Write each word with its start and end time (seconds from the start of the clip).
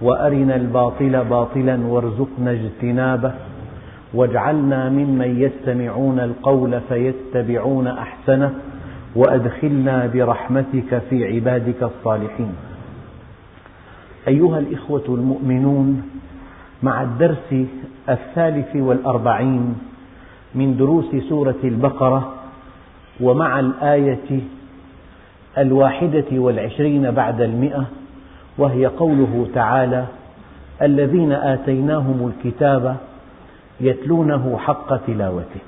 وأرنا 0.00 0.56
الباطل 0.56 1.24
باطلا 1.24 1.86
وارزقنا 1.86 2.50
اجتنابه 2.50 3.32
واجعلنا 4.14 4.88
ممن 4.88 5.40
يستمعون 5.40 6.20
القول 6.20 6.80
فيتبعون 6.88 7.86
أحسنه 7.86 8.54
وأدخلنا 9.16 10.06
برحمتك 10.06 11.02
في 11.10 11.34
عبادك 11.34 11.82
الصالحين. 11.82 12.54
أيها 14.28 14.58
الإخوة 14.58 15.04
المؤمنون 15.08 16.02
مع 16.82 17.02
الدرس 17.02 17.54
الثالث 18.08 18.76
والأربعين 18.76 19.74
من 20.54 20.76
دروس 20.76 21.16
سورة 21.28 21.60
البقرة 21.64 22.34
ومع 23.20 23.60
الآية 23.60 24.40
الواحدة 25.58 26.24
والعشرين 26.32 27.10
بعد 27.10 27.40
المئة 27.40 27.86
وهي 28.58 28.86
قوله 28.86 29.46
تعالى 29.54 30.06
الذين 30.82 31.32
آتيناهم 31.32 32.32
الكتاب 32.32 32.96
يتلونه 33.80 34.58
حق 34.58 35.06
تلاوته. 35.06 35.60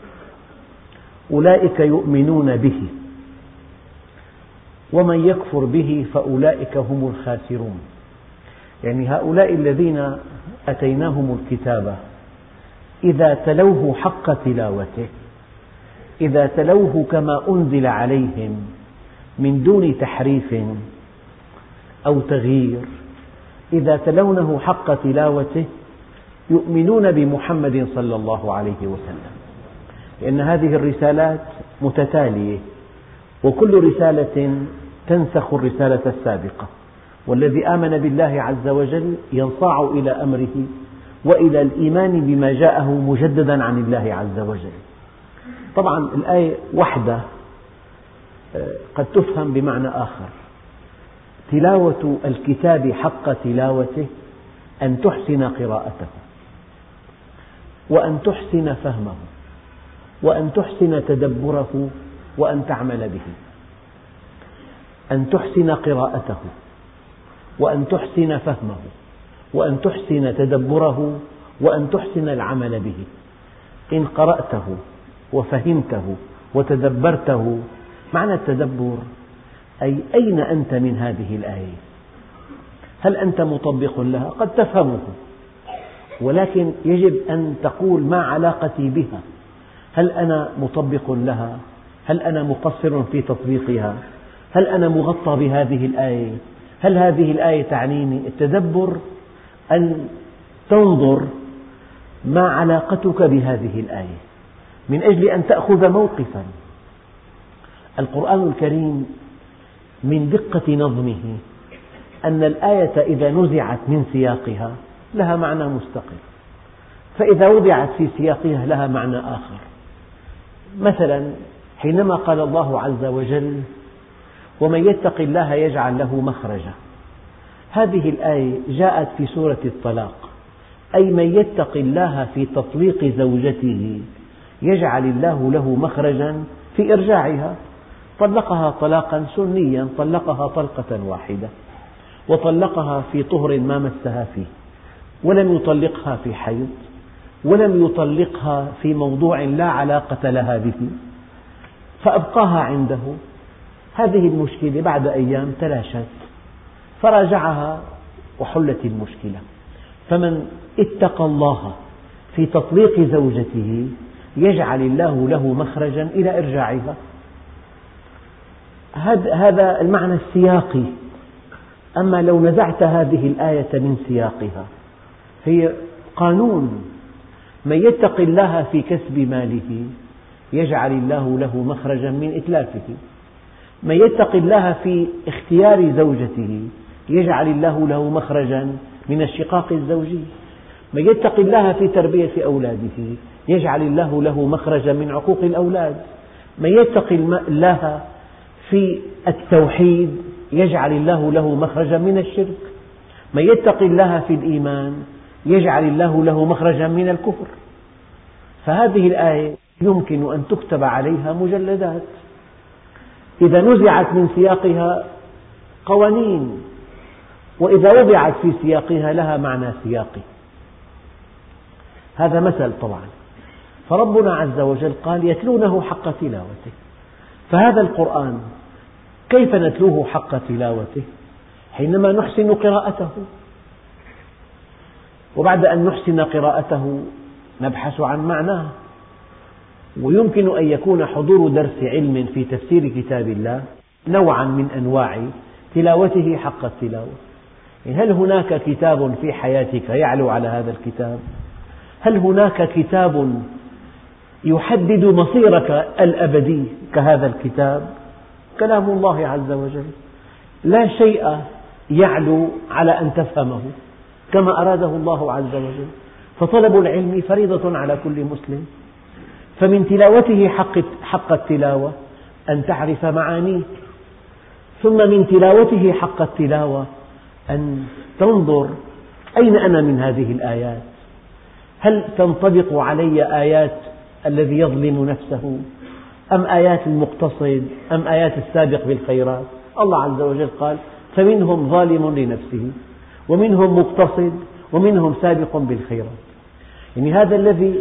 أولئك 1.31 1.81
يؤمنون 1.81 2.57
به 2.57 2.83
ومن 4.93 5.27
يكفر 5.27 5.65
به 5.65 6.07
فأولئك 6.15 6.77
هم 6.77 7.15
الخاسرون. 7.15 7.81
يعني 8.85 9.09
هؤلاء 9.09 9.55
الذين 9.55 10.17
أتيناهم 10.69 11.39
الكتاب 11.41 11.97
إذا 13.05 13.35
تلوه 13.35 13.95
حق 13.95 14.45
تلاوته 14.45 15.09
إذا 16.21 16.47
تلوه 16.47 17.07
كما 17.11 17.43
أنزل 17.49 17.87
عليهم 17.87 18.67
من 19.39 19.63
دون 19.63 19.99
تحريف 19.99 20.55
أو 22.07 22.21
تغيير. 22.21 22.81
إذا 23.73 23.97
تلونه 23.97 24.59
حق 24.59 24.95
تلاوته 25.03 25.65
يؤمنون 26.51 27.13
بمحمد 27.13 27.89
صلى 27.95 28.17
الله 28.17 28.55
عليه 28.55 28.83
وسلم. 28.83 29.33
لأن 30.23 30.41
هذه 30.41 30.75
الرسالات 30.75 31.41
متتالية 31.83 32.59
وكل 33.45 33.85
رسالة 33.85 34.67
تنسخ 35.07 35.55
الرسالة 35.55 36.01
السابقة. 36.07 36.67
والذي 37.27 37.67
آمن 37.67 37.99
بالله 37.99 38.43
عز 38.43 38.69
وجل 38.69 39.15
ينصاع 39.33 39.91
إلى 39.95 40.11
أمره 40.11 40.67
وإلى 41.25 41.63
الإيمان 41.63 42.21
بما 42.21 42.53
جاءه 42.53 42.91
مجددا 42.91 43.65
عن 43.65 43.79
الله 43.79 44.15
عز 44.15 44.41
وجل. 44.49 44.77
طبعا 45.77 46.09
الآية 46.15 46.55
وحدة 46.75 47.21
آه، 48.57 48.75
قد 48.95 49.05
تفهم 49.15 49.53
بمعنى 49.53 49.89
آخر. 49.89 50.29
تلاوة 51.51 52.19
الكتاب 52.25 52.93
حق 52.93 53.33
تلاوته 53.33 54.07
أن 54.83 55.01
تحسن 55.01 55.43
قراءته 55.43 56.07
وأن 57.91 58.19
تحسن 58.25 58.75
فهمه 58.75 59.15
وأن 60.23 60.53
تحسن 60.53 61.03
تدبره 61.09 61.89
وأن 62.39 62.67
تعمل 62.69 63.09
به 63.09 63.27
أن 65.13 65.31
تحسن 65.31 65.71
قراءته 65.71 66.41
وأن 67.59 67.89
تحسن 67.89 68.39
فهمه 68.39 68.83
وأن 69.55 69.81
تحسن 69.81 70.35
تدبره 70.37 71.21
وأن 71.61 71.91
تحسن 71.91 72.29
العمل 72.29 72.81
به. 72.81 73.05
إن 73.93 74.05
قرأته 74.07 74.77
وفهمته 75.33 76.17
وتدبرته 76.55 77.59
معنى 78.15 78.35
التدبر 78.35 78.99
أي 79.83 79.97
أين 80.15 80.41
أنت 80.41 80.75
من 80.75 80.97
هذه 80.99 81.37
الآية؟ 81.37 81.75
هل 83.01 83.17
أنت 83.17 83.41
مطبق 83.41 84.01
لها؟ 84.01 84.29
قد 84.29 84.49
تفهمه. 84.49 84.99
ولكن 86.21 86.73
يجب 86.85 87.17
أن 87.31 87.55
تقول 87.63 88.03
ما 88.03 88.23
علاقتي 88.23 88.91
بها. 88.91 89.21
هل 89.95 90.11
أنا 90.11 90.49
مطبق 90.61 91.11
لها؟ 91.11 91.59
هل 92.07 92.23
أنا 92.23 92.43
مقصر 92.43 93.03
في 93.03 93.23
تطبيقها؟ 93.23 93.95
هل 94.53 94.67
أنا 94.67 94.89
مغطى 94.89 95.37
بهذه 95.37 95.87
الآية؟ 95.87 96.33
هل 96.81 96.99
هذه 96.99 97.31
الآية 97.31 97.63
تعنيني؟ 97.63 98.17
التدبر 98.27 98.97
أن 99.73 100.09
تنظر 100.71 101.23
ما 102.25 102.49
علاقتك 102.49 103.23
بهذه 103.23 103.81
الآية. 103.81 104.19
من 104.89 105.03
أجل 105.03 105.29
أن 105.29 105.47
تأخذ 105.47 105.89
موقفا. 105.89 106.45
القرآن 107.99 108.43
الكريم 108.43 109.07
من 110.05 110.31
دقة 110.31 110.75
نظمه 110.75 111.37
أن 112.25 112.45
الآية 112.45 113.01
إذا 113.01 113.31
نزعت 113.31 113.79
من 113.89 114.05
سياقها 114.13 114.71
لها 115.15 115.37
معنى 115.37 115.69
مستقل. 115.69 116.17
فإذا 117.19 117.49
وضعت 117.49 117.91
في 117.99 118.09
سياقها 118.17 118.67
لها 118.67 118.87
معنى 118.87 119.19
آخر. 119.19 119.59
مثلا 120.81 121.31
حينما 121.79 122.15
قال 122.15 122.41
الله 122.41 122.81
عز 122.81 123.05
وجل 123.05 123.61
ومن 124.61 124.87
يتق 124.87 125.21
الله 125.21 125.55
يجعل 125.55 125.99
له 125.99 126.21
مخرجا. 126.21 126.73
هذه 127.71 128.09
الآية 128.09 128.53
جاءت 128.69 129.09
في 129.19 129.27
سورة 129.27 129.59
الطلاق. 129.65 130.29
أي 130.95 131.11
من 131.11 131.35
يتق 131.35 131.77
الله 131.77 132.27
في 132.35 132.47
تطليق 132.47 133.05
زوجته 133.05 134.01
يجعل 134.63 135.05
الله 135.05 135.51
له 135.53 135.75
مخرجا 135.75 136.45
في 136.77 136.93
إرجاعها. 136.93 137.57
طلقها 138.19 138.71
طلاقا 138.71 139.27
سنيا 139.37 139.89
طلقها 139.99 140.47
طلقة 140.47 141.05
واحدة 141.05 141.49
وطلقها 142.29 143.03
في 143.13 143.23
طهر 143.23 143.61
ما 143.61 143.79
مسها 143.79 144.27
فيه 144.35 144.47
ولم 145.25 145.55
يطلقها 145.57 146.17
في 146.25 146.35
حيض 146.35 146.69
ولم 147.45 147.85
يطلقها 147.85 148.69
في 148.83 148.95
موضوع 148.95 149.41
لا 149.41 149.65
علاقة 149.65 150.31
لها 150.31 150.59
به 150.59 150.89
فأبقاها 152.05 152.61
عنده. 152.61 152.99
هذه 153.95 154.29
المشكلة 154.29 154.81
بعد 154.81 155.07
أيام 155.07 155.53
تلاشت 155.61 156.07
فراجعها 157.03 157.81
وحلت 158.39 158.85
المشكلة. 158.85 159.41
فمن 160.11 160.47
اتقى 160.79 161.25
الله 161.25 161.73
في 162.37 162.47
تطليق 162.47 163.01
زوجته 163.01 163.89
يجعل 164.37 164.81
الله 164.81 165.29
له 165.29 165.47
مخرجا 165.53 166.03
إلى 166.15 166.39
إرجاعها. 166.39 166.95
هذا 169.35 169.81
المعنى 169.81 170.15
السياقي. 170.15 170.83
أما 171.97 172.23
لو 172.23 172.41
نزعت 172.41 172.83
هذه 172.83 173.27
الآية 173.27 173.69
من 173.73 173.97
سياقها 174.09 174.65
هي 175.45 175.73
قانون. 176.17 176.85
من 177.67 177.77
يتق 177.77 178.21
الله 178.21 178.67
في 178.73 178.83
كسب 178.83 179.19
ماله 179.19 179.85
يجعل 180.53 180.93
الله 180.93 181.39
له 181.39 181.57
مخرجا 181.57 182.11
من 182.11 182.35
إتلافه. 182.37 182.95
من 183.83 183.95
يتق 183.95 184.35
الله 184.35 184.73
في 184.83 185.07
اختيار 185.29 185.93
زوجته 185.97 186.61
يجعل 187.09 187.47
الله 187.47 187.89
له 187.89 188.11
مخرجا 188.11 188.77
من 189.09 189.23
الشقاق 189.23 189.73
الزوجي. 189.73 190.21
من 190.95 191.07
يتق 191.07 191.39
الله 191.39 191.73
في 191.73 191.89
تربية 191.89 192.45
أولاده 192.45 192.99
يجعل 193.49 193.83
الله 193.83 194.23
له 194.23 194.47
مخرجا 194.47 194.93
من 194.93 195.11
عقوق 195.11 195.39
الأولاد. 195.43 195.97
من 196.59 196.71
يتق 196.71 197.13
الله 197.49 198.01
في 198.71 199.01
التوحيد 199.29 200.17
يجعل 200.53 200.93
الله 200.93 201.33
له 201.33 201.55
مخرجا 201.55 201.99
من 201.99 202.19
الشرك. 202.19 202.59
من 203.35 203.43
يتق 203.43 203.83
الله 203.83 204.21
في 204.21 204.35
الإيمان 204.35 205.05
يجعل 205.47 205.85
الله 205.85 206.25
له 206.25 206.45
مخرجا 206.45 206.89
من 206.89 207.09
الكفر. 207.09 207.47
فهذه 208.67 209.07
الآية 209.07 209.55
يمكن 209.81 210.33
أن 210.33 210.43
تكتب 210.51 210.85
عليها 210.85 211.33
مجلدات. 211.33 212.03
إذا 213.43 213.61
نزعت 213.61 214.13
من 214.13 214.29
سياقها 214.35 215.05
قوانين 215.87 216.63
وإذا 217.61 218.03
وضعت 218.03 218.35
في 218.43 218.53
سياقها 218.63 219.13
لها 219.13 219.37
معنى 219.37 219.73
سياقي. 219.85 220.21
هذا 222.17 222.41
مثل 222.41 222.73
طبعا. 222.81 223.01
فربنا 223.89 224.35
عز 224.35 224.61
وجل 224.61 224.93
قال 225.05 225.25
يتلونه 225.25 225.81
حق 225.81 226.21
تلاوته. 226.21 226.73
فهذا 227.51 227.81
القرآن 227.81 228.41
كيف 229.31 229.55
نتلوه 229.55 230.05
حق 230.05 230.39
تلاوته 230.49 231.03
حينما 231.73 232.13
نحسن 232.13 232.55
قراءته 232.55 233.09
وبعد 235.37 235.67
أن 235.67 235.85
نحسن 235.85 236.21
قراءته 236.21 237.05
نبحث 237.61 238.01
عن 238.01 238.29
معناه 238.29 238.67
ويمكن 240.03 240.57
أن 240.57 240.69
يكون 240.69 241.07
حضور 241.07 241.49
درس 241.49 241.83
علم 241.83 242.27
في 242.35 242.45
تفسير 242.45 242.89
كتاب 242.89 243.29
الله 243.29 243.63
نوعا 244.09 244.45
من 244.45 244.69
أنواع 244.77 245.23
تلاوته 245.75 246.37
حق 246.37 246.65
التلاوة 246.65 247.13
هل 247.87 248.13
هناك 248.13 248.63
كتاب 248.67 249.15
في 249.21 249.33
حياتك 249.33 249.89
يعلو 249.89 250.29
على 250.29 250.49
هذا 250.49 250.71
الكتاب؟ 250.71 251.19
هل 252.01 252.17
هناك 252.17 252.69
كتاب 252.73 253.43
يحدد 254.45 255.05
مصيرك 255.05 255.71
الأبدي 256.01 256.65
كهذا 256.95 257.27
الكتاب؟ 257.27 257.96
كلام 258.61 258.91
الله 258.91 259.29
عز 259.29 259.53
وجل. 259.53 259.85
لا 260.65 260.89
شيء 260.89 261.39
يعلو 261.91 262.49
على 262.71 262.91
أن 263.01 263.11
تفهمه 263.17 263.61
كما 264.33 264.63
أراده 264.63 264.87
الله 264.87 265.33
عز 265.33 265.55
وجل. 265.55 265.87
فطلب 266.41 266.79
العلم 266.79 267.23
فريضة 267.29 267.79
على 267.79 267.99
كل 268.05 268.25
مسلم. 268.25 268.67
فمن 269.61 269.87
تلاوته 269.87 270.49
حق, 270.49 270.79
حق 271.03 271.33
التلاوة 271.33 271.93
أن 272.49 272.67
تعرف 272.67 273.05
معانيه. 273.05 273.61
ثم 274.83 275.11
من 275.11 275.27
تلاوته 275.27 275.93
حق 275.93 276.23
التلاوة 276.23 276.87
أن 277.51 277.85
تنظر 278.19 278.69
أين 279.37 279.57
أنا 279.57 279.81
من 279.81 280.01
هذه 280.01 280.33
الآيات. 280.33 280.83
هل 281.81 282.05
تنطبق 282.19 282.79
علي 282.79 283.41
آيات 283.43 283.77
الذي 284.27 284.59
يظلم 284.59 285.05
نفسه؟ 285.05 285.59
أم 286.33 286.47
آيات 286.47 286.87
المقتصد 286.87 287.63
أم 287.93 288.09
آيات 288.09 288.33
السابق 288.39 288.85
بالخيرات؟ 288.85 289.45
الله 289.81 290.05
عز 290.05 290.21
وجل 290.21 290.49
قال 290.61 290.77
فمنهم 291.17 291.71
ظالم 291.71 292.15
لنفسه 292.19 292.71
ومنهم 293.29 293.79
مقتصد 293.79 294.33
ومنهم 294.73 295.15
سابق 295.23 295.57
بالخيرات. 295.57 296.27
يعني 296.97 297.13
هذا 297.13 297.37
الذي 297.37 297.81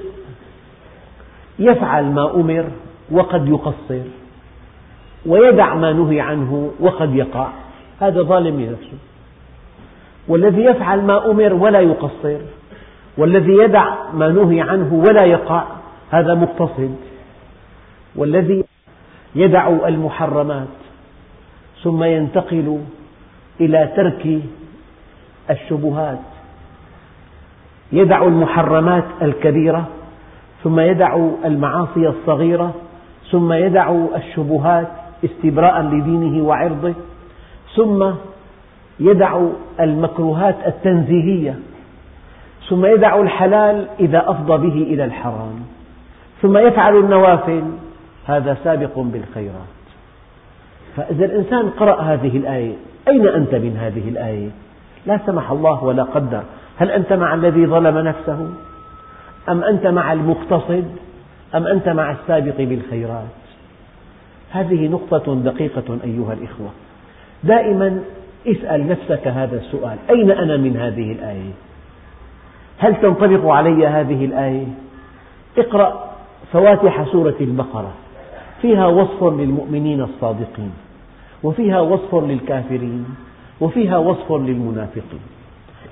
يفعل 1.60 2.06
ما 2.06 2.36
أمر 2.36 2.66
وقد 3.12 3.48
يقصر 3.48 4.04
ويدع 5.26 5.76
ما 5.76 5.94
نهي 5.94 6.22
عنه 6.22 6.72
وقد 6.80 7.16
يقع. 7.16 7.48
هذا 8.00 8.22
ظالم 8.22 8.62
لنفسه. 8.62 8.98
والذي 10.28 10.62
يفعل 10.62 11.02
ما 11.02 11.32
أمر 11.32 11.54
ولا 11.54 11.80
يقصر 11.80 12.38
والذي 13.18 13.54
يدع 13.54 13.96
ما 14.14 14.30
نهي 14.30 14.62
عنه 14.62 14.94
ولا 14.94 15.26
يقع 15.26 15.64
هذا 16.12 16.34
مقتصد. 16.34 16.96
والذي 18.16 18.64
يدع 19.36 19.68
المحرمات 19.88 20.68
ثم 21.84 22.04
ينتقل 22.04 22.82
إلى 23.62 23.92
ترك 23.96 24.42
الشبهات. 25.50 26.20
يدع 27.92 28.24
المحرمات 28.28 29.06
الكبيرة 29.22 29.88
ثم 30.64 30.80
يدع 30.80 31.28
المعاصي 31.46 32.08
الصغيرة 32.08 32.74
ثم 33.32 33.54
يدع 33.54 33.96
الشبهات 34.16 34.88
استبراء 35.26 35.82
لدينه 35.82 36.44
وعرضه 36.44 36.94
ثم 37.76 38.12
يدع 39.00 39.42
المكروهات 39.80 40.56
التنزيهية 40.68 41.60
ثم 42.70 42.86
يدع 42.86 43.22
الحلال 43.22 43.88
إذا 44.00 44.30
أفضى 44.30 44.58
به 44.68 44.84
إلى 44.94 45.06
الحرام 45.06 45.60
ثم 46.42 46.58
يفعل 46.58 46.98
النوافل 46.98 47.64
هذا 48.26 48.58
سابق 48.64 49.00
بالخيرات. 49.00 49.76
فإذا 50.98 51.26
الإنسان 51.26 51.70
قرأ 51.70 52.02
هذه 52.02 52.38
الآية 52.38 52.74
أين 53.08 53.28
أنت 53.28 53.56
من 53.56 53.78
هذه 53.78 54.10
الآية؟ 54.10 54.50
لا 55.06 55.20
سمح 55.26 55.52
الله 55.52 55.84
ولا 55.84 56.04
قدر. 56.04 56.44
هل 56.78 56.92
أنت 56.92 57.14
مع 57.14 57.34
الذي 57.34 57.66
ظلم 57.66 57.98
نفسه؟ 57.98 58.50
أم 59.50 59.64
أنت 59.64 59.88
مع 59.88 60.14
المقتصد؟ 60.14 60.86
أم 61.56 61.68
أنت 61.68 61.90
مع 61.90 62.12
السابق 62.12 62.58
بالخيرات؟ 62.58 63.26
هذه 64.52 64.88
نقطة 64.88 65.36
دقيقة 65.36 65.98
أيها 66.04 66.34
الإخوة. 66.34 66.70
دائما 67.44 68.00
اسأل 68.48 68.88
نفسك 68.88 69.28
هذا 69.28 69.58
السؤال. 69.58 69.98
أين 70.10 70.32
أنا 70.32 70.58
من 70.58 70.78
هذه 70.78 71.12
الآية؟ 71.12 71.52
هل 72.78 72.96
تنطبق 72.96 73.52
علي 73.52 73.88
هذه 73.88 74.26
الآية؟ 74.26 74.66
اقرأ 75.58 76.10
فواتح 76.54 77.12
سورة 77.12 77.36
البقرة. 77.42 77.92
فيها 78.62 78.88
وصف 78.88 79.24
للمؤمنين 79.24 80.02
الصادقين 80.02 80.72
وفيها 81.44 81.80
وصف 81.80 82.16
للكافرين 82.16 83.06
وفيها 83.62 83.98
وصف 83.98 84.32
للمنافقين. 84.32 85.20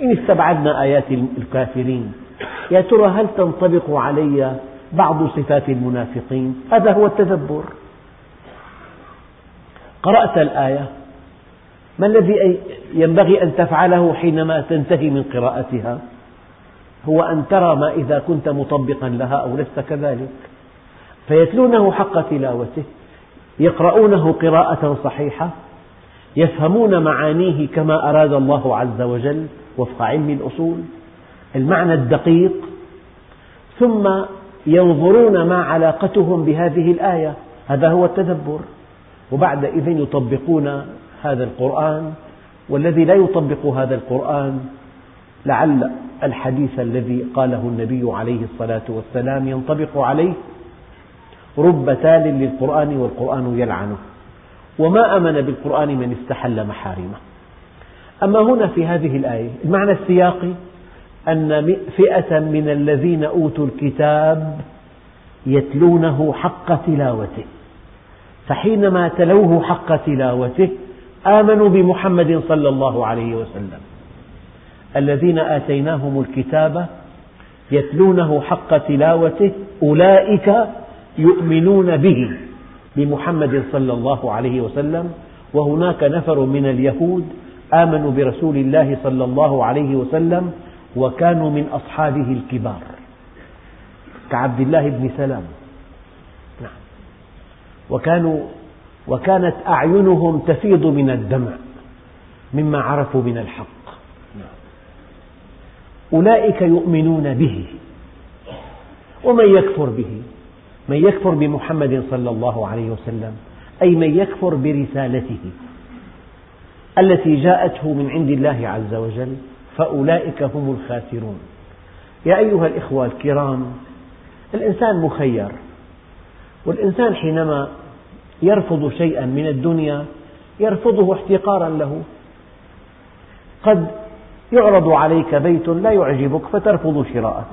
إن 0.02 0.18
استبعدنا 0.18 0.82
آيات 0.82 1.12
الكافرين 1.38 2.14
يا 2.72 2.82
ترى 2.82 3.08
هل 3.08 3.28
تنطبق 3.38 3.92
علي 3.92 4.56
بعض 4.94 5.28
صفات 5.28 5.70
المنافقين؟ 5.70 6.62
هذا 6.72 6.92
هو 6.92 7.06
التدبر. 7.06 7.64
قرأت 10.04 10.38
الآية. 10.38 10.86
ما 12.00 12.08
الذي 12.08 12.60
ينبغي 12.94 13.44
أن 13.44 13.56
تفعله 13.56 14.14
حينما 14.14 14.62
تنتهي 14.62 15.10
من 15.10 15.24
قراءتها؟ 15.34 16.00
هو 17.06 17.24
أن 17.24 17.44
ترى 17.50 17.76
ما 17.76 17.94
إذا 17.94 18.20
كنت 18.28 18.50
مطبقا 18.50 19.10
لها 19.10 19.36
أو 19.36 19.58
لست 19.58 19.80
كذلك. 19.90 20.30
فيتلونه 21.28 21.92
حق 21.92 22.30
تلاوته 22.30 22.84
يقرؤونه 23.60 24.32
قراءة 24.32 24.98
صحيحة 25.04 25.50
يفهمون 26.36 27.04
معانيه 27.04 27.68
كما 27.68 28.10
أراد 28.10 28.34
الله 28.34 28.78
عز 28.78 29.02
وجل 29.02 29.48
وفق 29.78 30.02
علم 30.02 30.30
الأصول 30.30 30.78
المعنى 31.56 31.94
الدقيق 31.94 32.54
ثم 33.80 34.10
ينظرون 34.68 35.42
ما 35.42 35.64
علاقتهم 35.64 36.46
بهذه 36.46 36.92
الآية 36.92 37.34
هذا 37.68 37.90
هو 37.90 38.06
التدبر. 38.06 38.60
وبعد 39.32 39.66
إذن 39.66 40.02
يطبقون 40.02 40.86
هذا 41.24 41.44
القرآن 41.44 42.14
والذي 42.70 43.06
لا 43.06 43.14
يطبق 43.14 43.66
هذا 43.66 43.96
القرآن 43.96 44.60
لعل 45.46 45.92
الحديث 46.24 46.80
الذي 46.80 47.26
قاله 47.36 47.60
النبي 47.60 48.12
عليه 48.12 48.44
الصلاة 48.44 48.82
والسلام 48.90 49.48
ينطبق 49.48 49.98
عليه 49.98 50.34
رب 51.58 51.98
تال 52.02 52.24
للقرآن 52.40 52.98
والقرآن 52.98 53.60
يلعنه. 53.60 53.98
وما 54.80 55.18
آمن 55.18 55.42
بالقرآن 55.42 55.88
من 55.88 56.16
استحل 56.22 56.68
محارمه. 56.68 57.18
أما 58.24 58.40
هنا 58.40 58.68
في 58.68 58.86
هذه 58.86 59.18
الآية 59.18 59.50
المعنى 59.66 59.92
السياقي 59.92 60.52
أن 61.28 61.76
فئة 61.98 62.40
من 62.40 62.70
الذين 62.70 63.24
أوتوا 63.24 63.66
الكتاب 63.66 64.60
يتلونه 65.46 66.34
حق 66.34 66.86
تلاوته. 66.86 67.44
فحينما 68.48 69.08
تلوه 69.08 69.64
حق 69.64 69.96
تلاوته 69.96 70.70
آمنوا 71.28 71.70
بمحمد 71.70 72.42
صلى 72.48 72.70
الله 72.70 73.08
عليه 73.08 73.36
وسلم. 73.36 73.80
الذين 74.96 75.40
آتيناهم 75.40 76.26
الكتاب 76.30 76.88
يتلونه 77.72 78.42
حق 78.42 78.78
تلاوته 78.78 79.52
أولئك 79.84 80.56
يؤمنون 81.18 81.98
به 81.98 82.38
بمحمد 82.96 83.64
صلى 83.72 83.94
الله 83.94 84.32
عليه 84.32 84.62
وسلم 84.62 85.14
وهناك 85.54 86.04
نفر 86.04 86.40
من 86.40 86.66
اليهود 86.66 87.26
آمنوا 87.74 88.12
برسول 88.12 88.56
الله 88.58 88.98
صلى 89.04 89.24
الله 89.24 89.66
عليه 89.66 89.96
وسلم 89.96 90.52
وكانوا 90.96 91.50
من 91.52 91.66
أصحابه 91.72 92.32
الكبار. 92.32 92.82
كعبد 94.32 94.60
الله 94.60 94.90
بن 94.90 95.10
سلام. 95.18 95.44
نعم. 96.62 96.78
وكانوا 97.90 98.40
وكانت 99.08 99.56
أعينهم 99.68 100.40
تفيض 100.40 100.86
من 100.86 101.10
الدمع 101.10 101.52
مما 102.54 102.82
عرفوا 102.82 103.22
من 103.22 103.38
الحق. 103.38 103.84
أولئك 106.14 106.62
يؤمنون 106.62 107.34
به 107.34 107.66
ومن 109.24 109.48
يكفر 109.58 109.90
به. 109.90 110.22
من 110.90 110.98
يكفر 110.98 111.30
بمحمد 111.30 112.04
صلى 112.12 112.30
الله 112.30 112.68
عليه 112.68 112.90
وسلم 112.90 113.34
أي 113.82 113.96
من 113.96 114.18
يكفر 114.18 114.56
برسالته 114.56 115.40
التي 116.98 117.36
جاءته 117.36 117.94
من 117.94 118.10
عند 118.10 118.30
الله 118.30 118.68
عز 118.68 118.94
وجل 118.96 119.36
فأولئك 119.78 120.44
هم 120.44 120.78
الخاسرون. 120.80 121.40
يا 122.26 122.38
أيها 122.38 122.68
الإخوة 122.68 123.06
الكرام 123.06 123.66
الإنسان 124.54 125.02
مخير 125.02 125.52
والإنسان 126.66 127.16
حينما 127.16 127.68
يرفض 128.42 128.92
شيئا 128.98 129.26
من 129.26 129.48
الدنيا 129.48 130.06
يرفضه 130.60 131.14
احتقارا 131.14 131.70
له. 131.70 132.02
قد 133.64 133.88
يعرض 134.52 134.90
عليك 134.90 135.36
بيت 135.36 135.70
لا 135.70 135.92
يعجبك 135.92 136.46
فترفض 136.46 137.06
شراءه. 137.14 137.46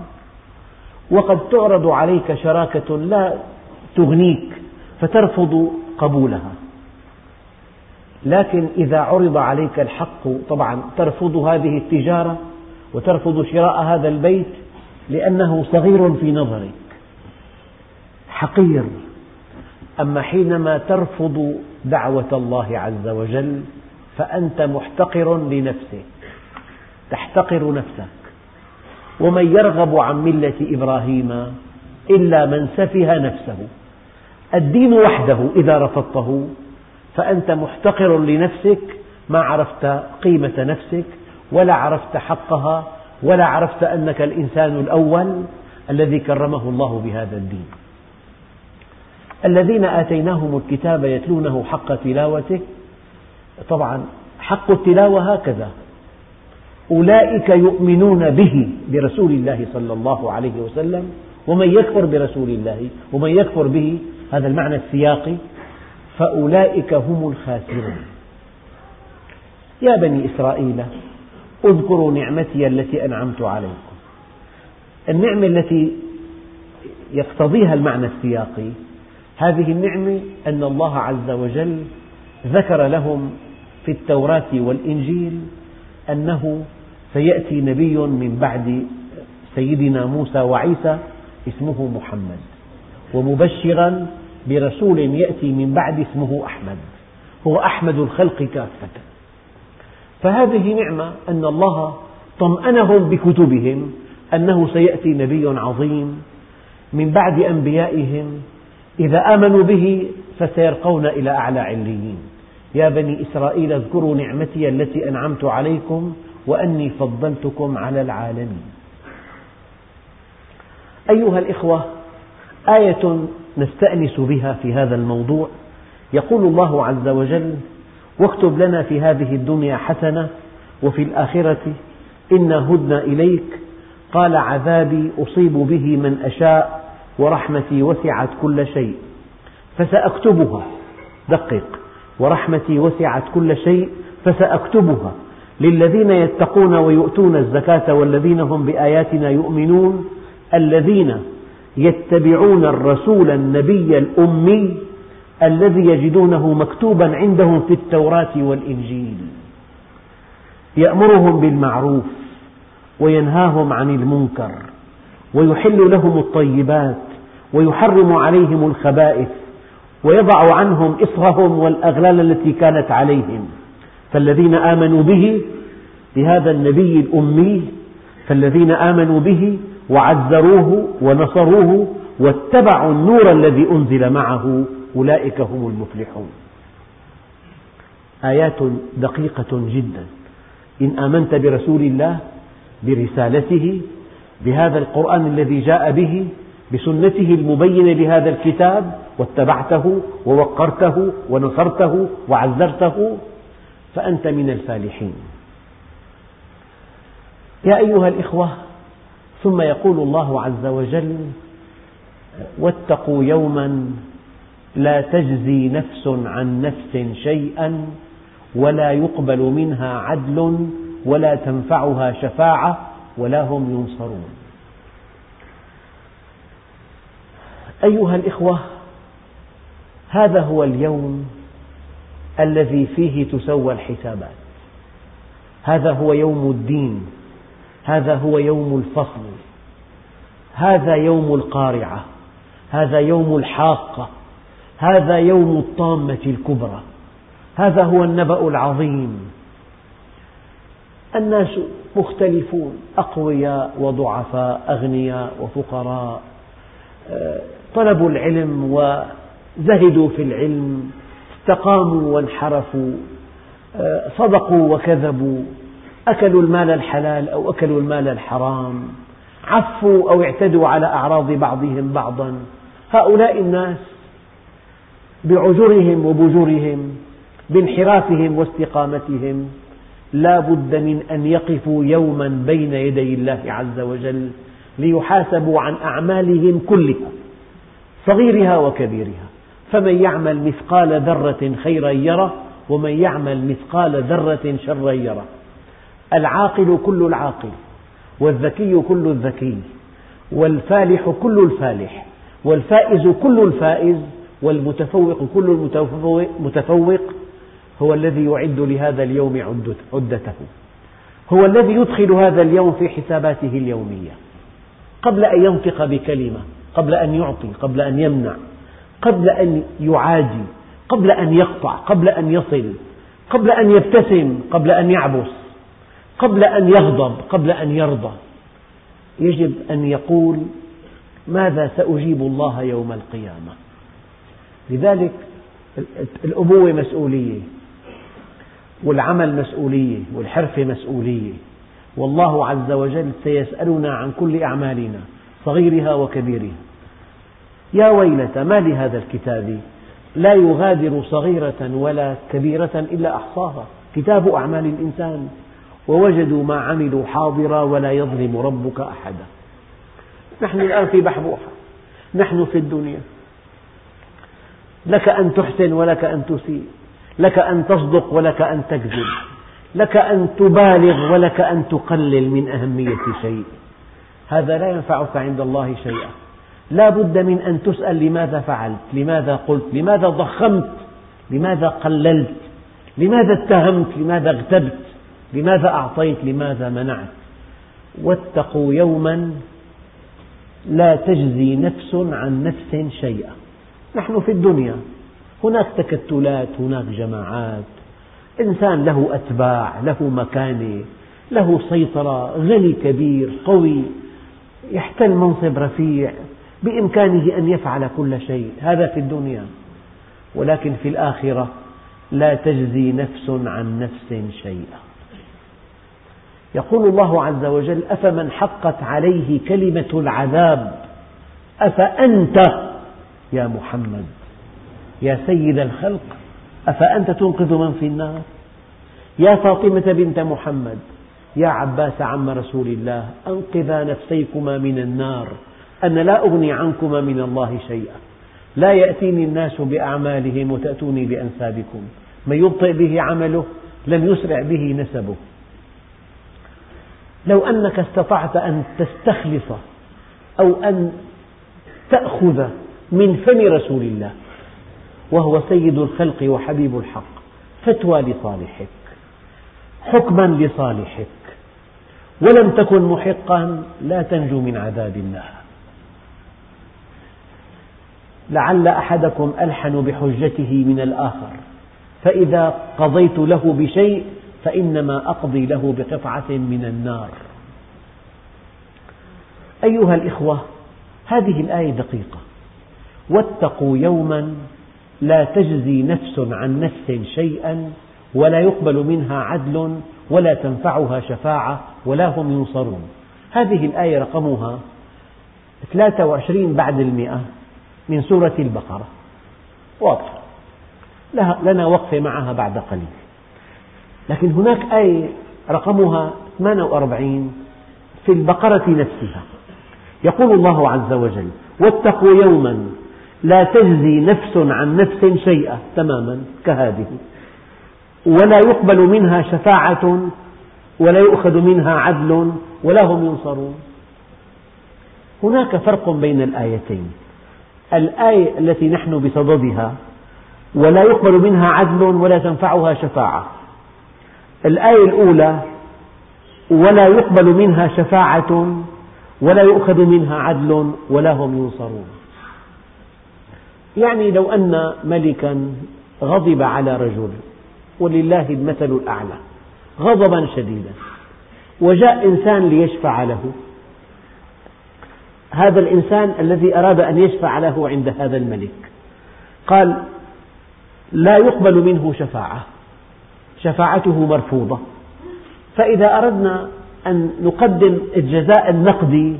وقد 1.10 1.48
تعرض 1.48 1.86
عليك 1.86 2.34
شراكة 2.34 2.98
لا 2.98 3.34
تغنيك 3.96 4.52
فترفض 5.00 5.72
قبولها. 5.98 6.52
لكن 8.26 8.68
إذا 8.76 8.98
عرض 8.98 9.36
عليك 9.36 9.80
الحق 9.80 10.28
طبعا 10.48 10.82
ترفض 10.96 11.36
هذه 11.36 11.78
التجارة 11.78 12.38
وترفض 12.94 13.44
شراء 13.44 13.82
هذا 13.82 14.08
البيت 14.08 14.54
لأنه 15.08 15.64
صغير 15.72 16.14
في 16.14 16.32
نظرك 16.32 16.70
حقير. 18.28 18.84
أما 20.00 20.22
حينما 20.22 20.78
ترفض 20.78 21.54
دعوة 21.84 22.28
الله 22.32 22.78
عز 22.78 23.08
وجل 23.08 23.60
فأنت 24.16 24.62
محتقر 24.62 25.36
لنفسك 25.36 26.04
تحتقر 27.10 27.72
نفسك. 27.72 28.19
ومن 29.20 29.56
يرغب 29.56 29.96
عن 29.96 30.24
ملة 30.24 30.54
إبراهيم 30.60 31.54
إلا 32.10 32.46
من 32.46 32.68
سفه 32.76 33.18
نفسه. 33.18 33.56
الدين 34.54 34.92
وحده 34.92 35.38
إذا 35.56 35.78
رفضته 35.78 36.48
فأنت 37.16 37.50
محتقر 37.50 38.18
لنفسك 38.18 38.80
ما 39.28 39.38
عرفت 39.38 39.86
قيمة 40.22 40.52
نفسك 40.58 41.04
ولا 41.52 41.74
عرفت 41.74 42.16
حقها 42.16 42.84
ولا 43.22 43.46
عرفت 43.46 43.82
أنك 43.82 44.22
الإنسان 44.22 44.80
الأول 44.80 45.42
الذي 45.90 46.18
كرمه 46.18 46.68
الله 46.68 47.02
بهذا 47.04 47.36
الدين. 47.36 47.66
الذين 49.44 49.84
آتيناهم 49.84 50.56
الكتاب 50.56 51.04
يتلونه 51.04 51.64
حق 51.64 51.94
تلاوته 51.94 52.60
طبعا 53.68 54.04
حق 54.40 54.70
التلاوة 54.70 55.32
هكذا 55.32 55.68
أولئك 56.90 57.48
يؤمنون 57.48 58.30
به 58.30 58.68
برسول 58.88 59.30
الله 59.30 59.66
صلى 59.72 59.92
الله 59.92 60.32
عليه 60.32 60.60
وسلم 60.60 61.10
ومن 61.46 61.68
يكفر 61.68 62.04
برسول 62.06 62.50
الله 62.50 62.88
ومن 63.12 63.30
يكفر 63.30 63.66
به 63.66 63.98
هذا 64.32 64.46
المعنى 64.46 64.76
السياقي 64.76 65.34
فأولئك 66.18 66.94
هم 66.94 67.28
الخاسرون. 67.28 67.96
يا 69.82 69.96
بني 69.96 70.26
إسرائيل 70.26 70.84
اذكروا 71.64 72.12
نعمتي 72.12 72.66
التي 72.66 73.04
أنعمت 73.04 73.42
عليكم. 73.42 73.90
النعمة 75.08 75.46
التي 75.46 75.92
يقتضيها 77.12 77.74
المعنى 77.74 78.06
السياقي 78.06 78.70
هذه 79.36 79.72
النعمة 79.72 80.20
أن 80.46 80.64
الله 80.64 80.96
عز 80.98 81.30
وجل 81.30 81.84
ذكر 82.46 82.86
لهم 82.86 83.30
في 83.86 83.92
التوراة 83.92 84.52
والإنجيل 84.54 85.40
أنه 86.10 86.64
سيأتي 87.14 87.60
نبي 87.60 87.96
من 87.96 88.38
بعد 88.40 88.86
سيدنا 89.54 90.06
موسى 90.06 90.40
وعيسى 90.40 90.98
اسمه 91.48 91.90
محمد. 91.94 92.38
ومبشرا 93.14 94.06
برسول 94.48 94.98
يأتي 94.98 95.52
من 95.52 95.74
بعد 95.74 96.00
اسمه 96.00 96.42
أحمد. 96.46 96.76
هو 97.46 97.56
أحمد 97.56 97.98
الخلق 97.98 98.42
كافة. 98.42 98.94
فهذه 100.22 100.74
نعمة 100.74 101.12
أن 101.28 101.44
الله 101.44 101.96
طمأنهم 102.38 103.08
بكتبهم 103.08 103.92
أنه 104.34 104.68
سيأتي 104.72 105.08
نبي 105.08 105.48
عظيم 105.48 106.22
من 106.92 107.10
بعد 107.10 107.40
أنبيائهم. 107.42 108.42
إذا 109.00 109.34
آمنوا 109.34 109.62
به 109.62 110.06
فسيرقون 110.38 111.06
إلى 111.06 111.30
أعلى 111.30 111.60
عليين. 111.60 112.18
يا 112.74 112.88
بني 112.88 113.22
إسرائيل 113.22 113.72
اذكروا 113.72 114.16
نعمتي 114.16 114.68
التي 114.68 115.08
أنعمت 115.08 115.44
عليكم 115.44 116.12
وأني 116.50 116.90
فضلتكم 116.90 117.78
على 117.78 118.00
العالمين. 118.00 118.62
أيها 121.10 121.38
الإخوة 121.38 121.84
آية 122.68 123.18
نستأنس 123.58 124.20
بها 124.20 124.52
في 124.62 124.74
هذا 124.74 124.94
الموضوع. 124.94 125.48
يقول 126.12 126.44
الله 126.44 126.86
عز 126.86 127.08
وجل 127.08 127.54
واكتب 128.18 128.58
لنا 128.58 128.82
في 128.82 129.00
هذه 129.00 129.34
الدنيا 129.34 129.76
حسنة 129.76 130.28
وفي 130.82 131.02
الآخرة 131.02 131.74
إنا 132.32 132.74
هدنا 132.74 132.98
إليك. 132.98 133.58
قال 134.12 134.36
عذابي 134.36 135.10
أصيب 135.18 135.52
به 135.52 135.96
من 135.96 136.18
أشاء 136.24 136.94
ورحمتي 137.18 137.82
وسعت 137.82 138.28
كل 138.42 138.66
شيء. 138.66 138.96
فسأكتبها 139.78 140.62
دقق. 141.28 141.78
ورحمتي 142.18 142.78
وسعت 142.78 143.22
كل 143.34 143.56
شيء 143.56 143.88
فسأكتبها. 144.24 145.12
للذين 145.60 146.10
يتقون 146.10 146.74
ويؤتون 146.74 147.36
الزكاة 147.36 147.94
والذين 147.94 148.40
هم 148.40 148.66
بآياتنا 148.66 149.30
يؤمنون 149.30 150.04
الذين 150.54 151.16
يتبعون 151.76 152.64
الرسول 152.64 153.30
النبي 153.30 153.98
الأمي 153.98 154.76
الذي 155.42 155.80
يجدونه 155.80 156.52
مكتوبا 156.52 157.16
عندهم 157.16 157.60
في 157.60 157.74
التوراة 157.74 158.32
والإنجيل. 158.36 159.16
يأمرهم 160.76 161.40
بالمعروف 161.40 162.04
وينهاهم 163.00 163.72
عن 163.72 163.90
المنكر 163.90 164.50
ويحل 165.34 165.90
لهم 165.90 166.18
الطيبات 166.18 166.96
ويحرم 167.52 168.12
عليهم 168.12 168.64
الخبائث 168.64 169.28
ويضع 170.04 170.54
عنهم 170.54 170.96
إصرهم 171.02 171.58
والأغلال 171.58 172.20
التي 172.20 172.52
كانت 172.52 172.90
عليهم. 172.90 173.59
فالذين 174.12 174.54
آمنوا 174.54 175.02
به 175.02 175.40
بهذا 176.16 176.50
النبي 176.50 177.00
الأمي 177.00 177.62
فالذين 178.26 178.70
آمنوا 178.70 179.20
به 179.20 179.58
وعزروه 179.90 180.88
ونصروه 181.02 181.88
واتبعوا 182.18 182.92
النور 182.92 183.32
الذي 183.32 183.66
أنزل 183.70 184.10
معه 184.10 184.64
أولئك 184.96 185.40
هم 185.40 185.68
المفلحون. 185.68 186.30
آيات 188.24 188.58
دقيقة 188.96 189.52
جدا. 189.52 190.06
إن 190.82 190.98
آمنت 190.98 191.34
برسول 191.34 191.82
الله 191.82 192.18
برسالته 192.82 193.80
بهذا 194.44 194.78
القرآن 194.78 195.26
الذي 195.26 195.60
جاء 195.60 195.90
به 195.90 196.26
بسنته 196.72 197.34
المبينة 197.34 197.92
لهذا 197.92 198.30
الكتاب 198.30 198.98
واتبعته 199.18 200.00
ووقرته 200.26 201.12
ونصرته 201.30 202.08
وعزرته 202.28 203.16
فأنت 203.94 204.26
من 204.26 204.50
الفالحين. 204.50 205.14
يا 207.64 207.76
أيها 207.76 208.08
الإخوة 208.08 208.50
ثم 209.42 209.60
يقول 209.60 209.98
الله 209.98 210.42
عز 210.42 210.66
وجل 210.66 211.16
واتقوا 212.58 213.24
يوما 213.24 213.90
لا 214.76 215.00
تجزي 215.00 215.68
نفس 215.68 216.06
عن 216.06 216.62
نفس 216.62 217.16
شيئا 217.22 217.86
ولا 218.54 218.92
يقبل 218.92 219.38
منها 219.38 219.98
عدل 219.98 220.68
ولا 221.04 221.34
تنفعها 221.34 222.12
شفاعة 222.12 222.90
ولا 223.18 223.42
هم 223.42 223.70
ينصرون. 223.70 224.24
أيها 227.84 228.16
الإخوة 228.16 228.58
هذا 230.08 230.40
هو 230.40 230.64
اليوم 230.64 231.39
الذي 232.42 232.86
فيه 232.96 233.24
تسوى 233.24 233.74
الحسابات. 233.74 234.40
هذا 235.62 235.92
هو 235.92 236.12
يوم 236.12 236.50
الدين. 236.50 237.06
هذا 237.84 238.14
هو 238.14 238.38
يوم 238.38 238.78
الفصل. 238.78 239.24
هذا 240.54 240.94
يوم 240.94 241.34
القارعة. 241.34 242.04
هذا 242.70 242.98
يوم 242.98 243.36
الحاقة. 243.36 244.08
هذا 244.78 245.18
يوم 245.18 245.58
الطامة 245.58 246.18
الكبرى. 246.26 246.82
هذا 247.56 247.82
هو 247.82 248.04
النبأ 248.04 248.48
العظيم. 248.48 249.30
الناس 251.16 251.48
مختلفون 251.96 252.78
أقوياء 252.98 253.74
وضعفاء 253.78 254.64
أغنياء 254.68 255.32
وفقراء. 255.40 256.22
آه، 257.10 257.40
طلبوا 257.74 258.10
العلم 258.10 258.72
وزهدوا 258.72 260.08
في 260.08 260.22
العلم. 260.22 260.90
استقاموا 261.40 262.14
وانحرفوا 262.14 262.92
آه، 263.76 264.10
صدقوا 264.18 264.74
وكذبوا 264.74 265.42
أكلوا 266.08 266.42
المال 266.42 266.70
الحلال 266.70 267.28
أو 267.28 267.50
أكلوا 267.50 267.80
المال 267.80 268.08
الحرام 268.08 268.82
عفوا 269.44 270.10
أو 270.10 270.22
اعتدوا 270.22 270.68
على 270.68 270.86
أعراض 270.86 271.32
بعضهم 271.32 271.92
بعضا. 271.92 272.34
هؤلاء 272.90 273.40
الناس 273.40 273.76
بعجرهم 275.24 276.06
وبجورهم 276.06 276.96
بانحرافهم 277.50 278.38
واستقامتهم 278.38 279.48
لا 280.12 280.40
بد 280.40 280.74
من 280.74 281.02
أن 281.10 281.26
يقفوا 281.26 281.84
يوما 281.84 282.28
بين 282.46 282.72
يدي 282.74 283.14
الله 283.14 283.40
عز 283.46 283.80
وجل 283.80 284.30
ليحاسبوا 284.78 285.60
عن 285.60 285.74
أعمالهم 285.84 286.60
كلها 286.66 287.10
صغيرها 288.06 288.58
وكبيرها. 288.58 289.29
فمن 289.72 290.02
يعمل 290.02 290.42
مثقال 290.42 291.00
ذرة 291.00 291.52
خيرا 291.62 291.90
يره 291.90 292.34
ومن 292.68 292.90
يعمل 292.90 293.48
مثقال 293.48 294.02
ذرة 294.02 294.56
شرا 294.66 294.92
يره. 294.92 295.24
العاقل 296.12 296.78
كل 296.84 297.06
العاقل 297.06 297.48
والذكي 298.20 298.80
كل 298.88 299.06
الذكي 299.06 299.58
والفالح 300.32 301.10
كل 301.22 301.38
الفالح 301.38 302.06
والفائز 302.44 303.08
كل 303.22 303.40
الفائز 303.42 303.96
والمتفوق 304.42 305.18
كل 305.34 305.68
المتفوق 306.40 307.00
هو 307.82 307.94
الذي 307.94 308.24
يعد 308.24 308.60
لهذا 308.60 309.02
اليوم 309.02 309.42
عدته. 309.92 310.32
هو 311.30 311.44
الذي 311.46 311.72
يدخل 311.72 312.12
هذا 312.12 312.42
اليوم 312.42 312.72
في 312.72 312.88
حساباته 312.88 313.48
اليومية. 313.48 314.10
قبل 315.02 315.24
أن 315.24 315.44
ينطق 315.44 315.84
بكلمة 315.84 316.40
قبل 316.74 316.94
أن 316.94 317.14
يعطي 317.14 317.48
قبل 317.60 317.80
أن 317.80 317.98
يمنع 318.00 318.34
قبل 319.02 319.30
أن 319.30 319.62
يعادي 319.80 320.44
قبل 320.88 321.10
أن 321.10 321.32
يقطع 321.32 321.72
قبل 321.72 322.08
أن 322.08 322.32
يصل 322.32 322.74
قبل 323.30 323.50
أن 323.50 323.70
يبتسم 323.70 324.40
قبل 324.50 324.70
أن 324.70 324.90
يعبس 324.90 325.30
قبل 326.18 326.44
أن 326.44 326.68
يغضب 326.68 327.14
قبل 327.28 327.50
أن 327.50 327.76
يرضى. 327.76 328.12
يجب 329.18 329.52
أن 329.70 329.86
يقول 329.86 330.38
ماذا 331.28 331.70
سأجيب 331.76 332.20
الله 332.20 332.62
يوم 332.62 332.92
القيامة؟ 332.92 333.52
لذلك 334.70 335.12
الأبوة 336.24 336.72
مسؤولية 336.72 337.40
والعمل 338.84 339.36
مسؤولية 339.36 339.98
والحرفة 340.14 340.64
مسؤولية. 340.64 341.32
والله 341.96 342.46
عز 342.46 342.72
وجل 342.72 343.10
سيسألنا 343.24 343.94
عن 343.94 344.12
كل 344.20 344.42
أعمالنا 344.42 345.00
صغيرها 345.44 345.94
وكبيرها. 345.94 346.60
يا 347.72 347.88
ويلتى 347.88 348.44
ما 348.44 348.60
لهذا 348.60 348.98
الكتاب؟ 348.98 349.60
لا 350.16 350.34
يغادر 350.34 351.02
صغيرة 351.02 351.70
ولا 351.74 352.14
كبيرة 352.32 352.70
إلا 352.74 353.16
أحصاها. 353.16 353.66
كتاب 353.96 354.28
أعمال 354.28 354.66
الإنسان. 354.66 355.28
ووجدوا 355.88 356.44
ما 356.44 356.60
عملوا 356.60 357.06
حاضرا 357.06 357.62
ولا 357.62 357.92
يظلم 357.92 358.36
ربك 358.36 358.80
أحدا. 358.80 359.24
نحن 360.42 360.60
الآن 360.60 360.86
في 360.86 361.00
بحبوحة. 361.00 361.50
نحن 362.14 362.44
في 362.44 362.58
الدنيا. 362.58 363.00
لك 364.86 365.08
أن 365.08 365.34
تحسن 365.34 365.72
ولك 365.72 366.04
أن 366.04 366.22
تسيء. 366.26 366.64
لك 367.18 367.38
أن 367.38 367.66
تصدق 367.68 368.12
ولك 368.12 368.42
أن 368.42 368.62
تكذب. 368.70 369.06
لك 369.74 369.96
أن 369.96 370.28
تبالغ 370.38 371.12
ولك 371.12 371.40
أن 371.40 371.64
تقلل 371.70 372.30
من 372.30 372.48
أهمية 372.48 373.20
شيء. 373.22 373.44
هذا 374.28 374.58
لا 374.58 374.70
ينفعك 374.70 375.16
عند 375.16 375.40
الله 375.40 375.74
شيئا. 375.82 376.08
لا 376.70 376.90
بد 376.90 377.18
من 377.18 377.38
أن 377.38 377.62
تسأل 377.62 378.04
لماذا 378.04 378.40
فعلت؟ 378.40 378.78
لماذا 378.92 379.36
قلت؟ 379.36 379.64
لماذا 379.72 380.08
ضخمت؟ 380.08 380.70
لماذا 381.30 381.68
قللت؟ 381.68 382.34
لماذا 382.98 383.32
اتهمت؟ 383.32 383.86
لماذا 383.96 384.30
اغتبت؟ 384.30 384.78
لماذا 385.32 385.68
أعطيت؟ 385.68 386.16
لماذا 386.24 386.68
منعت؟ 386.68 387.08
واتقوا 388.02 388.74
يوما 388.74 389.30
لا 390.70 390.96
تجزي 390.96 391.56
نفس 391.56 391.94
عن 391.94 392.44
نفس 392.44 392.92
شيئا. 393.00 393.32
نحن 393.96 394.20
في 394.20 394.32
الدنيا 394.32 394.74
هناك 395.44 395.66
تكتلات 395.76 396.48
هناك 396.58 396.84
جماعات. 396.84 397.64
إنسان 398.40 398.84
له 398.84 399.08
أتباع 399.12 399.80
له 399.84 400.02
مكانة 400.02 400.84
له 401.30 401.60
سيطرة 401.68 402.36
غني 402.36 402.72
كبير 402.72 403.30
قوي 403.44 403.82
يحتل 404.72 405.10
منصب 405.10 405.58
رفيع. 405.58 406.12
بإمكانه 406.62 407.38
أن 407.38 407.48
يفعل 407.48 407.88
كل 407.96 408.20
شيء. 408.20 408.52
هذا 408.60 408.86
في 408.86 409.00
الدنيا. 409.00 409.44
ولكن 410.34 410.74
في 410.82 410.88
الآخرة 410.88 411.48
لا 412.12 412.34
تجزي 412.34 412.92
نفس 412.92 413.30
عن 413.30 413.80
نفس 413.80 414.32
شيئا. 414.42 414.78
يقول 416.54 416.88
الله 416.88 417.24
عز 417.24 417.44
وجل 417.44 417.82
أفمن 417.90 418.30
حقت 418.30 418.82
عليه 418.82 419.40
كلمة 419.48 419.90
العذاب؟ 419.94 420.84
أفأنت 421.60 422.36
يا 423.32 423.46
محمد؟ 423.46 424.04
يا 425.02 425.18
سيد 425.26 425.58
الخلق 425.58 426.16
أفأنت 426.68 427.10
تنقذ 427.10 427.54
من 427.54 427.76
في 427.80 427.86
النار؟ 427.86 428.20
يا 429.18 429.36
فاطمة 429.36 429.92
بنت 429.92 430.18
محمد 430.18 430.78
يا 431.36 431.48
عباس 431.48 432.00
عم 432.00 432.30
رسول 432.30 432.66
الله 432.66 433.08
أنقذا 433.26 433.84
نفسيكما 433.84 434.58
من 434.58 434.78
النار. 434.78 435.28
أنا 435.84 436.00
لا 436.00 436.20
أغني 436.20 436.52
عنكما 436.52 437.00
من 437.00 437.20
الله 437.20 437.58
شيئا. 437.68 437.94
لا 438.56 438.72
يأتيني 438.72 439.24
الناس 439.24 439.60
بأعمالهم 439.60 440.52
وتأتوني 440.52 441.04
بأنسابكم. 441.04 441.82
من 442.26 442.36
يبطئ 442.36 442.72
به 442.72 443.00
عمله 443.00 443.44
لم 443.86 444.12
يسرع 444.12 444.42
به 444.42 444.76
نسبه. 444.78 445.14
لو 447.26 447.46
أنك 447.46 447.78
استطعت 447.78 448.36
أن 448.36 448.64
تستخلص 448.78 449.58
أو 450.40 450.64
أن 450.64 450.92
تأخذ 451.90 452.48
من 452.92 453.16
فم 453.26 453.40
رسول 453.40 453.82
الله 453.82 454.10
وهو 455.12 455.42
سيد 455.48 455.78
الخلق 455.78 456.22
وحبيب 456.22 456.78
الحق 456.78 457.20
فتوى 457.66 458.00
لصالحك 458.02 458.68
حكما 459.82 460.26
لصالحك 460.26 461.06
ولم 462.20 462.50
تكن 462.50 462.82
محقا 462.82 463.62
لا 463.82 464.02
تنجو 464.02 464.40
من 464.40 464.56
عذاب 464.56 464.96
الله 464.96 465.24
لعل 468.30 468.68
أحدكم 468.68 469.32
ألحن 469.40 469.80
بحجته 469.80 470.64
من 470.66 470.80
الآخر. 470.80 471.30
فإذا 472.04 472.54
قضيت 472.78 473.18
له 473.18 473.54
بشيء 473.58 474.04
فإنما 474.44 475.10
أقضي 475.10 475.46
له 475.46 475.74
بقطعة 475.78 476.28
من 476.28 476.64
النار. 476.64 477.08
أيها 479.64 479.94
الإخوة 479.94 480.40
هذه 481.06 481.40
الآية 481.40 481.70
دقيقة. 481.70 482.18
واتقوا 483.10 483.78
يوما 483.78 484.34
لا 485.00 485.24
تجزي 485.24 485.82
نفس 485.82 486.18
عن 486.18 486.60
نفس 486.60 487.06
شيئا 487.14 487.72
ولا 488.14 488.40
يقبل 488.40 488.84
منها 488.84 489.16
عدل 489.16 489.80
ولا 490.10 490.34
تنفعها 490.34 491.00
شفاعة 491.00 491.60
ولا 491.86 492.08
هم 492.08 492.32
ينصرون. 492.32 492.82
هذه 493.30 493.66
الآية 493.66 493.98
رقمها 493.98 494.58
23 495.72 496.54
بعد 496.54 496.80
المئة. 496.80 497.20
من 497.90 498.02
سورة 498.02 498.32
البقرة. 498.38 498.86
واضحة 499.80 500.20
لنا 501.42 501.66
وقفة 501.66 502.00
معها 502.00 502.32
بعد 502.32 502.58
قليل. 502.70 502.94
لكن 504.08 504.32
هناك 504.32 504.72
آية 504.72 505.08
رقمها 505.50 506.12
48 506.38 507.32
في 508.06 508.12
البقرة 508.12 508.62
نفسها. 508.68 509.22
يقول 510.04 510.32
الله 510.32 510.70
عز 510.70 510.92
وجل 510.92 511.28
واتقوا 511.60 512.22
يوما 512.22 512.66
لا 513.22 513.44
تجزي 513.44 514.00
نفس 514.00 514.36
عن 514.36 514.76
نفس 514.76 515.24
شيئا 515.24 515.58
تماما 515.76 516.24
كهذه. 516.46 516.86
ولا 518.06 518.38
يقبل 518.38 518.78
منها 518.78 519.22
شفاعة 519.22 520.10
ولا 520.78 520.98
يؤخذ 520.98 521.40
منها 521.40 521.74
عدل 521.74 522.32
ولا 522.64 522.84
هم 522.84 523.06
ينصرون. 523.06 523.54
هناك 525.22 525.56
فرق 525.56 525.90
بين 525.90 526.22
الآيتين. 526.22 526.92
الآية 527.72 528.38
التي 528.38 528.68
نحن 528.68 528.98
بصددها 528.98 529.74
ولا 530.54 530.82
يقبل 530.82 531.12
منها 531.12 531.48
عدل 531.48 531.82
ولا 531.82 532.18
تنفعها 532.18 532.74
شفاعة. 532.74 533.26
الآية 534.44 534.84
الأولى 534.84 535.38
ولا 536.50 536.86
يقبل 536.86 537.24
منها 537.24 537.68
شفاعة 537.76 538.56
ولا 539.20 539.42
يؤخذ 539.42 539.84
منها 539.84 540.16
عدل 540.16 540.72
ولا 540.90 541.12
هم 541.12 541.38
ينصرون. 541.38 541.86
يعني 543.76 544.10
لو 544.10 544.32
أن 544.32 544.72
ملكا 544.84 545.52
غضب 546.02 546.42
على 546.42 546.76
رجل 546.76 547.10
ولله 547.80 548.30
المثل 548.30 548.64
الأعلى 548.64 549.14
غضبا 549.80 550.26
شديدا 550.36 550.70
وجاء 551.60 552.04
إنسان 552.04 552.48
ليشفع 552.48 553.02
له 553.02 553.18
هذا 555.30 555.60
الإنسان 555.60 556.14
الذي 556.18 556.56
أراد 556.56 556.80
أن 556.80 556.98
يشفع 556.98 557.38
له 557.38 557.68
عند 557.68 557.88
هذا 557.88 558.16
الملك. 558.16 558.70
قال 559.46 559.82
لا 560.92 561.16
يقبل 561.16 561.54
منه 561.54 561.92
شفاعة. 561.98 562.46
شفاعته 563.42 564.06
مرفوضة. 564.06 564.58
فإذا 565.56 565.98
أردنا 565.98 566.48
أن 566.86 567.10
نقدم 567.22 567.78
الجزاء 567.96 568.50
النقدي 568.50 569.16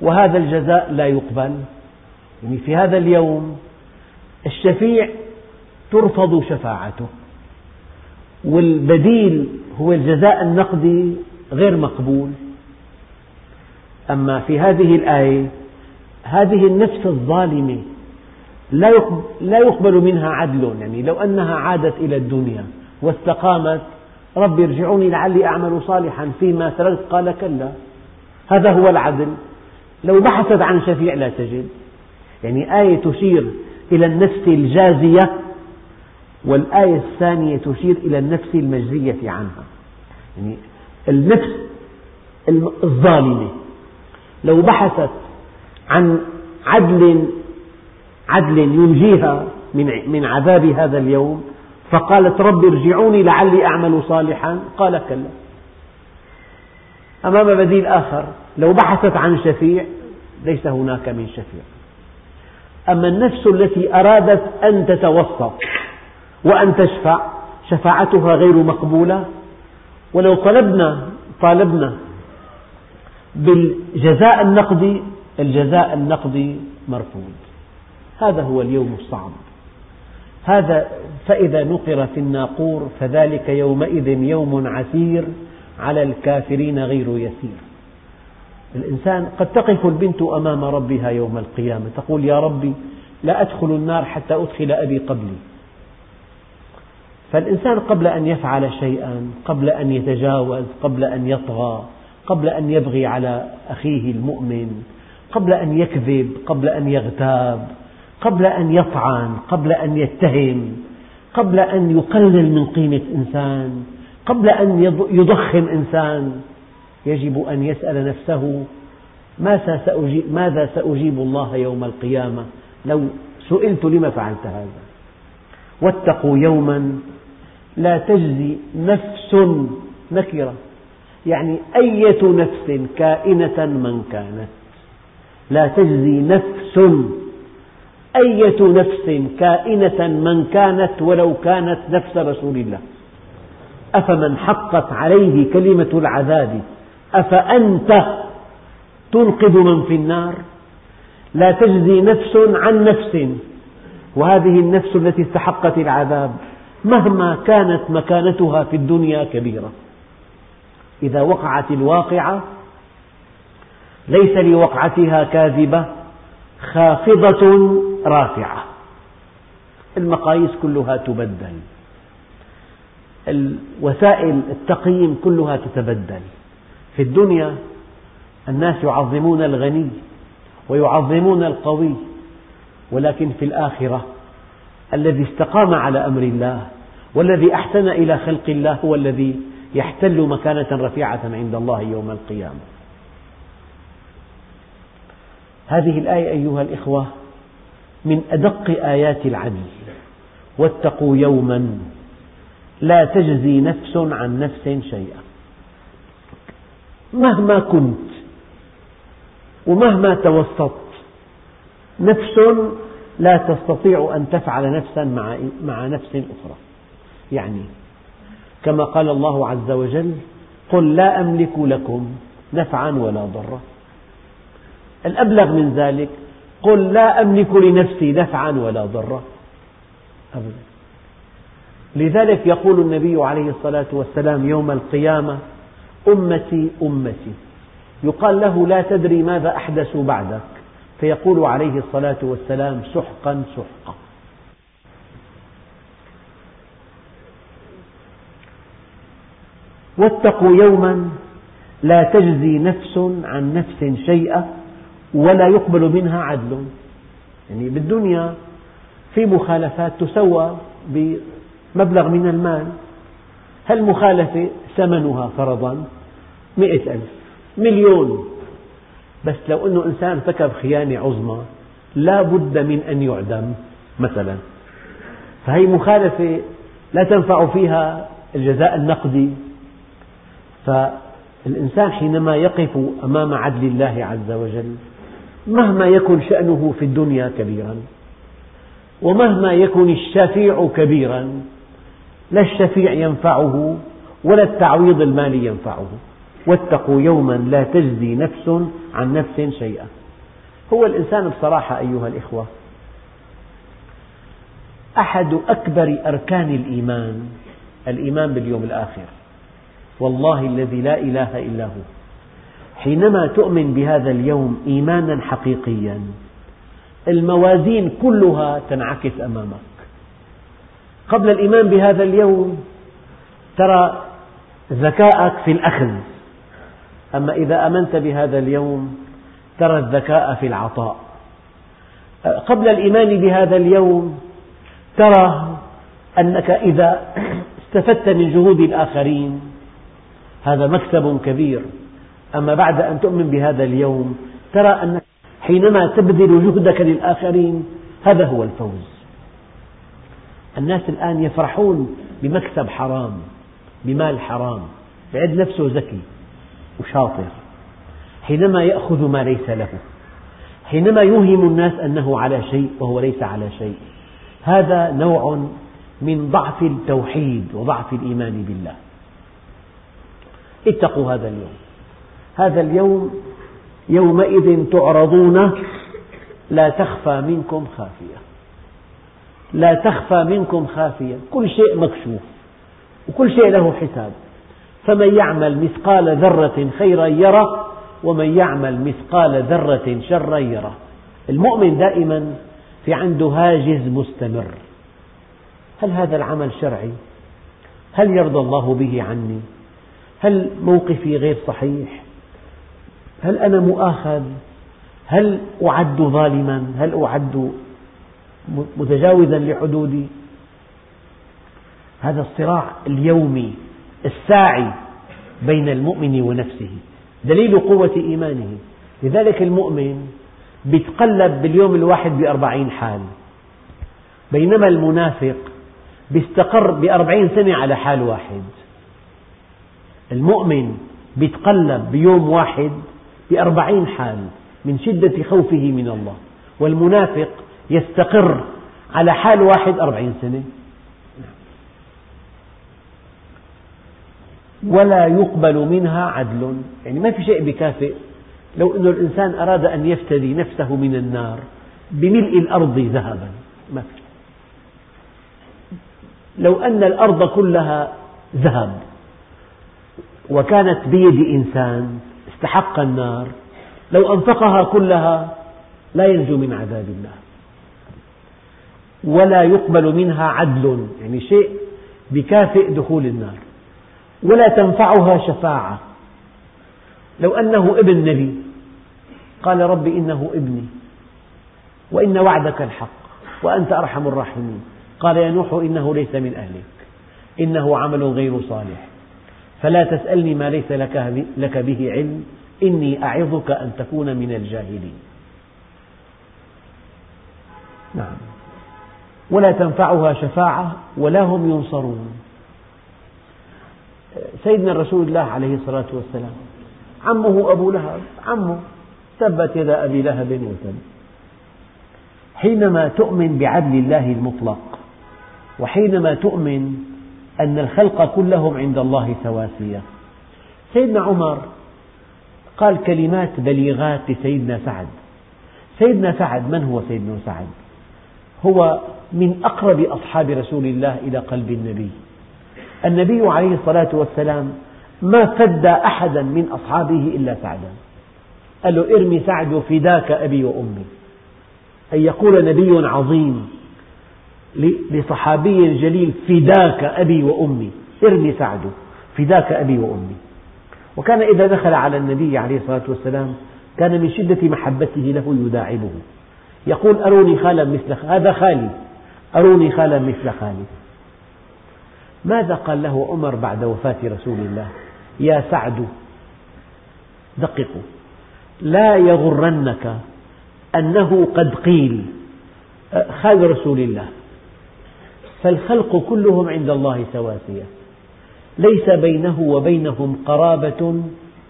وهذا 0.00 0.38
الجزاء 0.38 0.92
لا 0.92 1.06
يقبل. 1.06 1.54
يعني 2.42 2.58
في 2.58 2.76
هذا 2.76 2.96
اليوم 2.96 3.58
الشفيع 4.46 5.08
ترفض 5.92 6.42
شفاعته. 6.48 7.06
والبديل 8.44 9.48
هو 9.80 9.92
الجزاء 9.92 10.42
النقدي 10.42 11.16
غير 11.52 11.76
مقبول. 11.76 12.30
أما 14.10 14.40
في 14.40 14.60
هذه 14.60 14.94
الآية 14.94 15.46
هذه 16.22 16.66
النفس 16.66 17.06
الظالمة 17.06 17.78
لا 19.40 19.58
يقبل 19.58 19.94
منها 19.94 20.28
عدل 20.28 20.74
يعني 20.80 21.02
لو 21.02 21.14
أنها 21.14 21.54
عادت 21.54 21.94
إلى 22.00 22.16
الدنيا 22.16 22.64
واستقامت 23.02 23.80
رب 24.36 24.60
ارجعوني 24.60 25.08
لعلي 25.08 25.44
أعمل 25.44 25.80
صالحا 25.86 26.32
فيما 26.40 26.70
تركت. 26.70 27.02
قال 27.10 27.34
كلا. 27.40 27.72
هذا 28.48 28.72
هو 28.72 28.88
العدل. 28.88 29.28
لو 30.04 30.20
بحثت 30.20 30.62
عن 30.62 30.80
شفيع 30.80 31.14
لا 31.14 31.28
تجد. 31.28 31.68
يعني 32.44 32.80
آية 32.80 32.96
تشير 32.96 33.46
إلى 33.92 34.06
النفس 34.06 34.40
الجازية 34.46 35.32
والآية 36.44 36.96
الثانية 36.96 37.56
تشير 37.56 37.96
إلى 38.04 38.18
النفس 38.18 38.54
المجزية 38.54 39.30
عنها. 39.30 39.64
يعني 40.38 40.56
النفس 41.08 41.50
الظالمة. 42.84 43.48
لو 44.46 44.62
بحثت 44.62 45.10
عن 45.90 46.20
عدل 46.66 47.28
عدل 48.28 48.58
ينجيها 48.58 49.44
من 50.06 50.24
عذاب 50.24 50.64
هذا 50.64 50.98
اليوم 50.98 51.44
فقالت 51.90 52.40
رب 52.40 52.64
ارجعوني 52.64 53.22
لعلي 53.22 53.66
أعمل 53.66 54.02
صالحا 54.08 54.58
قال 54.78 55.00
كلا. 55.08 55.28
أمام 57.24 57.54
بديل 57.54 57.86
آخر 57.86 58.24
لو 58.58 58.72
بحثت 58.72 59.16
عن 59.16 59.38
شفيع 59.44 59.84
ليس 60.44 60.66
هناك 60.66 61.08
من 61.08 61.28
شفيع. 61.28 61.64
أما 62.88 63.08
النفس 63.08 63.46
التي 63.46 63.94
أرادت 63.94 64.42
أن 64.64 64.86
تتوسط 64.86 65.52
وأن 66.44 66.76
تشفع 66.76 67.20
شفاعتها 67.70 68.34
غير 68.34 68.52
مقبولة. 68.52 69.24
ولو 70.12 70.34
طلبنا 70.34 71.08
طالبنا 71.40 71.96
بالجزاء 73.36 74.42
النقدي 74.42 75.02
الجزاء 75.38 75.94
النقدي 75.94 76.56
مرفوض. 76.88 77.32
هذا 78.18 78.42
هو 78.42 78.60
اليوم 78.62 78.96
الصعب. 78.98 79.30
هذا 80.44 80.88
فإذا 81.26 81.64
نقر 81.64 82.06
في 82.06 82.20
الناقور 82.20 82.88
فذلك 83.00 83.48
يومئذ 83.48 84.08
يوم 84.08 84.66
عسير 84.66 85.24
على 85.80 86.02
الكافرين 86.02 86.78
غير 86.84 87.08
يسير. 87.08 87.58
الإنسان 88.74 89.26
قد 89.38 89.46
تقف 89.46 89.86
البنت 89.86 90.22
أمام 90.22 90.64
ربها 90.64 91.08
يوم 91.08 91.38
القيامة 91.38 91.84
تقول 91.96 92.24
يا 92.24 92.40
ربي 92.40 92.72
لا 93.24 93.40
أدخل 93.40 93.66
النار 93.66 94.04
حتى 94.04 94.34
أدخل 94.34 94.72
أبي 94.72 94.98
قبلي. 94.98 95.36
فالإنسان 97.32 97.78
قبل 97.78 98.06
أن 98.06 98.26
يفعل 98.26 98.72
شيئا 98.80 99.30
قبل 99.44 99.70
أن 99.70 99.92
يتجاوز 99.92 100.64
قبل 100.82 101.04
أن 101.04 101.28
يطغى 101.28 101.84
قبل 102.26 102.48
أن 102.48 102.70
يبغي 102.70 103.06
على 103.06 103.46
أخيه 103.68 104.10
المؤمن 104.10 104.82
قبل 105.32 105.52
أن 105.52 105.78
يكذب 105.78 106.30
قبل 106.46 106.68
أن 106.68 106.88
يغتاب 106.88 107.68
قبل 108.20 108.46
أن 108.46 108.72
يطعن 108.74 109.30
قبل 109.48 109.72
أن 109.72 109.96
يتهم 109.96 110.76
قبل 111.34 111.60
أن 111.60 111.90
يقلل 111.90 112.52
من 112.52 112.66
قيمة 112.66 113.00
إنسان 113.14 113.84
قبل 114.26 114.48
أن 114.48 114.82
يضخم 115.10 115.68
إنسان. 115.68 116.40
يجب 117.06 117.44
أن 117.48 117.62
يسأل 117.62 118.06
نفسه 118.06 118.64
ماذا 119.38 120.70
سأجيب 120.74 121.18
الله 121.18 121.56
يوم 121.56 121.84
القيامة؟ 121.84 122.44
لو 122.86 123.04
سئلت 123.48 123.84
لم 123.84 124.10
فعلت 124.10 124.46
هذا؟ 124.46 124.82
واتقوا 125.82 126.38
يوما 126.38 126.98
لا 127.76 127.98
تجزي 127.98 128.56
نفس 128.76 129.36
نكرة. 130.12 130.54
يعني 131.26 131.58
أية 131.76 132.22
نفس 132.22 132.80
كائنة 132.96 133.66
من 133.66 134.02
كانت. 134.12 134.48
لا 135.50 135.66
تجزي 135.66 136.20
نفس. 136.20 136.78
أية 138.16 138.60
نفس 138.60 139.06
كائنة 139.38 140.06
من 140.08 140.44
كانت 140.52 141.02
ولو 141.02 141.34
كانت 141.34 141.78
نفس 141.90 142.16
رسول 142.16 142.56
الله. 142.56 142.78
أفمن 143.94 144.36
حقت 144.36 144.92
عليه 144.92 145.52
كلمة 145.52 145.88
العذاب؟ 145.92 146.60
أفأنت 147.14 148.06
تنقذ 149.12 149.58
من 149.58 149.82
في 149.82 149.94
النار؟ 149.94 150.34
لا 151.34 151.52
تجزي 151.52 152.00
نفس 152.00 152.36
عن 152.36 152.84
نفس. 152.84 153.26
وهذه 154.16 154.60
النفس 154.60 154.96
التي 154.96 155.22
استحقت 155.22 155.78
العذاب 155.78 156.30
مهما 156.84 157.38
كانت 157.46 157.80
مكانتها 157.88 158.64
في 158.64 158.76
الدنيا 158.76 159.24
كبيرة. 159.24 159.70
إذا 161.02 161.20
وقعت 161.20 161.70
الواقعة 161.70 162.42
ليس 164.08 164.36
لوقعتها 164.36 165.24
كاذبة 165.24 165.84
خافضة 166.72 167.42
رافعة. 168.06 168.64
المقاييس 169.96 170.50
كلها 170.62 170.96
تبدل. 170.96 171.56
وسائل 173.80 174.40
التقييم 174.50 175.18
كلها 175.24 175.56
تتبدل. 175.56 176.20
في 176.96 177.02
الدنيا 177.02 177.56
الناس 178.48 178.84
يعظمون 178.84 179.42
الغني 179.42 179.88
ويعظمون 180.68 181.44
القوي 181.44 181.94
ولكن 182.92 183.30
في 183.38 183.44
الآخرة 183.44 184.06
الذي 184.94 185.22
استقام 185.22 185.74
على 185.74 186.06
أمر 186.06 186.22
الله 186.22 186.66
والذي 187.14 187.54
أحسن 187.54 187.88
إلى 187.88 188.18
خلق 188.18 188.42
الله 188.48 188.78
هو 188.84 188.94
الذي 188.94 189.36
يحتل 189.74 190.20
مكانة 190.20 190.66
رفيعة 190.70 191.20
عند 191.24 191.54
الله 191.54 191.80
يوم 191.80 192.10
القيامة. 192.10 192.60
هذه 195.66 195.98
الآية 195.98 196.30
أيها 196.30 196.62
الإخوة 196.62 197.06
من 198.04 198.22
أدق 198.30 198.70
آيات 198.70 199.26
العدل. 199.26 199.66
واتقوا 200.58 201.16
يوما 201.16 201.78
لا 202.80 203.04
تجزي 203.04 203.60
نفس 203.60 203.96
عن 203.96 204.40
نفس 204.40 204.84
شيئا. 204.90 205.20
مهما 207.12 207.58
كنت 207.58 208.06
ومهما 209.66 210.14
توسطت 210.14 210.86
نفس 212.00 212.38
لا 213.18 213.36
تستطيع 213.36 214.12
أن 214.16 214.26
تفعل 214.32 214.72
نفسا 214.72 215.04
مع, 215.04 215.36
نفس 215.86 216.08
أخرى. 216.10 216.56
يعني 217.32 217.62
كما 218.66 218.84
قال 218.84 219.08
الله 219.08 219.48
عز 219.48 219.70
وجل 219.70 220.12
قل 220.72 220.96
لا 220.96 221.20
أملك 221.20 221.58
لكم 221.58 222.06
نفعا 222.52 222.90
ولا 222.90 223.24
ضرا. 223.24 223.60
الأبلغ 225.06 225.52
من 225.52 225.74
ذلك 225.76 226.08
قل 226.62 226.92
لا 226.92 227.22
أملك 227.22 227.54
لنفسي 227.54 228.12
نفعا 228.12 228.50
ولا 228.50 228.84
ضرا. 228.84 229.22
أبدا. 230.34 230.62
لذلك 231.96 232.46
يقول 232.46 232.80
النبي 232.80 233.22
عليه 233.22 233.50
الصلاة 233.50 233.86
والسلام 233.92 234.48
يوم 234.48 234.70
القيامة 234.70 235.38
أمتي 236.08 236.70
أمتي. 236.82 237.32
يقال 238.04 238.40
له 238.40 238.66
لا 238.66 238.82
تدري 238.82 239.22
ماذا 239.22 239.56
أحدثوا 239.56 240.04
بعدك. 240.04 240.40
فيقول 241.00 241.44
عليه 241.44 241.78
الصلاة 241.78 242.16
والسلام 242.22 242.82
سحقا 242.94 243.42
سحقا. 243.56 243.94
واتقوا 249.98 250.56
يوما 250.56 251.08
لا 251.82 252.02
تجزي 252.02 252.58
نفس 252.58 252.98
عن 253.24 253.54
نفس 253.54 253.98
شيئا 254.06 254.46
ولا 255.14 255.48
يقبل 255.48 255.92
منها 255.92 256.22
عدل. 256.22 256.64
يعني 257.50 257.68
بالدنيا 257.68 258.34
في 259.14 259.26
مخالفات 259.26 259.92
تسوى 260.00 260.56
بمبلغ 260.88 262.08
من 262.08 262.28
المال. 262.28 262.66
هالمخالفة 263.68 264.48
ثمنها 264.76 265.30
فرضا 265.36 265.84
مئة 266.56 266.92
ألف 266.92 267.10
مليون. 267.58 268.28
بس 269.24 269.34
لو 269.48 269.66
أنه 269.66 269.84
إنسان 269.84 270.10
ارتكب 270.10 270.50
خيانة 270.62 270.98
عظمى 270.98 271.38
لا 271.96 272.22
بد 272.22 272.58
من 272.58 272.80
أن 272.90 273.02
يعدم 273.02 273.52
مثلا. 274.00 274.36
فهي 275.46 275.66
مخالفة 275.66 276.40
لا 276.92 277.04
تنفع 277.04 277.46
فيها 277.46 278.08
الجزاء 278.34 278.74
النقدي. 278.74 279.30
فالإنسان 280.66 281.92
حينما 281.92 282.36
يقف 282.36 282.70
أمام 283.04 283.34
عدل 283.34 283.66
الله 283.66 284.06
عز 284.10 284.30
وجل 284.30 284.74
مهما 285.46 285.86
يكن 285.86 286.20
شأنه 286.20 286.74
في 286.78 286.84
الدنيا 286.84 287.32
كبيرا 287.38 287.76
ومهما 289.02 289.52
يكن 289.52 289.90
الشفيع 289.90 290.68
كبيرا 290.76 291.42
لا 292.30 292.40
الشفيع 292.40 292.92
ينفعه 292.92 293.76
ولا 294.24 294.42
التعويض 294.42 295.00
المالي 295.00 295.46
ينفعه. 295.46 295.86
واتقوا 296.46 297.00
يوما 297.00 297.32
لا 297.32 297.62
تجزي 297.62 298.14
نفس 298.14 298.62
عن 298.94 299.12
نفس 299.12 299.58
شيئا. 299.58 299.86
هو 300.72 300.86
الإنسان 300.86 301.28
بصراحة 301.28 301.78
أيها 301.78 302.08
الإخوة 302.08 302.46
أحد 304.98 305.38
أكبر 305.48 305.98
أركان 306.06 306.54
الإيمان 306.54 307.28
الإيمان 307.88 308.32
باليوم 308.32 308.62
الآخر. 308.62 309.04
والله 310.00 310.40
الذي 310.40 310.80
لا 310.80 310.98
إله 310.98 311.38
إلا 311.38 311.64
هو. 311.64 311.84
حينما 312.76 313.26
تؤمن 313.26 313.74
بهذا 313.74 314.10
اليوم 314.10 314.62
إيمانا 314.66 315.20
حقيقيا 315.22 316.00
الموازين 317.08 317.90
كلها 318.02 318.60
تنعكس 318.70 319.20
أمامك. 319.24 319.66
قبل 321.08 321.30
الإيمان 321.30 321.68
بهذا 321.68 322.02
اليوم 322.02 322.64
ترى 323.56 324.02
ذكاءك 324.72 325.32
في 325.44 325.52
الأخذ. 325.52 325.90
أما 327.14 327.32
إذا 327.32 327.66
آمنت 327.66 327.96
بهذا 327.96 328.38
اليوم 328.38 328.98
ترى 329.58 329.78
الذكاء 329.78 330.34
في 330.34 330.46
العطاء. 330.46 330.96
قبل 332.46 332.68
الإيمان 332.68 333.20
بهذا 333.20 333.56
اليوم 333.56 334.20
ترى 334.96 335.56
أنك 336.18 336.50
إذا 336.50 337.00
استفدت 337.62 338.08
من 338.08 338.32
جهود 338.32 338.60
الآخرين 338.60 339.40
هذا 340.46 340.66
مكسب 340.66 341.20
كبير. 341.24 341.62
أما 342.34 342.54
بعد 342.54 342.80
أن 342.80 343.00
تؤمن 343.00 343.30
بهذا 343.30 343.64
اليوم 343.64 344.16
ترى 344.52 344.68
أنك 344.68 345.02
حينما 345.40 345.86
تبذل 345.86 346.44
جهدك 346.44 346.80
للآخرين 346.80 347.64
هذا 348.04 348.26
هو 348.26 348.42
الفوز. 348.42 348.88
الناس 350.58 350.88
الآن 350.88 351.22
يفرحون 351.22 351.96
بمكسب 352.22 352.68
حرام 352.68 353.12
بمال 353.84 354.20
حرام 354.20 354.60
يعد 355.14 355.34
نفسه 355.34 355.70
ذكي 355.74 356.00
وشاطر. 356.80 357.24
حينما 358.22 358.64
يأخذ 358.64 359.08
ما 359.08 359.24
ليس 359.24 359.50
له 359.50 359.68
حينما 360.64 361.00
يوهم 361.00 361.48
الناس 361.48 361.72
أنه 361.72 362.20
على 362.20 362.42
شيء 362.50 362.70
وهو 362.80 363.00
ليس 363.00 363.22
على 363.22 363.50
شيء. 363.58 363.76
هذا 364.42 364.92
نوع 364.92 365.46
من 366.02 366.30
ضعف 366.30 366.62
التوحيد 366.62 367.48
وضعف 367.54 367.92
الإيمان 367.92 368.44
بالله. 368.48 368.74
اتقوا 370.68 371.12
هذا 371.12 371.28
اليوم. 371.28 371.54
هذا 372.34 372.60
اليوم 372.60 373.14
يومئذ 373.88 374.70
تعرضون 374.70 375.52
لا 376.50 376.68
تخفى 376.68 377.20
منكم 377.20 377.66
خافية. 377.76 378.16
لا 379.52 379.74
تخفى 379.74 380.24
منكم 380.24 380.66
خافية. 380.66 381.16
كل 381.30 381.48
شيء 381.48 381.76
مكشوف 381.76 382.20
وكل 383.08 383.30
شيء 383.30 383.48
له 383.48 383.72
حساب. 383.72 384.12
فمن 384.86 385.14
يعمل 385.14 385.64
مثقال 385.64 386.16
ذرة 386.16 386.70
خيرا 386.78 387.06
يره 387.06 387.66
ومن 388.04 388.36
يعمل 388.36 388.80
مثقال 388.84 389.42
ذرة 389.42 390.00
شرا 390.08 390.38
يره. 390.38 390.72
المؤمن 391.28 391.78
دائما 391.78 392.34
في 392.84 392.94
عنده 392.94 393.26
هاجس 393.26 393.80
مستمر. 393.86 394.46
هل 395.82 395.90
هذا 395.90 396.16
العمل 396.16 396.50
شرعي؟ 396.60 396.90
هل 397.92 398.10
يرضى 398.10 398.38
الله 398.38 398.74
به 398.74 399.02
عني؟ 399.02 399.40
هل 400.20 400.50
موقفي 400.62 401.16
غير 401.16 401.36
صحيح؟ 401.46 402.02
هل 403.22 403.38
أنا 403.38 403.60
مؤاخذ؟ 403.60 404.22
هل 405.06 405.38
أعد 405.66 405.96
ظالما؟ 405.96 406.66
هل 406.78 407.02
أعد 407.02 407.52
متجاوزا 408.76 409.38
لحدودي؟ 409.38 410.06
هذا 412.00 412.20
الصراع 412.20 412.70
اليومي 412.86 413.54
الساعي 414.04 414.72
بين 415.42 415.68
المؤمن 415.68 416.20
ونفسه 416.20 416.70
دليل 417.24 417.60
قوة 417.60 417.90
إيمانه 417.96 418.58
لذلك 419.02 419.42
المؤمن 419.42 420.06
يتقلب 420.66 421.42
باليوم 421.42 421.74
الواحد 421.74 422.10
بأربعين 422.10 422.70
حال 422.70 423.00
بينما 424.32 424.68
المنافق 424.68 425.36
بيستقر 426.10 426.70
بأربعين 426.70 427.28
سنة 427.34 427.54
على 427.54 427.76
حال 427.76 428.02
واحد 428.02 428.42
المؤمن 430.12 430.76
يتقلب 431.16 431.90
بيوم 431.92 432.28
واحد 432.28 432.70
بأربعين 433.30 433.86
حال 433.86 434.18
من 434.64 434.78
شدة 434.78 435.22
خوفه 435.22 435.72
من 435.72 435.88
الله 435.88 436.14
والمنافق 436.60 437.28
يستقر 437.70 438.44
على 438.94 439.12
حال 439.12 439.42
واحد 439.42 439.78
أربعين 439.78 440.14
سنة. 440.20 440.42
ولا 444.66 445.06
يقبل 445.06 445.56
منها 445.56 446.04
عدل. 446.04 446.56
يعني 446.84 447.00
ما 447.00 447.10
في 447.10 447.24
شيء 447.24 447.44
بكافئ. 447.44 447.94
لو 448.56 448.76
أن 448.76 448.86
الإنسان 448.86 449.34
أراد 449.34 449.64
أن 449.64 449.86
يفتدي 449.86 450.34
نفسه 450.34 450.76
من 450.76 450.94
النار 450.94 451.38
بملء 451.90 452.38
الأرض 452.38 452.78
ذهبا 452.78 453.28
ما 453.74 453.80
في. 453.80 454.02
لو 456.38 456.62
أن 456.62 456.84
الأرض 456.84 457.28
كلها 457.28 457.92
ذهب. 458.36 458.80
وكانت 460.30 460.88
بيد 460.88 461.26
إنسان 461.26 461.98
استحق 462.34 462.80
النار. 462.80 463.26
لو 463.92 464.14
أنفقها 464.14 464.64
كلها 464.64 465.36
لا 465.94 466.06
ينجو 466.06 466.36
من 466.36 466.52
عذاب 466.52 466.84
الله. 466.88 467.12
ولا 469.04 469.42
يقبل 469.42 469.94
منها 469.94 470.24
عدل 470.24 470.86
يعني 471.00 471.20
شيء 471.20 471.50
بكافئ 472.10 472.74
دخول 472.74 473.06
النار. 473.06 473.38
ولا 474.22 474.48
تنفعها 474.48 475.26
شفاعة. 475.26 475.78
لو 477.20 477.34
أنه 477.34 477.78
ابن 477.78 477.96
نبي 477.96 478.34
قال 479.42 479.60
رب 479.60 479.86
إنه 479.86 480.30
ابني 480.34 480.64
وإن 481.92 482.18
وعدك 482.18 482.62
الحق 482.62 482.88
وأنت 483.42 483.72
أرحم 483.72 484.06
الراحمين. 484.06 484.64
قال 485.00 485.16
يا 485.16 485.30
نوح 485.30 485.52
إنه 485.52 485.94
ليس 485.94 486.14
من 486.14 486.34
أهلك 486.34 486.64
إنه 487.40 487.78
عمل 487.78 488.02
غير 488.02 488.40
صالح. 488.48 488.95
فلا 489.62 489.84
تسألني 489.84 490.34
ما 490.34 490.50
ليس 490.50 490.72
لك 491.36 491.58
به 491.58 491.92
علم. 491.92 492.24
إني 492.62 493.04
أعظك 493.04 493.50
أن 493.50 493.72
تكون 493.78 494.16
من 494.16 494.34
الجاهلين. 494.34 494.94
نعم. 497.94 498.16
ولا 499.30 499.52
تنفعها 499.52 500.12
شفاعة 500.12 500.76
ولا 500.96 501.22
هم 501.22 501.50
ينصرون. 501.50 502.08
سيدنا 504.44 504.72
رسول 504.72 505.08
الله 505.08 505.20
عليه 505.20 505.54
الصلاة 505.54 505.84
والسلام 505.92 506.34
عمه 507.04 507.52
أبو 507.52 507.70
لهب 507.70 508.00
عمه 508.26 508.58
تبت 509.20 509.56
يدا 509.56 509.84
أبي 509.84 510.02
لهب 510.02 510.30
وتب 510.32 510.74
حينما 512.34 512.88
تؤمن 512.88 513.38
بعدل 513.38 513.78
الله 513.78 514.12
المطلق 514.12 514.78
وحينما 515.58 516.14
تؤمن 516.14 516.76
أن 517.40 517.58
الخلق 517.58 518.14
كلهم 518.14 518.56
عند 518.56 518.78
الله 518.78 519.14
سواسية 519.22 519.80
سيدنا 520.72 521.00
عمر 521.00 521.38
قال 522.56 522.84
كلمات 522.84 523.30
بليغات 523.38 524.00
لسيدنا 524.08 524.60
سعد. 524.64 524.86
سيدنا 525.78 526.14
سعد 526.18 526.50
من 526.50 526.64
هو 526.64 526.82
سيدنا 526.88 527.18
سعد؟ 527.26 527.46
هو 528.46 528.80
من 529.12 529.40
أقرب 529.44 529.80
أصحاب 529.80 530.30
رسول 530.30 530.64
الله 530.66 530.96
إلى 531.06 531.18
قلب 531.18 531.50
النبي. 531.50 531.90
النبي 532.84 533.26
عليه 533.26 533.54
الصلاة 533.54 533.88
والسلام 533.92 534.52
ما 535.02 535.26
فدى 535.26 535.68
أحدا 535.68 536.22
من 536.22 536.48
أصحابه 536.52 537.12
إلا 537.16 537.36
سعدا. 537.42 537.70
قال 538.64 538.74
له 538.74 538.96
ارمي 538.96 539.20
سعد 539.26 539.62
فداك 539.68 540.10
أبي 540.10 540.44
وأمي. 540.44 540.84
أن 541.92 542.00
يقول 542.00 542.44
نبي 542.44 542.86
عظيم. 542.88 543.48
لصحابي 544.90 545.78
جليل 545.78 546.12
فداك 546.28 546.84
أبي 546.84 547.22
وأمي. 547.22 547.70
ارمي 548.04 548.32
سعد 548.38 548.60
فداك 549.16 549.52
أبي 549.52 549.78
وأمي. 549.78 550.16
وكان 550.96 551.22
إذا 551.22 551.46
دخل 551.46 551.74
على 551.74 551.96
النبي 551.96 552.38
عليه 552.38 552.56
الصلاة 552.56 552.82
والسلام 552.88 553.34
كان 553.78 554.00
من 554.00 554.10
شدة 554.10 554.48
محبته 554.48 555.00
له 555.00 555.36
يداعبه. 555.46 555.90
يقول 556.66 556.96
أروني 557.02 557.38
خالا 557.38 557.64
مثل 557.64 558.06
هذا 558.08 558.32
خالي. 558.32 558.70
أروني 559.36 559.70
خالا 559.72 559.98
مثل 559.98 560.30
خالي. 560.40 560.64
ماذا 562.24 562.54
قال 562.54 562.82
له 562.82 563.06
عمر 563.10 563.34
بعد 563.34 563.64
وفاة 563.64 563.96
رسول 564.04 564.38
الله؟ 564.38 564.66
يا 565.20 565.44
سعد 565.50 565.86
دققوا 567.38 567.82
لا 568.60 568.96
يغرنك 568.96 569.96
أنه 570.74 571.28
قد 571.34 571.54
قيل 571.54 572.02
خال 573.22 573.50
رسول 573.50 573.78
الله. 573.78 574.04
فالخلق 575.42 575.96
كلهم 576.08 576.48
عند 576.48 576.70
الله 576.70 577.04
سواسية. 577.12 577.66
ليس 578.58 578.90
بينه 578.90 579.40
وبينهم 579.40 580.18
قرابة 580.26 581.02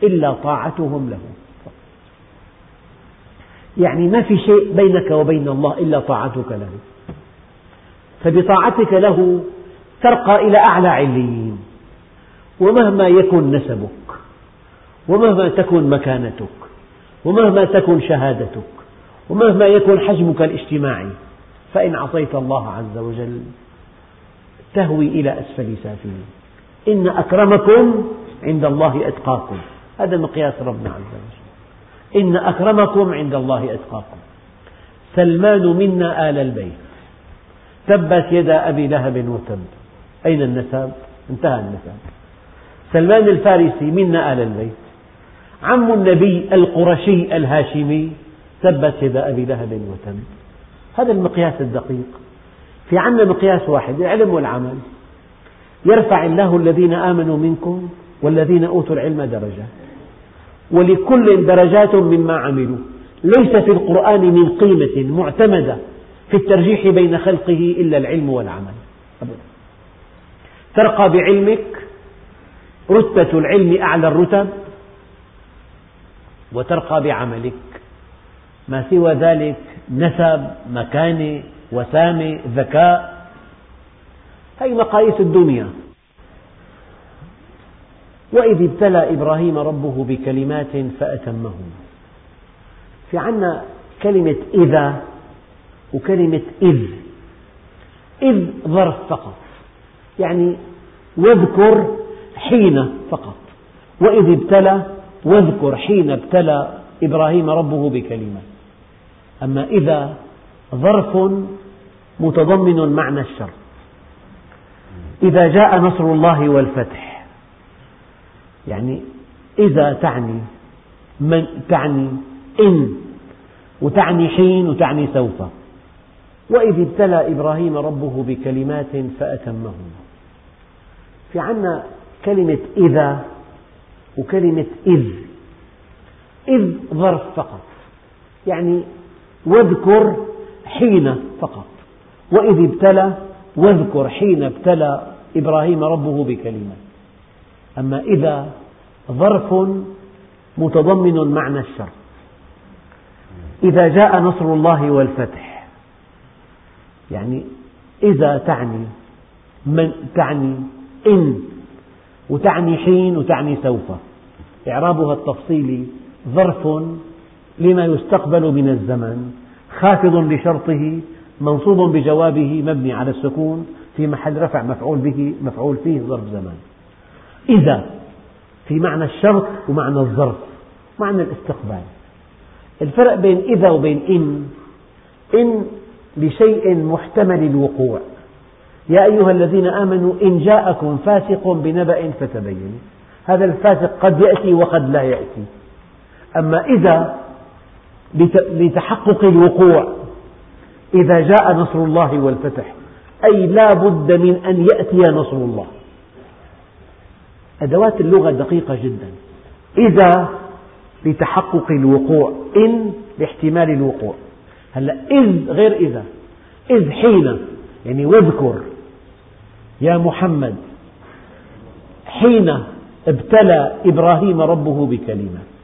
إلا 0.03 0.33
طاعتهم 0.33 1.11
له. 1.11 1.18
يعني 3.77 4.09
ما 4.09 4.22
في 4.22 4.38
شيء 4.38 4.72
بينك 4.72 5.11
وبين 5.11 5.49
الله 5.49 5.79
إلا 5.79 6.01
طاعتك 6.01 6.51
له. 6.51 6.70
فبطاعتك 8.25 8.92
له 8.92 9.44
ترقى 10.03 10.49
إلى 10.49 10.59
أعلى 10.59 10.88
عليين. 10.88 11.59
ومهما 12.61 13.09
يكن 13.09 13.51
نسبك 13.51 14.07
ومهما 15.09 15.49
تكن 15.49 15.90
مكانتك 15.90 16.57
ومهما 17.25 17.64
تكن 17.64 18.01
شهادتك 18.01 18.72
ومهما 19.31 19.66
يكن 19.66 20.01
حجمك 20.01 20.42
الاجتماعي 20.42 21.11
فإن 21.75 21.94
عصيت 21.94 22.35
الله 22.35 22.68
عز 22.68 22.99
وجل 22.99 23.40
تهوي 24.74 25.09
إلى 25.09 25.40
أسفل 25.40 25.74
سافلين. 25.83 26.24
إن 26.88 27.09
أكرمكم 27.09 28.05
عند 28.42 28.64
الله 28.64 29.09
أتقاكم. 29.09 29.57
هذا 29.98 30.16
مقياس 30.16 30.55
ربنا 30.61 30.90
عز 30.90 31.00
وجل. 31.00 31.46
إن 32.22 32.37
أكرمكم 32.37 33.12
عند 33.12 33.35
الله 33.35 33.74
أتقاكم. 33.74 34.16
سلمان 35.16 35.66
منا 35.66 36.31
آل 36.31 36.38
البيت. 36.38 36.72
تبت 37.87 38.26
يدا 38.33 38.68
أبي 38.68 38.87
لهب 38.87 39.29
وتب. 39.29 39.64
أين 40.26 40.42
النسب؟ 40.42 40.90
انتهى 41.31 41.61
النسب. 41.61 41.98
سلمان 42.92 43.29
الفارسي 43.29 43.85
منا 43.85 44.33
آل 44.33 44.40
البيت. 44.40 44.72
عم 45.62 45.92
النبي 45.92 46.48
القرشي 46.52 47.37
الهاشمي. 47.37 48.12
تبت 48.62 48.94
يدا 49.02 49.29
أبي 49.29 49.44
لهب 49.44 49.72
وتب. 49.72 50.20
هذا 50.98 51.12
المقياس 51.12 51.55
الدقيق. 51.61 52.25
في 52.90 52.99
عندنا 52.99 53.25
مقياس 53.25 53.68
واحد 53.68 54.01
العلم 54.01 54.31
والعمل. 54.31 54.79
يرفع 55.87 56.27
الله 56.27 56.57
الذين 56.57 56.92
آمنوا 56.92 57.37
منكم 57.37 57.88
والذين 58.22 58.64
أوتوا 58.64 58.94
العلم 58.94 59.22
درجات 59.22 59.72
ولكل 60.70 61.46
درجات 61.46 61.94
مما 61.94 62.37
عملوا. 62.37 62.77
ليس 63.25 63.57
في 63.57 63.70
القرآن 63.70 64.20
من 64.20 64.49
قيمة 64.49 65.22
معتمدة 65.22 65.77
في 66.31 66.37
الترجيح 66.37 66.88
بين 66.88 67.18
خلقه 67.18 67.75
إلا 67.79 67.96
العلم 67.99 68.31
والعمل. 68.31 68.75
ترقى 70.75 71.11
بعلمك 71.11 71.66
رتبة 72.90 73.38
العلم 73.38 73.83
أعلى 73.83 74.09
الرتب 74.09 74.49
وترقى 76.53 77.03
بعملك. 77.03 77.53
ما 78.68 78.85
سوى 78.90 79.14
ذلك 79.14 79.57
نسب 79.94 80.51
مكانة 80.72 81.42
وسامة 81.72 82.38
ذكاء. 82.57 83.26
هذه 84.61 84.74
مقاييس 84.74 85.20
الدنيا. 85.20 85.68
وإذ 88.33 88.62
ابتلى 88.62 89.12
إبراهيم 89.14 89.59
ربه 89.59 90.05
بكلمات 90.09 90.72
فأتمهن 91.00 91.70
في 93.11 93.18
عنا 93.18 93.62
كلمة 94.02 94.37
إذا 94.55 95.02
وكلمة 95.94 96.42
إذ. 96.62 96.83
إذ 98.22 98.46
ظرف 98.68 98.94
فقط. 99.09 99.37
يعني 100.18 100.57
واذكر 101.16 101.96
حين 102.37 102.88
فقط. 103.11 103.37
وإذ 104.00 104.33
ابتلى 104.33 104.87
واذكر 105.24 105.76
حين 105.76 106.11
ابتلى 106.11 106.79
إبراهيم 107.02 107.50
ربه 107.50 107.90
بكلمات 107.90 108.42
أما 109.42 109.64
إذا 109.64 110.14
ظرف 110.74 111.33
متضمن 112.20 112.92
معنى 112.92 113.20
الشرط 113.20 113.50
إذا 115.22 115.48
جاء 115.48 115.79
نصر 115.81 116.05
الله 116.05 116.48
والفتح 116.48 117.26
يعني 118.68 119.02
إذا 119.59 119.92
تعني 119.92 120.40
من 121.20 121.46
تعني 121.68 122.09
إن 122.61 122.96
وتعني 123.81 124.29
حين 124.29 124.68
وتعني 124.68 125.09
سوف. 125.14 125.42
وإذ 126.50 126.81
ابتلى 126.81 127.33
إبراهيم 127.33 127.76
ربه 127.76 128.24
بكلمات 128.29 128.92
فأتمهن 129.20 129.90
في 131.33 131.38
عنا 131.38 131.85
كلمة 132.24 132.59
إذا 132.76 133.24
وكلمة 134.18 134.66
إذ. 134.87 135.07
إذ 136.48 136.74
ظرف 136.94 137.22
فقط. 137.37 137.61
يعني 138.46 138.83
واذكر 139.46 140.16
حين 140.66 141.16
فقط. 141.40 141.66
وإذ 142.33 142.70
ابتلى 142.70 143.14
واذكر 143.57 144.09
حين 144.09 144.42
ابتلى 144.42 145.00
إبراهيم 145.37 145.85
ربه 145.85 146.24
بكلمات 146.24 146.76
أما 147.79 148.00
إذا 148.00 148.52
ظرف 149.11 149.68
متضمن 150.59 151.35
معنى 151.35 151.61
الشرط 151.61 151.88
إذا 153.62 153.88
جاء 153.88 154.20
نصر 154.20 154.44
الله 154.44 154.90
والفتح. 154.90 155.66
يعني 157.11 157.44
إذا 158.02 158.38
تعني 158.38 158.85
من 159.66 159.92
تعني 160.14 160.57
إن 161.07 161.40
وتعني 162.31 162.76
حين 162.76 163.16
وتعني 163.16 163.57
سوف. 163.62 163.90
إعرابها 164.68 165.14
التفصيلي 165.14 165.87
ظرف 166.29 166.66
لما 167.59 167.85
يستقبل 167.85 168.42
من 168.52 168.68
الزمن 168.68 169.45
خافض 169.80 170.16
لشرطه 170.16 171.00
منصوب 171.40 171.96
بجوابه 171.96 172.62
مبني 172.66 172.92
على 172.92 173.10
السكون 173.10 173.66
في 173.96 174.06
محل 174.06 174.42
رفع 174.42 174.62
مفعول 174.62 174.98
به 174.98 175.34
مفعول 175.42 175.76
فيه 175.84 176.00
ظرف 176.00 176.24
زمان. 176.32 176.56
إذا 177.48 177.84
في 178.68 178.74
معنى 178.74 179.04
الشرط 179.04 179.46
ومعنى 179.68 180.00
الظرف 180.00 180.36
معنى 180.98 181.22
الاستقبال. 181.22 181.82
الفرق 182.82 183.14
بين 183.14 183.38
إذا 183.38 183.70
وبين 183.70 184.02
إن 184.08 184.46
إن 185.34 185.64
لشيء 186.16 186.74
محتمل 186.74 187.42
الوقوع. 187.42 188.00
يا 188.88 189.04
أيها 189.04 189.30
الذين 189.30 189.66
آمنوا 189.66 190.14
إن 190.22 190.38
جاءكم 190.38 190.98
فاسق 191.06 191.52
بنبأ 191.52 192.10
فتبينوا. 192.20 192.78
هذا 193.24 193.44
الفاسق 193.44 193.98
قد 194.00 194.20
يأتي 194.20 194.54
وقد 194.54 194.90
لا 194.90 195.02
يأتي. 195.02 195.44
أما 196.36 196.64
إذا 196.64 197.25
لتحقق 198.50 199.24
الوقوع. 199.24 199.92
إذا 200.94 201.20
جاء 201.20 201.52
نصر 201.52 201.79
الله 201.85 202.20
والفتح 202.20 202.74
أي 203.24 203.46
لا 203.46 203.74
بد 203.74 204.12
من 204.12 204.44
أن 204.46 204.66
يأتي 204.72 205.12
نصر 205.12 205.37
الله. 205.37 205.66
أدوات 207.62 208.00
اللغة 208.00 208.31
دقيقة 208.31 208.74
جدا. 208.74 209.09
إذا 209.79 210.29
لتحقق 211.05 211.70
الوقوع 211.70 212.33
إن 212.57 212.92
لاحتمال 213.18 213.70
الوقوع. 213.70 214.14
هلا 214.72 214.96
إذ 215.11 215.50
غير 215.50 215.72
إذا. 215.72 216.05
إذ 216.70 216.90
حين 216.90 217.38
يعني 217.87 218.07
واذكر. 218.07 218.61
يا 219.81 219.98
محمد 219.98 220.55
حين 222.07 222.59
ابتلى 223.09 223.76
إبراهيم 223.87 224.40
ربه 224.40 224.87
بكلمات 224.87 225.55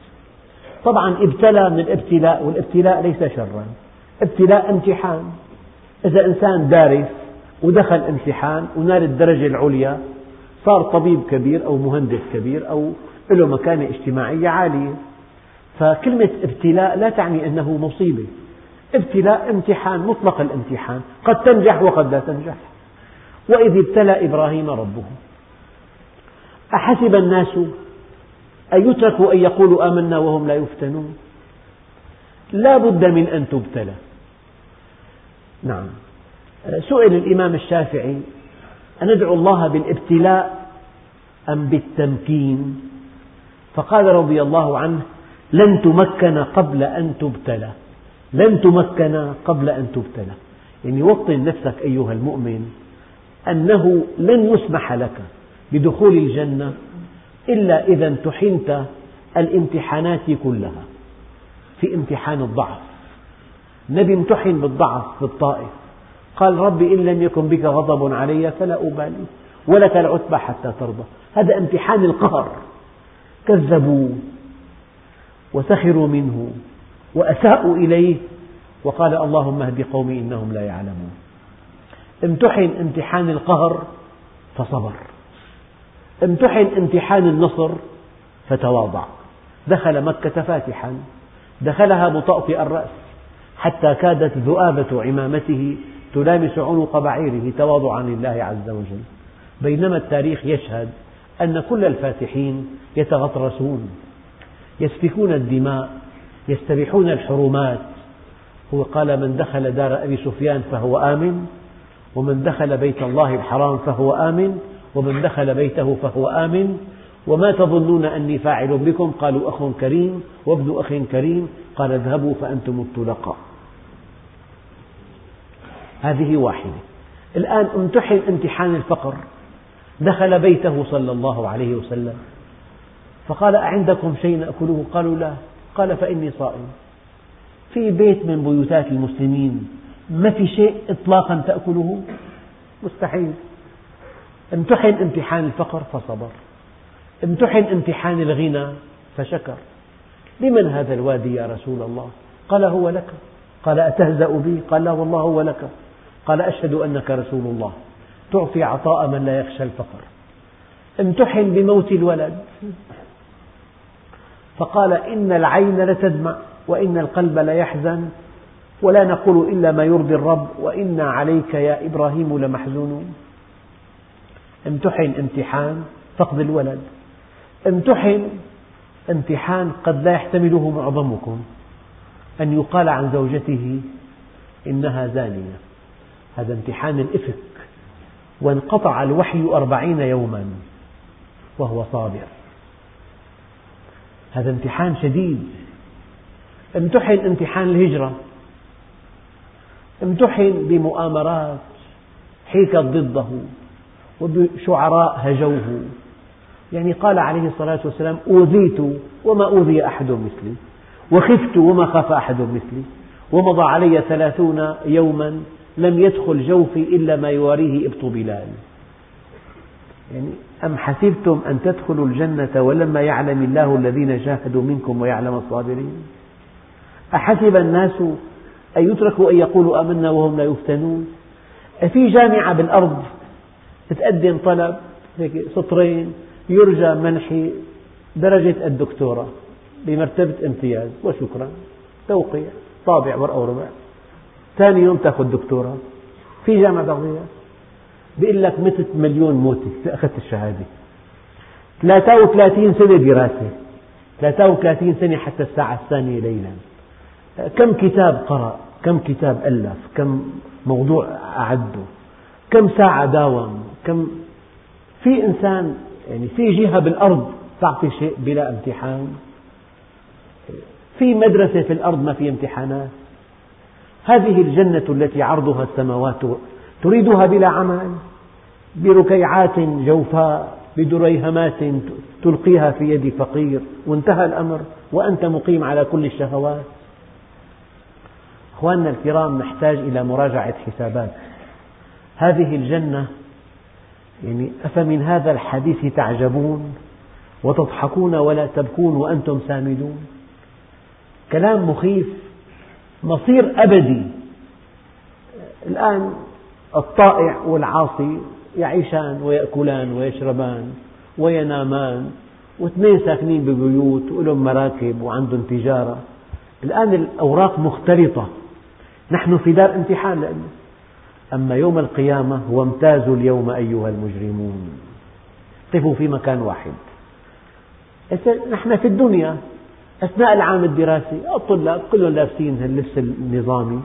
طبعا 0.85 1.15
ابتلى 1.21 1.69
من 1.69 1.79
الابتلاء 1.79 2.43
والابتلاء 2.43 3.01
ليس 3.01 3.33
شرا. 3.35 3.65
ابتلاء 4.21 4.69
امتحان. 4.69 5.23
إذا 6.05 6.25
إنسان 6.25 6.69
دارس 6.69 7.05
ودخل 7.63 7.95
امتحان 7.95 8.67
ونال 8.75 9.03
الدرجة 9.03 9.47
العليا 9.47 9.97
صار 10.65 10.81
طبيب 10.81 11.21
كبير 11.31 11.65
أو 11.65 11.77
مهندس 11.77 12.19
كبير 12.33 12.69
أو 12.69 12.91
له 13.31 13.47
مكانة 13.47 13.85
اجتماعية 13.85 14.49
عالية. 14.49 14.93
فكلمة 15.79 16.29
ابتلاء 16.43 16.97
لا 16.97 17.09
تعني 17.09 17.47
أنه 17.47 17.77
مصيبة. 17.77 18.25
ابتلاء 18.95 19.49
امتحان 19.49 19.99
مطلق 19.99 20.41
الامتحان. 20.41 21.01
قد 21.25 21.43
تنجح 21.43 21.81
وقد 21.81 22.11
لا 22.11 22.19
تنجح. 22.19 22.55
وإذ 23.49 23.77
ابتلى 23.77 24.25
إبراهيم 24.25 24.69
ربه. 24.69 25.03
أحسب 26.73 27.15
الناس 27.15 27.59
أن 28.73 28.89
يتركوا 28.91 29.33
أن 29.33 29.37
يقولوا 29.37 29.87
آمنا 29.87 30.17
وهم 30.17 30.47
لا 30.47 30.55
يفتنون؟ 30.55 31.15
لا 32.53 32.77
بد 32.77 33.05
من 33.05 33.27
أن 33.27 33.45
تبتلى. 33.51 33.93
نعم. 35.63 35.87
سئل 36.89 37.13
الإمام 37.13 37.55
الشافعي 37.55 38.17
أندعو 39.01 39.33
الله 39.33 39.67
بالابتلاء 39.67 40.67
أم 41.49 41.65
بالتمكين؟ 41.65 42.81
فقال 43.75 44.05
رضي 44.05 44.41
الله 44.41 44.77
عنه 44.77 45.01
لن 45.53 45.81
تمكن 45.81 46.37
قبل 46.37 46.83
أن 46.83 47.13
تبتلى. 47.19 47.69
لن 48.33 48.61
تمكن 48.61 49.33
قبل 49.45 49.69
أن 49.69 49.87
تبتلى. 49.95 50.33
يعني 50.85 51.03
وطن 51.03 51.43
نفسك 51.43 51.81
أيها 51.81 52.13
المؤمن 52.13 52.71
أنه 53.47 54.03
لن 54.17 54.53
يسمح 54.53 54.93
لك 54.93 55.17
بدخول 55.71 56.17
الجنة 56.17 56.73
إلا 57.49 57.87
إذا 57.87 58.07
امتحنت 58.07 58.85
الامتحانات 59.37 60.31
كلها 60.43 60.83
في 61.81 61.95
امتحان 61.95 62.41
الضعف. 62.41 62.79
النبي 63.89 64.13
امتحن 64.13 64.61
بالضعف 64.61 65.17
في 65.19 65.25
الطائف. 65.25 65.69
قال 66.35 66.57
رب 66.57 66.81
إن 66.81 67.05
لم 67.05 67.21
يكن 67.21 67.47
بك 67.47 67.65
غضب 67.65 68.13
علي 68.13 68.51
فلا 68.51 68.87
أبالي 68.87 69.25
ولك 69.67 69.97
العتبى 69.97 70.37
حتى 70.37 70.73
ترضى. 70.79 71.03
هذا 71.35 71.57
امتحان 71.57 72.05
القهر. 72.05 72.51
كذبوا 73.47 74.09
وسخروا 75.53 76.07
منه 76.07 76.51
وأساءوا 77.15 77.75
إليه 77.75 78.17
وقال 78.83 79.13
اللهم 79.13 79.61
اهد 79.61 79.85
قومي 79.93 80.19
إنهم 80.19 80.53
لا 80.53 80.61
يعلمون. 80.61 81.11
امتحن 82.23 82.71
امتحان 82.79 83.29
القهر 83.29 83.83
فصبر. 84.55 85.12
امتحن 86.23 86.67
امتحان 86.77 87.27
النصر 87.27 87.71
فتواضع. 88.49 89.03
دخل 89.67 90.01
مكة 90.01 90.41
فاتحا. 90.41 90.93
دخلها 91.61 92.09
مطأطئ 92.09 92.61
الرأس. 92.61 92.89
حتى 93.57 93.95
كادت 93.95 94.37
ذؤابة 94.37 95.03
عمامته 95.03 95.77
تلامس 96.13 96.57
عنق 96.57 96.97
بعيره 96.97 97.51
تواضعا 97.57 98.01
لله 98.01 98.43
عز 98.43 98.69
وجل. 98.69 99.01
بينما 99.61 99.97
التاريخ 99.97 100.45
يشهد 100.45 100.89
أن 101.41 101.63
كل 101.69 101.85
الفاتحين 101.85 102.67
يتغطرسون 102.97 103.89
يسفكون 104.79 105.33
الدماء 105.33 105.89
يستبيحون 106.47 107.09
الحرمات. 107.09 107.79
هو 108.73 108.83
قال 108.83 109.19
من 109.19 109.37
دخل 109.37 109.71
دار 109.71 110.03
أبي 110.03 110.17
سفيان 110.17 110.61
فهو 110.71 110.97
آمن 110.97 111.45
ومن 112.15 112.43
دخل 112.43 112.77
بيت 112.77 113.01
الله 113.01 113.35
الحرام 113.35 113.77
فهو 113.77 114.13
آمن 114.13 114.59
ومن 114.95 115.21
دخل 115.21 115.53
بيته 115.53 115.97
فهو 116.01 116.27
آمن. 116.27 116.77
وما 117.27 117.51
تظنون 117.51 118.05
أني 118.05 118.37
فاعل 118.37 118.77
بكم؟ 118.77 119.11
قالوا 119.11 119.49
أخ 119.49 119.63
كريم. 119.79 120.23
وابن 120.45 120.79
أخ 120.79 120.93
كريم 121.11 121.49
قال 121.75 121.91
اذهبوا 121.91 122.33
فأنتم 122.41 122.79
الطلقاء. 122.79 123.37
هذه 126.01 126.37
واحدة. 126.37 126.73
الآن 127.35 127.67
امتحن 127.75 128.21
امتحان 128.29 128.75
الفقر. 128.75 129.13
دخل 130.01 130.39
بيته 130.39 130.83
صلى 130.83 131.11
الله 131.11 131.47
عليه 131.47 131.75
وسلم. 131.75 132.13
فقال 133.27 133.55
أعندكم 133.55 134.15
شيء 134.21 134.37
نأكله؟ 134.37 134.85
قالوا 134.93 135.15
لا. 135.15 135.33
قال 135.75 135.97
فإني 135.97 136.31
صائم. 136.31 136.67
في 137.73 137.91
بيت 137.91 138.25
من 138.25 138.43
بيوتات 138.43 138.87
المسلمين 138.87 139.67
ما 140.09 140.29
في 140.29 140.47
شيء 140.47 140.75
إطلاقا 140.89 141.43
تأكله؟ 141.47 142.01
مستحيل. 142.83 143.31
امتحن 144.53 144.93
امتحان 145.01 145.45
الفقر 145.45 145.81
فصبر. 145.93 146.29
امتحن 147.23 147.63
امتحان 147.63 148.21
الغنى 148.21 148.67
فشكر. 149.17 149.55
لمن 150.41 150.67
هذا 150.67 150.93
الوادي 150.93 151.35
يا 151.35 151.45
رسول 151.45 151.81
الله؟ 151.81 152.09
قال 152.49 152.63
هو 152.63 152.89
لك. 152.89 153.09
قال 153.63 153.79
أتهزأ 153.79 154.27
بي؟ 154.27 154.59
قال 154.69 154.83
لا 154.83 154.91
والله 154.91 155.19
هو 155.19 155.41
لك. 155.41 155.69
قال 156.25 156.41
أشهد 156.41 156.73
أنك 156.73 157.11
رسول 157.11 157.45
الله. 157.45 157.71
تعطي 158.31 158.63
عطاء 158.63 159.07
من 159.07 159.25
لا 159.25 159.39
يخشى 159.39 159.63
الفقر. 159.63 159.99
امتحن 160.99 161.53
بموت 161.53 161.91
الولد. 161.91 162.37
فقال 164.57 164.93
إن 164.93 165.31
العين 165.31 165.85
لتدمع 165.85 166.35
وإن 166.67 166.97
القلب 166.97 167.39
ليحزن 167.39 168.09
ولا 168.81 169.03
نقول 169.03 169.49
إلا 169.49 169.71
ما 169.71 169.83
يرضي 169.83 170.15
الرب 170.15 170.47
وإنا 170.61 171.09
عليك 171.09 171.53
يا 171.53 171.85
إبراهيم 171.85 172.37
لمحزونون. 172.37 173.13
امتحن 174.67 175.13
امتحان 175.19 175.83
فقد 176.17 176.39
الولد. 176.39 176.81
امتحن 177.67 178.29
امتحان 179.11 179.71
قد 179.83 180.03
لا 180.03 180.11
يحتمله 180.11 180.69
معظمكم. 180.69 181.43
أن 182.41 182.53
يقال 182.53 182.89
عن 182.89 183.11
زوجته 183.13 183.81
إنها 184.67 185.07
زانية. 185.07 185.57
هذا 186.37 186.53
امتحان 186.53 186.99
الإفك. 186.99 187.33
وانقطع 188.41 189.03
الوحي 189.03 189.41
أربعين 189.41 189.99
يوما 189.99 190.45
وهو 191.59 191.85
صابر. 191.91 192.27
هذا 194.33 194.49
امتحان 194.49 194.95
شديد. 195.01 195.49
امتحن 196.75 197.19
امتحان 197.19 197.69
الهجرة. 197.69 198.15
امتحن 200.03 200.65
بمؤامرات 200.69 201.59
حيكت 202.47 202.75
ضده. 202.75 203.25
وبشعراء 204.21 205.19
هجوه. 205.23 205.81
يعني 206.73 206.91
قال 206.91 207.19
عليه 207.19 207.47
الصلاة 207.47 207.79
والسلام 207.85 208.17
أوذيت 208.27 208.79
وما 209.25 209.45
أوذي 209.45 209.85
أحد 209.85 210.11
مثلي 210.11 210.53
وخفت 211.11 211.57
وما 211.57 211.85
خاف 211.85 212.11
أحد 212.11 212.41
مثلي 212.41 212.83
ومضى 213.31 213.61
علي 213.61 214.03
ثلاثون 214.09 214.73
يوما 214.85 215.41
لم 215.77 215.99
يدخل 215.99 216.47
جوفي 216.47 216.79
إلا 216.79 217.15
ما 217.15 217.29
يواريه 217.29 217.87
إبط 217.87 218.05
بلال. 218.05 218.47
يعني 220.13 220.29
أم 220.63 220.77
حسبتم 220.77 221.41
أن 221.47 221.59
تدخلوا 221.63 222.05
الجنة 222.05 222.61
ولما 222.61 223.01
يعلم 223.01 223.43
الله 223.43 223.75
الذين 223.75 224.17
جاهدوا 224.17 224.61
منكم 224.61 225.01
ويعلم 225.01 225.35
الصابرين؟ 225.35 226.03
أحسب 227.13 227.55
الناس 227.55 228.01
أن 228.77 228.91
يتركوا 228.91 229.31
أن 229.31 229.37
يقولوا 229.37 229.81
آمنا 229.81 230.09
وهم 230.09 230.37
لا 230.37 230.43
يفتنون؟ 230.43 231.07
في 231.93 232.09
جامعة 232.09 232.53
بالأرض 232.53 233.03
تقدم 233.89 234.37
طلب 234.45 234.75
هيك 235.19 235.31
سطرين 235.55 236.13
يرجى 236.49 236.93
منح 236.93 237.49
درجة 238.15 238.67
الدكتوراه 238.67 239.27
بمرتبة 239.85 240.47
امتياز 240.47 240.89
وشكرا. 241.03 241.47
توقيع 242.07 242.47
طابع 242.85 243.15
ورقة 243.15 243.39
وربع. 243.39 243.65
ثاني 244.57 244.79
يوم 244.81 244.97
تأخذ 244.97 245.31
دكتوراه 245.31 245.75
في 246.45 246.61
جامعة 246.61 246.85
بغداد 246.85 247.25
بيقول 248.17 248.43
لك 248.43 248.59
متت 248.59 248.87
مليون 248.95 249.35
موتة 249.35 249.71
أخذت 249.87 250.17
الشهادة. 250.17 250.65
33 251.81 252.73
سنة 252.73 252.97
دراسة. 252.97 253.49
33 254.21 254.95
سنة 254.99 255.17
حتى 255.17 255.43
الساعة 255.43 255.79
الثانية 255.83 256.19
ليلا. 256.19 256.49
كم 257.57 257.73
كتاب 257.73 258.23
قرأ؟ 258.27 258.59
كم 258.83 258.99
كتاب 258.99 259.41
ألف؟ 259.45 259.77
كم 259.95 260.23
موضوع 260.65 261.07
أعده؟ 261.37 261.83
كم 262.51 262.69
ساعة 262.77 263.05
داوم؟ 263.05 263.63
كم؟ 263.85 264.07
في 265.03 265.25
إنسان 265.25 265.75
يعني 266.09 266.27
في 266.27 266.51
جهة 266.51 266.79
بالأرض 266.79 267.31
تعطي 267.61 267.89
شيء 267.99 268.15
بلا 268.17 268.49
امتحان. 268.49 269.15
في 270.99 271.13
مدرسة 271.13 271.61
في 271.61 271.73
الأرض 271.73 272.03
ما 272.03 272.13
في 272.13 272.29
امتحانات. 272.29 272.89
هذه 274.03 274.41
الجنة 274.41 274.83
التي 274.89 275.21
عرضها 275.21 275.63
السماوات 275.63 276.21
تريدها 276.83 277.25
بلا 277.25 277.47
عمل 277.47 277.95
بركيعات 278.75 279.59
جوفاء 279.59 280.57
بدريهمات 280.77 281.59
تلقيها 282.23 282.71
في 282.71 282.83
يد 282.89 283.13
فقير. 283.19 283.61
وانتهى 283.87 284.25
الأمر 284.25 284.59
وأنت 284.91 285.25
مقيم 285.25 285.63
على 285.63 285.85
كل 285.85 286.05
الشهوات. 286.05 286.63
أخواننا 288.57 288.89
الكرام 288.89 289.39
نحتاج 289.39 289.77
إلى 289.77 290.03
مراجعة 290.03 290.53
حسابات. 290.65 291.11
هذه 292.17 292.55
الجنة 292.55 293.07
يعني 294.23 294.51
أفمن 294.65 295.01
هذا 295.01 295.31
الحديث 295.31 295.93
تعجبون 295.95 296.75
وتضحكون 297.43 298.15
ولا 298.15 298.45
تبكون 298.45 298.95
وأنتم 298.95 299.39
سامدون؟ 299.47 299.97
كلام 301.31 301.69
مخيف 301.69 302.07
مصير 303.03 303.53
أبدي. 303.57 304.03
الآن 305.67 306.13
الطائع 306.75 307.37
والعاصي 307.45 308.17
يعيشان 308.57 309.21
ويأكلان 309.23 309.93
ويشربان 309.93 310.73
وينامان 311.17 312.11
واثنين 312.59 312.99
ساكنين 312.99 313.41
ببيوت 313.45 314.11
ولهم 314.11 314.43
مراكب 314.43 315.01
وعندهم 315.01 315.41
تجارة. 315.41 315.97
الآن 316.63 316.93
الأوراق 316.93 317.59
مختلطة. 317.59 318.27
نحن 319.11 319.37
في 319.37 319.51
دار 319.51 319.75
امتحان 319.75 320.21
لأنه 320.21 320.47
أما 321.33 321.55
يوم 321.55 321.79
القيامة 321.79 322.41
وامتازوا 322.51 323.15
اليوم 323.15 323.49
أيها 323.49 323.89
المجرمون. 323.89 324.69
قفوا 325.73 325.93
في 325.93 326.07
مكان 326.07 326.41
واحد. 326.41 326.71
نحن 328.51 328.75
في 328.75 328.87
الدنيا 328.87 329.37
أثناء 330.03 330.33
العام 330.33 330.63
الدراسي 330.63 331.21
الطلاب 331.35 331.81
كلهم 331.91 332.13
لابسين 332.13 332.63
اللبس 332.63 332.97
النظامي 332.97 333.81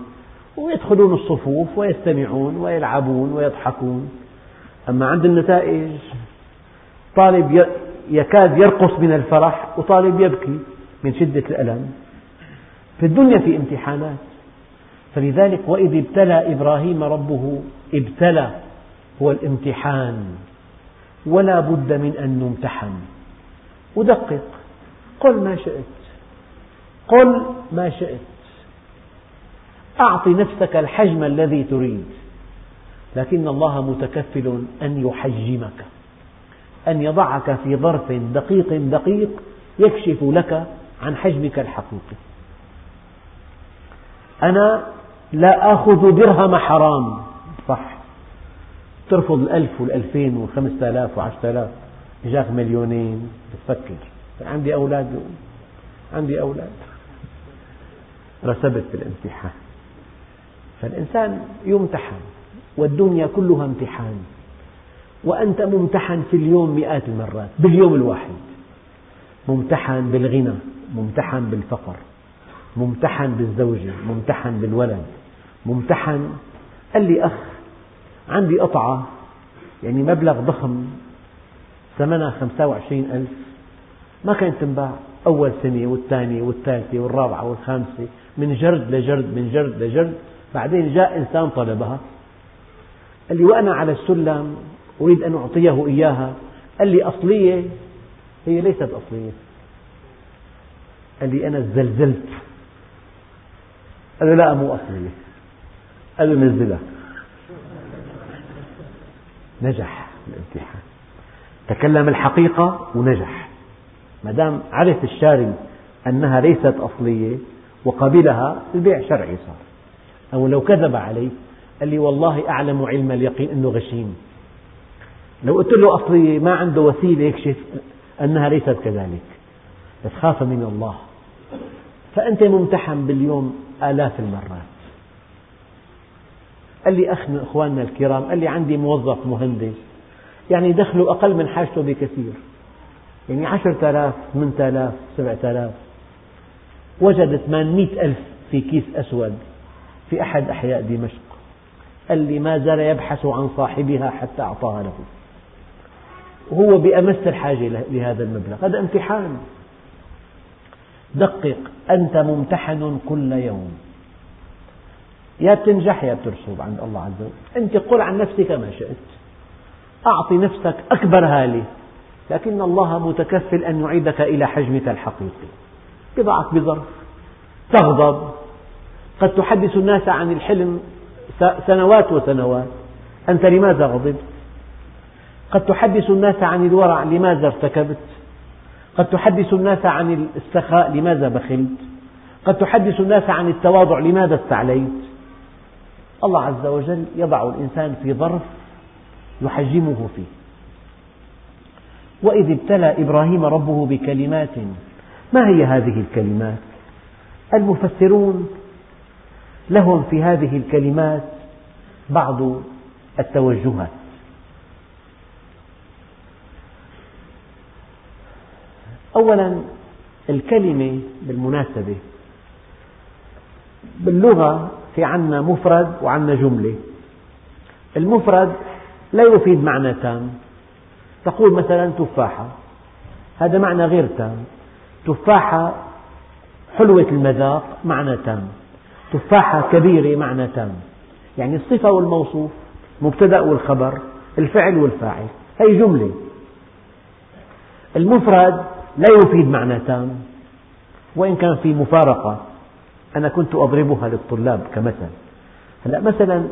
ويدخلون 0.56 1.14
الصفوف 1.14 1.68
ويستمعون 1.76 2.56
ويلعبون 2.56 3.32
ويضحكون. 3.32 4.10
أما 4.88 5.06
عند 5.06 5.24
النتائج 5.24 5.90
طالب 7.16 7.66
يكاد 8.10 8.58
يرقص 8.58 8.98
من 8.98 9.12
الفرح 9.12 9.78
وطالب 9.78 10.20
يبكي 10.20 10.58
من 11.04 11.14
شدة 11.14 11.44
الألم. 11.50 11.92
في 13.00 13.06
الدنيا 13.06 13.38
في 13.38 13.56
امتحانات. 13.56 14.16
فلذلك 15.14 15.60
وإذ 15.66 15.96
ابتلى 15.96 16.52
إبراهيم 16.52 17.02
ربه 17.02 17.62
ابتلى 17.94 18.50
هو 19.22 19.30
الامتحان. 19.30 20.36
ولا 21.26 21.60
بد 21.60 21.92
من 21.92 22.16
أن 22.18 22.38
نمتحن. 22.38 22.92
ودقق 23.96 24.40
قل 25.20 25.34
ما 25.34 25.56
شئت. 25.56 25.84
قل 27.08 27.42
ما 27.72 27.90
شئت. 27.90 28.18
أعط 30.00 30.28
نفسك 30.28 30.76
الحجم 30.76 31.24
الذي 31.24 31.64
تريد. 31.64 32.06
لكن 33.16 33.48
الله 33.48 33.82
متكفل 33.82 34.62
أن 34.82 35.06
يحجمك. 35.06 35.84
أن 36.88 37.02
يضعك 37.02 37.56
في 37.64 37.76
ظرف 37.76 38.12
دقيق 38.12 38.72
دقيق 38.72 39.30
يكشف 39.78 40.18
لك 40.22 40.66
عن 41.02 41.16
حجمك 41.16 41.58
الحقيقي. 41.58 42.16
أنا 44.42 44.97
لا 45.32 45.74
آخذ 45.74 46.16
درهم 46.16 46.56
حرام. 46.56 47.16
صح. 47.68 47.98
ترفض 49.10 49.38
الألف 49.38 49.80
والألفين 49.80 50.36
والخمسة 50.36 50.88
آلاف 50.88 51.18
وعشرة 51.18 51.50
آلاف. 51.50 51.70
إجاك 52.24 52.50
مليونين. 52.50 53.28
بتفكر 53.54 53.94
عندي 54.40 54.74
أولاد. 54.74 55.20
عندي 56.14 56.40
أولاد. 56.40 56.70
رسبت 58.44 58.84
في 58.92 58.94
الامتحان. 58.94 59.52
فالإنسان 60.82 61.40
يمتحن 61.64 62.20
والدنيا 62.76 63.26
كلها 63.36 63.64
امتحان. 63.64 64.18
وأنت 65.24 65.62
ممتحن 65.62 66.22
في 66.30 66.36
اليوم 66.36 66.70
مئات 66.70 67.02
المرات 67.08 67.48
باليوم 67.58 67.94
الواحد. 67.94 68.38
ممتحن 69.48 70.10
بالغنى 70.10 70.54
ممتحن 70.94 71.50
بالفقر 71.50 71.96
ممتحن 72.76 73.34
بالزوجة 73.34 73.92
ممتحن 74.08 74.60
بالولد. 74.60 75.17
ممتحن. 75.68 76.30
قال 76.94 77.02
لي 77.12 77.26
أخ 77.26 77.32
عندي 78.28 78.58
قطعة 78.60 79.06
يعني 79.82 80.02
مبلغ 80.02 80.40
ضخم 80.40 80.84
ثمنها 81.98 82.30
خمسة 82.40 82.66
وعشرين 82.66 83.10
ألف. 83.12 83.28
ما 84.24 84.34
كانت 84.34 84.54
تنباع. 84.60 84.92
أول 85.26 85.52
سنة 85.62 85.86
والثانية 85.86 86.42
والثالثة 86.42 86.98
والرابعة 86.98 87.44
والخامسة 87.44 88.06
من 88.38 88.54
جرد 88.54 88.94
لجرد 88.94 89.24
من 89.24 89.50
جرد 89.52 89.82
لجرد. 89.82 90.14
بعدين 90.54 90.94
جاء 90.94 91.18
إنسان 91.18 91.48
طلبها. 91.48 91.98
قال 93.28 93.38
لي 93.38 93.44
وأنا 93.44 93.74
على 93.74 93.92
السلم 93.92 94.56
أريد 95.00 95.22
أن 95.22 95.34
أعطيه 95.34 95.86
إياها. 95.86 96.32
قال 96.78 96.88
لي 96.88 97.02
أصلية؟ 97.02 97.62
هي 98.46 98.60
ليست 98.60 98.82
أصلية. 98.82 99.30
قال 101.20 101.34
لي 101.34 101.46
أنا 101.46 101.60
زلزلت. 101.60 102.28
قال 104.20 104.28
له 104.28 104.34
لا 104.34 104.54
مو 104.54 104.74
أصلية. 104.74 105.27
قال 106.18 106.28
له 106.28 106.46
نزلها 106.46 106.78
نجح 109.62 110.08
الامتحان. 110.28 110.82
تكلم 111.68 112.08
الحقيقة 112.08 112.88
ونجح. 112.94 113.48
ما 114.24 114.32
دام 114.32 114.60
عرف 114.72 115.04
الشاري 115.04 115.54
أنها 116.06 116.40
ليست 116.40 116.74
أصلية 116.80 117.36
وقبلها 117.84 118.62
البيع 118.74 119.08
شرعي 119.08 119.36
صار. 119.46 119.56
أو 120.34 120.46
لو 120.46 120.60
كذب 120.60 120.96
علي 120.96 121.28
قال 121.80 121.88
لي 121.88 121.98
والله 121.98 122.48
أعلم 122.48 122.82
علم 122.82 123.12
اليقين 123.12 123.50
أنه 123.50 123.68
غشيم. 123.68 124.16
لو 125.44 125.54
قلت 125.54 125.72
له 125.72 125.94
أصلية 125.94 126.38
ما 126.38 126.54
عنده 126.54 126.80
وسيلة 126.80 127.24
يكشف 127.24 127.56
أنها 128.20 128.48
ليست 128.48 128.76
كذلك. 128.84 129.22
بس 130.04 130.10
خاف 130.20 130.42
من 130.42 130.62
الله. 130.62 130.94
فأنت 132.14 132.42
ممتحن 132.42 133.06
باليوم 133.06 133.56
آلاف 133.82 134.20
المرات. 134.20 134.77
قال 136.84 136.94
لي 136.94 137.12
أخ 137.12 137.30
من 137.30 137.38
إخواننا 137.38 137.82
الكرام 137.82 138.24
قال 138.24 138.38
لي 138.38 138.48
عندي 138.48 138.76
موظف 138.76 139.26
مهندس. 139.26 139.74
يعني 140.50 140.72
دخله 140.72 141.10
أقل 141.10 141.34
من 141.34 141.48
حاجته 141.48 141.82
بكثير. 141.82 142.32
يعني 143.28 143.46
عشرة 143.46 143.90
آلاف 143.90 144.14
ثمانية 144.34 144.68
آلاف 144.68 144.92
سبعة 145.16 145.38
آلاف. 145.44 145.70
وجد 147.00 147.36
ثمانمئة 147.36 148.02
ألف 148.02 148.18
في 148.50 148.60
كيس 148.60 148.84
أسود 148.96 149.38
في 150.10 150.22
أحد 150.22 150.48
أحياء 150.48 150.82
دمشق. 150.82 151.20
قال 152.08 152.18
لي 152.18 152.38
ما 152.38 152.58
زال 152.58 152.80
يبحث 152.80 153.26
عن 153.26 153.50
صاحبها 153.56 154.10
حتى 154.10 154.42
أعطاها 154.42 154.82
له. 154.82 154.92
وهو 156.50 156.78
بأمس 156.78 157.16
الحاجة 157.26 157.84
لهذا 157.90 158.24
المبلغ. 158.24 158.56
هذا 158.62 158.78
امتحان. 158.78 159.36
دقق 161.14 161.56
أنت 161.90 162.16
ممتحن 162.16 162.98
كل 163.08 163.32
يوم. 163.32 163.87
يا 165.40 165.54
بتنجح 165.54 166.04
يا 166.04 166.14
بترسب 166.14 166.60
عند 166.60 166.80
الله 166.80 167.00
عز 167.00 167.20
وجل. 167.20 167.62
أنت 167.64 167.76
قل 167.76 168.00
عن 168.00 168.18
نفسك 168.18 168.50
ما 168.50 168.70
شئت. 168.78 168.96
أعطي 170.06 170.36
نفسك 170.36 170.74
أكبر 170.92 171.24
هالة 171.24 171.64
لكن 172.30 172.62
الله 172.62 173.08
متكفل 173.08 173.64
أن 173.64 173.80
يعيدك 173.80 174.20
إلى 174.20 174.46
حجمك 174.46 174.88
الحقيقي. 174.88 175.48
يضعك 176.18 176.54
بظرف. 176.54 176.84
تغضب. 177.72 178.30
قد 179.20 179.28
تحدث 179.28 179.76
الناس 179.76 180.08
عن 180.08 180.32
الحلم 180.32 180.80
سنوات 181.66 182.12
وسنوات. 182.12 182.68
أنت 183.28 183.46
لماذا 183.46 183.86
غضبت؟ 183.86 184.24
قد 185.50 185.64
تحدث 185.64 186.10
الناس 186.10 186.42
عن 186.42 186.66
الورع 186.66 187.02
لماذا 187.02 187.46
ارتكبت؟ 187.46 187.96
قد 188.98 189.06
تحدث 189.06 189.52
الناس 189.52 189.86
عن 189.86 190.28
السخاء 190.36 190.92
لماذا 190.92 191.28
بخلت؟ 191.28 191.78
قد 192.44 192.58
تحدث 192.58 193.00
الناس 193.00 193.30
عن 193.30 193.48
التواضع 193.48 193.98
لماذا 193.98 194.34
استعليت؟ 194.34 195.07
الله 196.24 196.42
عز 196.42 196.66
وجل 196.66 197.04
يضع 197.16 197.48
الإنسان 197.48 197.96
في 198.02 198.12
ظرف 198.12 198.42
يحجمه 199.42 200.08
فيه. 200.16 200.24
وإذ 202.22 202.50
ابتلى 202.50 203.02
إبراهيم 203.02 203.44
ربه 203.44 203.86
بكلمات 203.86 204.58
ما 205.32 205.48
هي 205.48 205.64
هذه 205.64 206.00
الكلمات؟ 206.00 206.58
المفسرون 207.54 208.48
لهم 209.70 210.04
في 210.10 210.22
هذه 210.22 210.56
الكلمات 210.56 211.22
بعض 212.10 212.40
التوجهات. 213.18 213.90
أولا 219.16 219.60
الكلمة 220.30 221.00
بالمناسبة 221.22 221.96
باللغة 224.00 224.70
في 224.98 225.04
عنا 225.04 225.40
مفرد 225.40 225.92
وعنا 226.02 226.34
جملة. 226.34 226.74
المفرد 227.96 228.52
لا 229.12 229.22
يفيد 229.22 229.64
معنى 229.64 229.94
تام. 229.94 230.30
تقول 231.24 231.52
مثلا 231.52 231.90
تفاحة. 231.98 232.46
هذا 233.38 233.58
معنى 233.58 233.84
غير 233.84 234.06
تام. 234.18 234.36
تفاحة 235.06 235.74
حلوة 236.76 237.06
المذاق 237.08 237.64
معنى 237.84 238.16
تام. 238.16 238.48
تفاحة 239.12 239.68
كبيرة 239.72 240.18
معنى 240.18 240.46
تام. 240.46 240.72
يعني 241.38 241.56
الصفة 241.56 241.90
والموصوف 241.90 242.50
مبتدأ 243.02 243.40
والخبر 243.40 243.98
الفعل 244.38 244.78
والفاعل. 244.78 245.26
هي 245.58 245.78
جملة. 245.78 246.10
المفرد 247.96 248.64
لا 248.98 249.14
يفيد 249.22 249.48
معنى 249.48 249.78
تام. 249.78 250.10
وإن 251.16 251.36
كان 251.36 251.56
في 251.56 251.74
مفارقة. 251.74 252.40
أنا 253.18 253.28
كنت 253.28 253.54
أضربها 253.54 254.08
للطلاب 254.08 254.60
كمثل. 254.74 255.10
هلا 255.86 256.00
مثلا 256.00 256.44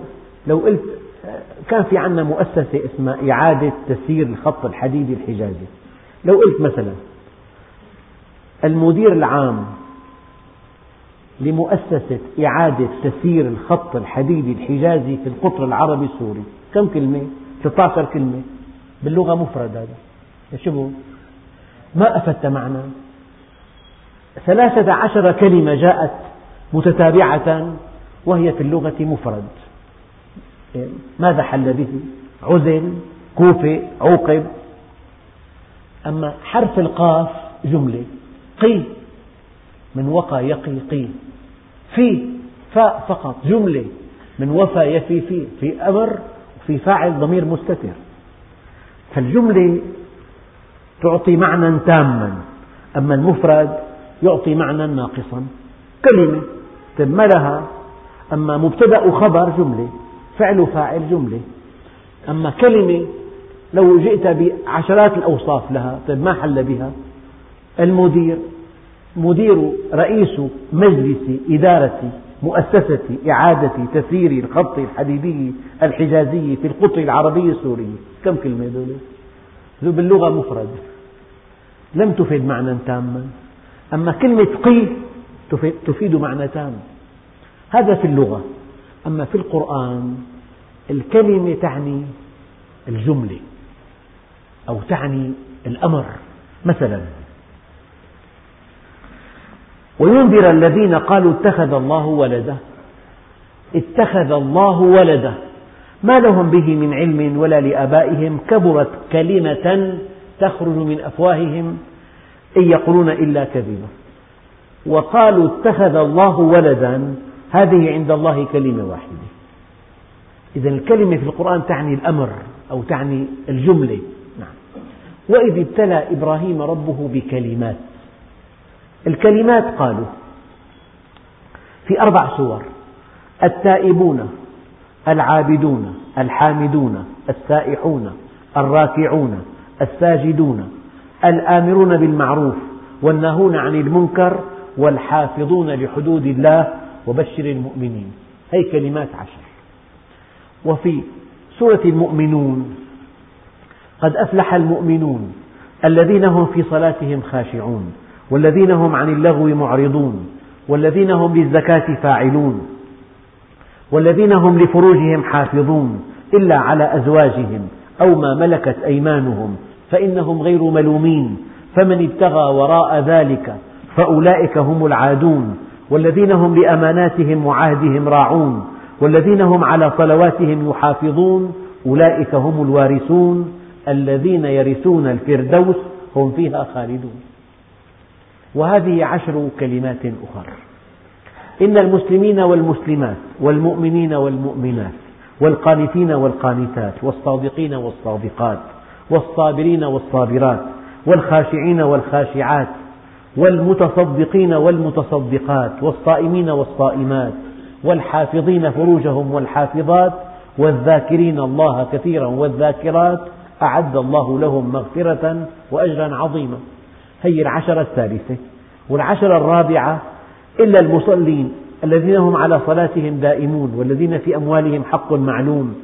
لو 0.47 0.59
قلت 0.59 0.83
كان 1.69 1.83
في 1.83 1.99
عندنا 1.99 2.23
مؤسسة 2.23 2.81
اسمها 2.95 3.31
إعادة 3.31 3.73
تسيير 3.89 4.27
الخط 4.27 4.65
الحديدي 4.65 5.13
الحجازي. 5.13 5.67
لو 6.25 6.35
قلت 6.35 6.61
مثلا 6.61 6.93
المدير 8.65 9.13
العام 9.13 9.67
لمؤسسة 11.41 12.19
إعادة 12.45 12.89
تسيير 13.05 13.47
الخط 13.47 13.97
الحديدي 13.97 14.53
الحجازي 14.53 15.17
في 15.17 15.27
القطر 15.27 15.65
العربي 15.65 16.05
السوري 16.05 16.45
كم 16.75 16.89
كلمة؟ 16.89 17.23
16 17.65 18.05
كلمة. 18.05 18.43
باللغة 19.03 19.35
مفرد 19.35 19.77
هذا. 19.77 20.59
شو 20.65 20.91
ما 21.95 22.17
أفدت 22.17 22.47
معنى. 22.47 22.79
ثلاثة 24.47 24.93
عشر 24.93 25.33
كلمة 25.33 25.75
جاءت 25.75 26.26
متتابعة 26.73 27.77
وهي 28.27 28.53
في 28.53 28.61
اللغة 28.61 28.95
مفرد. 29.01 29.45
ماذا 31.19 31.43
حل 31.43 31.73
به؟ 31.73 31.89
عزل 32.43 32.95
كوفئ 33.35 33.83
عوقب. 34.01 34.47
أما 36.07 36.35
حرف 36.45 36.79
القاف 36.79 37.29
جملة. 37.65 38.05
قي. 38.61 38.83
من 39.95 40.09
وقى 40.09 40.47
يقي 40.49 40.79
قي. 40.91 41.07
في 41.95 42.29
فاء 42.75 43.05
فقط 43.09 43.37
جملة. 43.47 43.85
من 44.39 44.51
وفى 44.51 44.81
يفي 44.81 45.21
في. 45.21 45.47
في 45.61 45.83
أمر 45.83 46.19
وفي 46.63 46.79
فاعل 46.79 47.21
ضمير 47.21 47.45
مستتر. 47.45 47.97
فالجملة 49.15 49.81
تعطي 51.03 51.37
معنى 51.37 51.79
تاما. 51.79 52.39
أما 52.97 53.15
المفرد 53.15 53.79
يعطي 54.23 54.55
معنى 54.55 54.87
ناقصا. 54.87 55.47
كلمة. 56.05 56.43
طيب 56.99 57.15
ما 57.15 57.27
لها 57.27 57.67
أما 58.33 58.57
مبتدأ 58.57 59.01
وخبر 59.01 59.53
جملة 59.59 59.89
فعل 60.39 60.61
وفاعل 60.61 61.11
جملة. 61.11 61.41
أما 62.29 62.51
كلمة 62.51 63.07
لو 63.75 64.01
جئت 64.01 64.27
بعشرات 64.27 65.17
الأوصاف 65.17 65.73
لها 65.73 66.01
طيب 66.09 66.23
ما 66.23 66.35
حل 66.35 66.65
بها؟ 66.65 66.93
المدير. 67.81 68.37
مدير 69.17 69.73
رئيس 69.95 70.41
مجلس 70.73 71.41
إدارة 71.51 72.01
مؤسسة 72.43 73.09
إعادة 73.29 73.73
تسيير 73.95 74.31
الخط 74.31 74.79
الحديدي 74.79 75.53
الحجازي 75.83 76.57
في 76.57 76.67
القطر 76.67 76.99
العربي 76.99 77.51
السوري. 77.51 77.91
كم 78.25 78.35
كلمة 78.37 78.67
دولة؟ 78.67 78.99
باللغة 79.83 80.31
مفرد. 80.31 80.69
لم 81.95 82.13
تفد 82.13 82.45
معنى 82.45 82.77
تاما. 82.87 83.27
أما 83.95 84.13
كلمة 84.13 84.47
قي 84.65 84.87
تفيد 85.87 86.15
معنى 86.15 86.49
تام 86.49 86.73
هذا 87.71 87.95
في 87.95 88.07
اللغة. 88.07 88.45
أما 89.07 89.25
في 89.25 89.35
القرآن 89.35 90.17
الكلمة 90.91 91.55
تعني 91.55 92.03
الجملة 92.89 93.39
أو 94.69 94.81
تعني 94.89 95.33
الأمر. 95.67 96.05
مثلا 96.65 97.01
وينذر 99.99 100.51
الذين 100.51 100.95
قالوا 100.95 101.33
اتخذ 101.33 101.73
الله 101.73 102.07
ولدا. 102.07 102.57
اتخذ 103.75 104.33
الله 104.33 104.81
ولدا. 104.81 105.35
ما 106.03 106.21
لهم 106.21 106.51
به 106.51 106.75
من 106.75 106.95
علم 106.95 107.39
ولا 107.39 107.61
لآبائهم. 107.61 108.39
كبرت 108.49 108.91
كلمة 109.13 109.99
تخرج 110.41 110.77
من 110.77 111.01
أفواههم. 111.01 111.79
إن 112.57 112.63
يقولون 112.63 113.09
إلا 113.09 113.45
كذبا 113.45 113.89
وقالوا 114.89 115.49
اتخذ 115.49 115.97
الله 115.97 116.39
ولدا. 116.39 117.15
هذه 117.51 117.93
عند 117.93 118.11
الله 118.11 118.45
كلمة 118.53 118.85
واحدة. 118.85 119.27
إذا 120.57 120.69
الكلمة 120.69 121.17
في 121.17 121.23
القرآن 121.23 121.63
تعني 121.69 121.95
الأمر 121.95 122.29
أو 122.71 122.83
تعني 122.83 123.27
الجملة. 123.49 123.99
نعم. 124.39 124.83
وإذ 125.29 125.59
ابتلى 125.59 126.05
إبراهيم 126.11 126.63
ربه 126.63 127.11
بكلمات. 127.13 127.77
الكلمات 129.07 129.65
قالوا 129.79 130.07
في 131.87 132.01
أربع 132.01 132.37
سور 132.37 132.63
التائبون 133.43 134.31
العابدون 135.09 135.95
الحامدون 136.19 137.05
السائحون 137.29 138.13
الراكعون 138.57 139.45
الساجدون 139.83 140.71
الآمرون 141.25 141.97
بالمعروف 141.97 142.55
والناهون 143.03 143.57
عن 143.57 143.75
المنكر 143.75 144.41
والحافظون 144.79 145.71
لحدود 145.71 146.27
الله 146.27 146.69
وبشر 147.07 147.45
المؤمنين. 147.45 148.13
هي 148.53 148.63
كلمات 148.63 149.09
عشر. 149.15 149.47
وفي 150.65 151.01
سورة 151.59 151.81
المؤمنون 151.85 152.77
قد 154.01 154.17
أفلح 154.17 154.55
المؤمنون 154.55 155.33
الذين 155.85 156.25
هم 156.25 156.47
في 156.47 156.63
صلاتهم 156.63 157.23
خاشعون 157.23 157.93
والذين 158.31 158.71
هم 158.71 158.95
عن 158.95 159.09
اللغو 159.09 159.47
معرضون 159.47 160.27
والذين 160.69 161.11
هم 161.11 161.37
للزكاة 161.37 161.95
فاعلون 162.03 162.67
والذين 163.93 164.33
هم 164.33 164.59
لفروجهم 164.59 165.25
حافظون 165.25 166.01
إلا 166.35 166.57
على 166.57 166.97
أزواجهم 166.97 167.69
أو 168.01 168.15
ما 168.15 168.35
ملكت 168.35 168.77
أيمانهم 168.85 169.57
فإنهم 169.91 170.43
غير 170.43 170.63
ملومين 170.63 171.37
فمن 171.77 172.05
ابتغى 172.05 172.55
وراء 172.55 173.01
ذلك 173.01 173.57
فأولئك 173.97 174.59
هم 174.59 174.87
العادون 174.87 175.57
والذين 175.91 176.33
هم 176.33 176.63
لأماناتهم 176.63 177.47
وعهدهم 177.47 178.09
راعون 178.09 178.65
والذين 179.01 179.41
هم 179.41 179.65
على 179.65 179.93
صلواتهم 179.99 180.71
يحافظون 180.71 181.55
أولئك 181.87 182.35
هم 182.35 182.63
الوارثون 182.63 183.53
الذين 183.89 184.45
يرثون 184.45 185.07
الفردوس 185.07 185.77
هم 186.17 186.33
فيها 186.33 186.67
خالدون. 186.75 187.21
وهذه 188.55 189.05
عشر 189.05 189.49
كلمات 189.61 190.01
أخرى. 190.01 190.53
إن 191.63 191.77
المسلمين 191.77 192.41
والمسلمات 192.41 193.17
والمؤمنين 193.41 194.15
والمؤمنات 194.15 194.93
والقانتين 195.41 196.13
والقانتات 196.13 196.95
والصادقين 197.03 197.75
والصادقات 197.75 198.59
والصابرين 199.11 199.85
والصابرات 199.85 200.61
والخاشعين 201.07 201.81
والخاشعات 201.81 202.69
والمتصدقين 203.37 204.55
والمتصدقات 204.55 205.83
والصائمين 205.83 206.51
والصائمات 206.51 207.33
والحافظين 207.85 208.71
فروجهم 208.71 209.35
والحافظات 209.35 210.13
والذاكرين 210.59 211.41
الله 211.41 211.87
كثيرا 211.93 212.27
والذاكرات 212.27 213.21
أعد 213.63 213.97
الله 213.97 214.39
لهم 214.39 214.73
مغفرة 214.73 215.49
وأجرا 215.71 216.17
عظيما. 216.17 216.57
هي 217.23 217.43
العشرة 217.43 217.81
الثالثة 217.81 218.37
والعشرة 218.89 219.37
الرابعة 219.37 220.03
إلا 220.61 220.81
المصلين 220.81 221.53
الذين 221.85 222.17
هم 222.17 222.37
على 222.37 222.61
صلاتهم 222.67 223.17
دائمون 223.17 223.75
والذين 223.77 224.19
في 224.19 224.37
أموالهم 224.37 224.85
حق 224.85 225.13
معلوم 225.13 225.75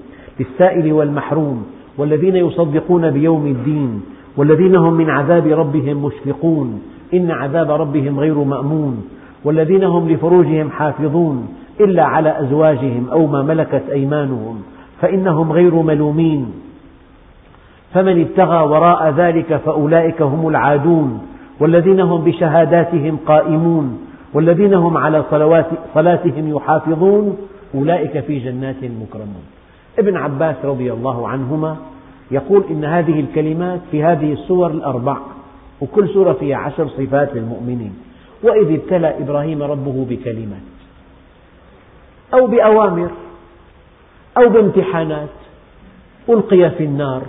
للسائل 0.41 0.93
والمحروم 0.93 1.67
والذين 1.99 2.37
يصدقون 2.37 3.11
بيوم 3.11 3.47
الدين 3.47 4.03
والذين 4.37 4.77
هم 4.77 4.93
من 4.95 5.11
عذاب 5.11 5.47
ربهم 5.47 6.05
مشفقون. 6.05 6.83
إن 7.15 7.31
عذاب 7.31 7.71
ربهم 7.71 8.21
غير 8.21 8.35
مأمون 8.35 9.05
والذين 9.45 9.85
هم 9.85 10.09
لفروجهم 10.09 10.71
حافظون 10.71 11.49
إلا 11.81 12.05
على 12.05 12.41
أزواجهم 12.41 13.09
أو 13.13 13.27
ما 13.27 13.43
ملكت 13.43 13.83
أيمانهم 13.93 14.63
فإنهم 15.01 15.53
غير 15.53 15.75
ملومين 15.75 16.53
فمن 17.95 18.21
ابتغى 18.21 18.69
وراء 18.69 19.11
ذلك 19.11 19.57
فأولئك 19.57 20.23
هم 20.23 20.49
العادون 20.49 21.21
والذين 21.61 22.01
هم 22.01 22.25
بشهاداتهم 22.25 23.19
قائمون 23.27 23.99
والذين 24.35 24.75
هم 24.75 24.97
على 24.97 25.25
صلاتهم 25.95 26.57
يحافظون 26.57 27.37
أولئك 27.75 28.21
في 28.21 28.39
جنات 28.39 28.77
مكرمون 28.85 29.45
ابن 29.99 30.17
عباس 30.17 30.57
رضي 30.65 30.93
الله 30.93 31.29
عنهما 31.29 31.77
يقول 32.31 32.65
إن 32.71 32.85
هذه 32.85 33.21
الكلمات 33.21 33.81
في 33.91 34.05
هذه 34.05 34.33
السور 34.33 34.71
الأربع 34.71 35.17
وكل 35.83 36.09
سورة 36.09 36.33
فيها 36.33 36.57
عشر 36.57 36.89
صفات 36.89 37.35
للمؤمنين. 37.35 37.95
وإذ 38.43 38.73
ابتلى 38.73 39.19
إبراهيم 39.19 39.63
ربه 39.63 40.07
بكلمات. 40.11 40.63
أو 42.35 42.47
بأوامر. 42.47 43.11
أو 44.39 44.49
بامتحانات. 44.49 45.29
ألقي 46.29 46.71
في 46.71 46.85
النار. 46.85 47.23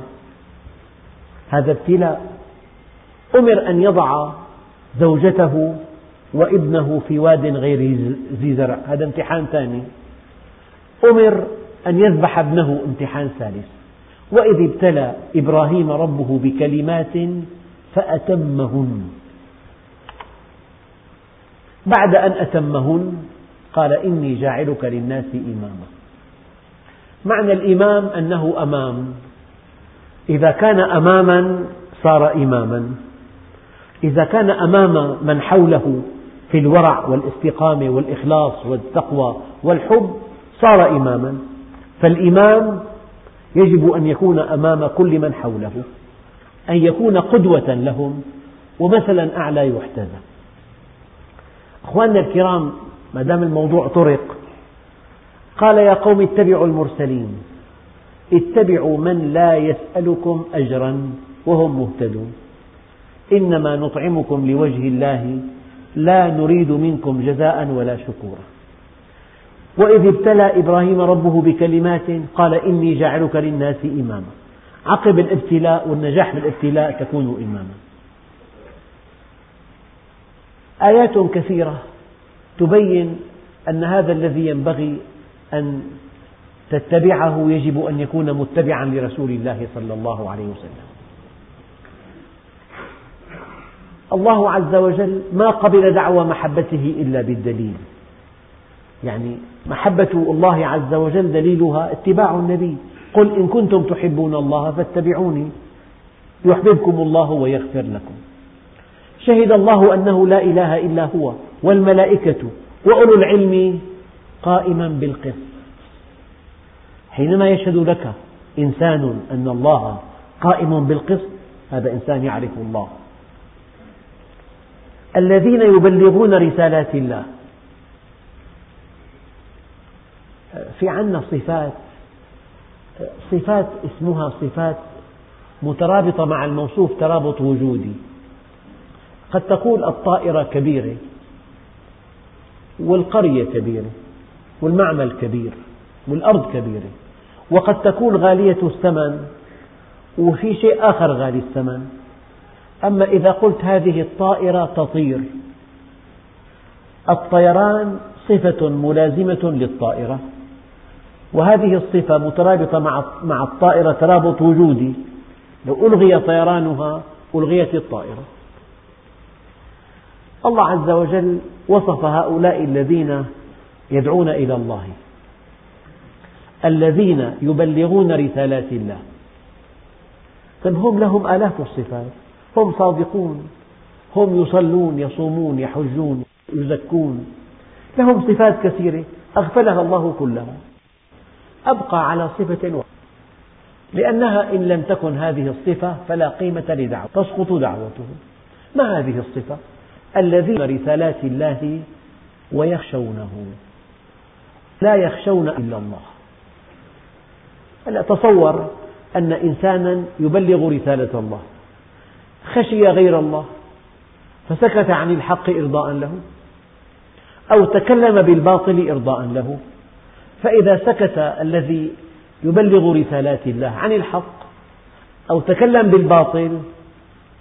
هذا 1.50 1.72
ابتلاء. 1.72 2.22
أمر 3.36 3.70
أن 3.70 3.82
يضع 3.82 4.32
زوجته 5.00 5.76
وابنه 6.34 7.02
في 7.08 7.20
واد 7.20 7.46
غير 7.46 7.80
ذي 8.34 8.56
زرع 8.56 8.78
هذا 8.86 9.06
امتحان 9.06 9.46
ثاني. 9.52 9.84
أمر 11.04 11.44
أن 11.88 12.00
يذبح 12.00 12.40
ابنه 12.40 12.82
امتحان 12.86 13.30
ثالث. 13.40 13.66
وإذ 14.32 14.70
ابتلى 14.70 15.16
إبراهيم 15.36 15.92
ربه 15.92 16.40
بكلمات 16.44 17.16
فأتمهن. 17.96 19.10
بعد 21.86 22.16
أن 22.16 22.32
أتمهن 22.32 23.14
قال 23.74 23.94
إني 23.94 24.36
جاعلك 24.36 24.86
للناس 24.86 25.26
إماما. 25.34 25.88
معنى 27.26 27.54
الإمام 27.54 28.06
أنه 28.06 28.54
أمام. 28.64 29.14
إذا 30.30 30.52
كان 30.52 30.80
أماما 30.80 31.66
صار 32.04 32.34
إماما. 32.34 32.90
إذا 34.04 34.24
كان 34.24 34.50
أمام 34.50 35.18
من 35.22 35.42
حوله 35.42 36.02
في 36.52 36.58
الورع 36.58 37.06
والاستقامة 37.06 37.90
والإخلاص 37.90 38.66
والتقوى 38.66 39.36
والحب 39.64 40.16
صار 40.62 40.90
إماما. 40.90 41.38
فالإمام 42.02 42.80
يجب 43.56 43.92
أن 43.92 44.08
يكون 44.08 44.40
أمام 44.40 44.88
كل 44.88 45.20
من 45.20 45.34
حوله. 45.34 45.72
أن 46.70 46.76
يكون 46.76 47.18
قدوة 47.18 47.74
لهم 47.74 48.22
ومثلا 48.80 49.38
أعلى 49.38 49.68
يحتذى. 49.68 50.20
أخواننا 51.84 52.20
الكرام 52.20 52.72
ما 53.14 53.22
دام 53.22 53.44
الموضوع 53.44 53.88
طرق 53.88 54.38
قال 55.58 55.78
يا 55.78 55.94
قوم 55.94 56.22
اتبعوا 56.22 56.66
المرسلين. 56.66 57.30
اتبعوا 58.34 58.98
من 58.98 59.34
لا 59.34 59.58
يسألكم 59.58 60.46
أجرا 60.54 61.12
وهم 61.46 61.80
مهتدون. 61.80 62.34
إنما 63.32 63.76
نطعمكم 63.76 64.52
لوجه 64.52 64.88
الله 64.88 65.40
لا 65.96 66.28
نريد 66.28 66.72
منكم 66.72 67.22
جزاء 67.26 67.68
ولا 67.68 67.98
شكورا. 67.98 68.44
وإذ 69.78 70.08
ابتلى 70.08 70.60
إبراهيم 70.60 71.02
ربه 71.02 71.42
بكلمات 71.42 72.08
قال 72.36 72.54
إني 72.54 72.94
جاعلك 72.94 73.36
للناس 73.36 73.76
إماما. 73.86 74.43
عقب 74.86 75.20
الابتلاء 75.20 75.90
والنجاح 75.90 76.36
بالابتلاء 76.36 76.92
تكون 77.00 77.26
إماما. 77.44 77.74
آيات 80.82 81.18
كثيرة 81.18 81.82
تبين 82.60 83.20
أن 83.70 83.84
هذا 83.84 84.12
الذي 84.12 84.48
ينبغي 84.48 84.98
أن 85.54 85.84
تتبعه 86.70 87.46
يجب 87.50 87.86
أن 87.86 88.00
يكون 88.00 88.34
متبعا 88.34 88.86
لرسول 88.86 89.30
الله 89.30 89.68
صلى 89.76 89.94
الله 89.94 90.30
عليه 90.30 90.44
وسلم. 90.44 90.88
الله 94.14 94.52
عز 94.52 94.76
وجل 94.76 95.22
ما 95.34 95.50
قبل 95.50 95.94
دعوى 95.94 96.26
محبته 96.26 96.96
إلا 97.00 97.22
بالدليل. 97.22 97.74
يعني 99.04 99.38
محبة 99.66 100.10
الله 100.14 100.68
عز 100.68 100.94
وجل 100.94 101.32
دليلها 101.32 101.92
اتباع 101.92 102.36
النبي. 102.36 102.78
قل 103.14 103.36
إن 103.36 103.48
كنتم 103.48 103.84
تحبون 103.84 104.36
الله 104.36 104.72
فاتبعوني 104.72 105.48
يحببكم 106.46 106.92
الله 106.92 107.32
ويغفر 107.32 107.82
لكم. 107.82 108.16
شهد 109.20 109.52
الله 109.52 109.94
أنه 109.94 110.28
لا 110.28 110.42
إله 110.42 110.78
إلا 110.80 111.06
هو 111.16 111.34
والملائكة 111.64 112.42
وأولو 112.86 113.14
العلم 113.14 113.80
قائما 114.44 114.88
بالقسط. 114.88 115.54
حينما 117.12 117.50
يشهد 117.50 117.76
لك 117.76 118.14
إنسان 118.60 119.20
أن 119.32 119.48
الله 119.48 120.00
قائم 120.42 120.84
بالقسط 120.84 121.30
هذا 121.72 121.92
إنسان 121.92 122.24
يعرف 122.24 122.58
الله. 122.58 122.88
الذين 125.18 125.62
يبلغون 125.62 126.34
رسالات 126.34 126.96
الله 126.96 127.24
في 130.80 130.90
عندنا 130.90 131.22
صفات 131.32 131.74
صفات 133.32 133.68
اسمها 133.86 134.34
صفات 134.42 134.78
مترابطة 135.64 136.26
مع 136.26 136.46
الموصوف 136.46 136.92
ترابط 137.00 137.42
وجودي. 137.42 137.92
قد 139.32 139.42
تقول 139.42 139.84
الطائرة 139.84 140.44
كبيرة 140.44 140.96
والقرية 142.80 143.44
كبيرة 143.44 143.90
والمعمل 144.62 145.12
كبير 145.22 145.52
والأرض 146.08 146.52
كبيرة. 146.52 146.90
وقد 147.52 147.82
تكون 147.82 148.16
غالية 148.16 148.58
الثمن 148.64 149.26
وفي 150.18 150.54
شيء 150.54 150.90
آخر 150.90 151.12
غالي 151.12 151.38
الثمن. 151.38 151.90
أما 152.84 153.06
إذا 153.06 153.32
قلت 153.32 153.66
هذه 153.66 154.02
الطائرة 154.02 154.66
تطير 154.76 155.20
الطيران 157.10 158.00
صفة 158.28 158.70
ملازمة 158.70 159.40
للطائرة. 159.44 160.20
وهذه 161.34 161.76
الصفة 161.76 162.18
مترابطة 162.18 162.80
مع 163.24 163.44
الطائرة 163.44 163.92
ترابط 163.92 164.42
وجودي. 164.42 164.94
لو 165.66 165.88
ألغي 165.88 166.20
طيرانها 166.20 167.02
ألغيت 167.36 167.76
الطائرة. 167.76 168.24
الله 170.46 170.70
عز 170.70 170.90
وجل 170.90 171.40
وصف 171.68 172.06
هؤلاء 172.06 172.64
الذين 172.64 173.26
يدعون 173.92 174.30
إلى 174.30 174.56
الله. 174.56 174.84
الذين 176.66 177.36
يبلغون 177.42 178.12
رسالات 178.12 178.72
الله. 178.72 178.98
هم 180.66 181.00
لهم 181.00 181.28
آلاف 181.28 181.62
الصفات. 181.62 182.12
هم 182.58 182.74
صادقون. 182.80 183.50
هم 184.16 184.42
يصلون 184.42 185.00
يصومون 185.00 185.60
يحجون 185.60 186.24
يزكون. 186.54 187.26
لهم 187.98 188.22
صفات 188.28 188.64
كثيرة. 188.64 189.04
أغفلها 189.38 189.82
الله 189.82 190.16
كلها. 190.20 190.56
أبقى 191.68 192.10
على 192.10 192.30
صفة 192.40 192.60
واحدة. 192.64 192.94
لأنها 193.94 194.52
إن 194.54 194.68
لم 194.68 194.82
تكن 194.82 195.18
هذه 195.18 195.48
الصفة 195.48 195.96
فلا 196.08 196.30
قيمة 196.30 196.64
لدعوة 196.70 197.10
تسقط 197.14 197.54
دعوته. 197.54 198.06
ما 198.76 199.00
هذه 199.00 199.20
الصفة؟ 199.20 199.58
الذين 200.18 200.62
رسالات 200.62 201.24
الله 201.24 201.82
ويخشونه. 202.52 203.46
لا 204.82 204.96
يخشون 204.96 205.48
إلا 205.50 205.78
الله. 205.78 206.02
هلا 207.88 208.02
تصور 208.02 208.72
أن 209.16 209.34
إنسانا 209.34 210.04
يبلغ 210.20 210.70
رسالة 210.70 211.20
الله. 211.20 211.42
خشي 212.54 212.88
غير 212.88 213.20
الله. 213.20 213.46
فسكت 214.50 214.90
عن 214.90 215.12
الحق 215.12 215.50
إرضاء 215.50 215.92
له. 215.92 216.12
أو 217.52 217.66
تكلم 217.66 218.22
بالباطل 218.22 218.90
إرضاء 218.90 219.22
له. 219.22 219.58
فإذا 220.44 220.78
سكت 220.86 221.18
الذي 221.18 221.92
يبلغ 222.44 222.94
رسالات 222.94 223.48
الله 223.48 223.68
عن 223.68 223.92
الحق 223.92 224.44
أو 225.32 225.40
تكلم 225.40 225.90
بالباطل 225.92 226.60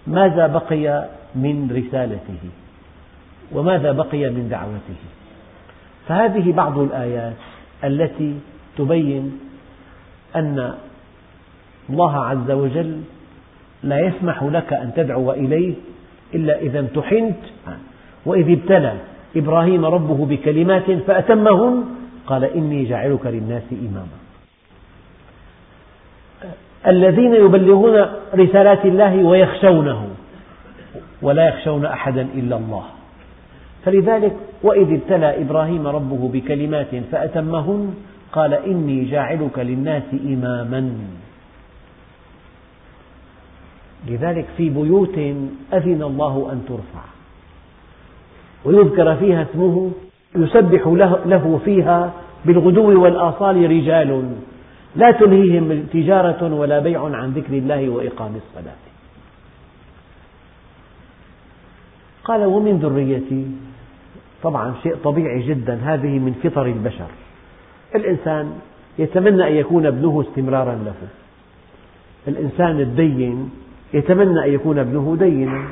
ماذا 0.06 0.46
بقي 0.46 1.08
من 1.34 1.70
رسالته؟ 1.70 2.42
وماذا 3.52 3.92
بقي 3.92 4.30
من 4.30 4.48
دعوته؟ 4.50 5.00
فهذه 6.08 6.52
بعض 6.52 6.78
الآيات 6.78 7.36
التي 7.84 8.34
تبين 8.78 9.38
أن 10.36 10.74
الله 11.90 12.24
عز 12.24 12.50
وجل 12.50 13.00
لا 13.82 14.00
يسمح 14.00 14.42
لك 14.42 14.72
أن 14.72 14.92
تدعو 14.96 15.32
إليه 15.32 15.74
إلا 16.34 16.60
إذا 16.60 16.78
امتحنت. 16.80 17.36
وإذ 18.26 18.50
ابتلى 18.50 18.94
إبراهيم 19.36 19.84
ربه 19.84 20.26
بكلمات 20.26 20.90
فأتمهن 20.90 21.84
قال 22.26 22.44
إني 22.44 22.84
جاعلك 22.84 23.26
للناس 23.26 23.62
إماما. 23.72 24.18
الذين 26.86 27.34
يبلغون 27.34 28.06
رسالات 28.34 28.84
الله 28.84 29.22
ويخشونه 29.24 30.08
ولا 31.22 31.48
يخشون 31.48 31.84
أحدا 31.84 32.22
إلا 32.34 32.56
الله. 32.56 32.84
فلذلك 33.84 34.36
وإذ 34.62 34.92
ابتلى 34.92 35.42
إبراهيم 35.42 35.86
ربه 35.86 36.30
بكلمات 36.32 36.94
فأتمهن 37.12 37.94
قال 38.32 38.54
إني 38.54 39.04
جاعلك 39.04 39.58
للناس 39.58 40.02
إماما. 40.24 40.94
لذلك 44.08 44.46
في 44.56 44.70
بيوت 44.70 45.18
أذن 45.72 46.02
الله 46.02 46.48
أن 46.52 46.64
ترفع 46.68 47.04
ويذكر 48.64 49.16
فيها 49.16 49.42
اسمه 49.42 49.90
يسبح 50.36 50.86
له 51.26 51.60
فيها 51.64 52.12
بالغدو 52.44 53.02
والآصال 53.02 53.70
رجال. 53.70 54.30
لا 54.96 55.10
تلهيهم 55.10 55.86
تجارة 55.92 56.54
ولا 56.54 56.78
بيع 56.78 57.04
عن 57.04 57.30
ذكر 57.30 57.52
الله 57.52 57.88
وإقام 57.88 58.32
الصلاة. 58.36 58.82
قال 62.24 62.44
ومن 62.44 62.78
ذريتي 62.78 63.46
طبعا 64.42 64.74
شيء 64.82 64.96
طبيعي 65.04 65.42
جدا 65.42 65.80
هذه 65.84 66.18
من 66.18 66.32
فطر 66.42 66.66
البشر. 66.66 67.10
الإنسان 67.94 68.52
يتمنى 68.98 69.48
أن 69.48 69.52
يكون 69.52 69.86
ابنه 69.86 70.20
استمرارا 70.20 70.74
له. 70.74 70.94
الإنسان 72.28 72.80
الدين 72.80 73.50
يتمنى 73.94 74.44
أن 74.44 74.54
يكون 74.54 74.78
ابنه 74.78 75.16
دينا. 75.20 75.68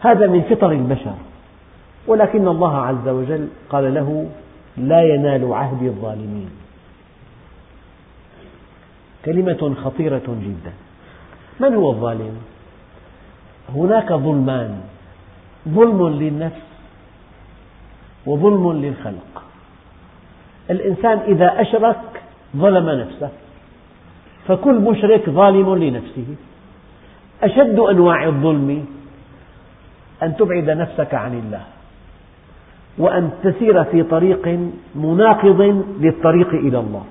هذا 0.00 0.26
من 0.26 0.42
فطر 0.42 0.72
البشر. 0.72 1.14
ولكن 2.06 2.48
الله 2.48 2.78
عز 2.78 3.08
وجل 3.08 3.48
قال 3.70 3.94
له 3.94 4.30
لا 4.76 5.02
ينال 5.14 5.52
عهد 5.52 5.82
الظالمين. 5.82 6.50
كلمة 9.24 9.74
خطيرة 9.84 10.26
جدا. 10.28 10.72
من 11.60 11.74
هو 11.74 11.90
الظالم؟ 11.90 12.36
هناك 13.74 14.12
ظلمان. 14.12 14.80
ظلم 15.68 16.08
للنفس 16.08 16.66
وظلم 18.26 18.72
للخلق. 18.72 19.42
الإنسان 20.70 21.18
إذا 21.18 21.60
أشرك 21.60 22.22
ظلم 22.56 22.90
نفسه. 22.90 23.30
فكل 24.48 24.74
مشرك 24.74 25.30
ظالم 25.30 25.74
لنفسه. 25.74 26.26
أشد 27.42 27.78
أنواع 27.78 28.24
الظلم 28.24 28.86
أن 30.22 30.36
تبعد 30.36 30.70
نفسك 30.70 31.14
عن 31.14 31.34
الله. 31.38 31.64
وأن 32.98 33.30
تسير 33.42 33.84
في 33.84 34.02
طريق 34.02 34.58
مناقض 34.94 35.84
للطريق 36.00 36.48
إلى 36.48 36.78
الله. 36.78 37.04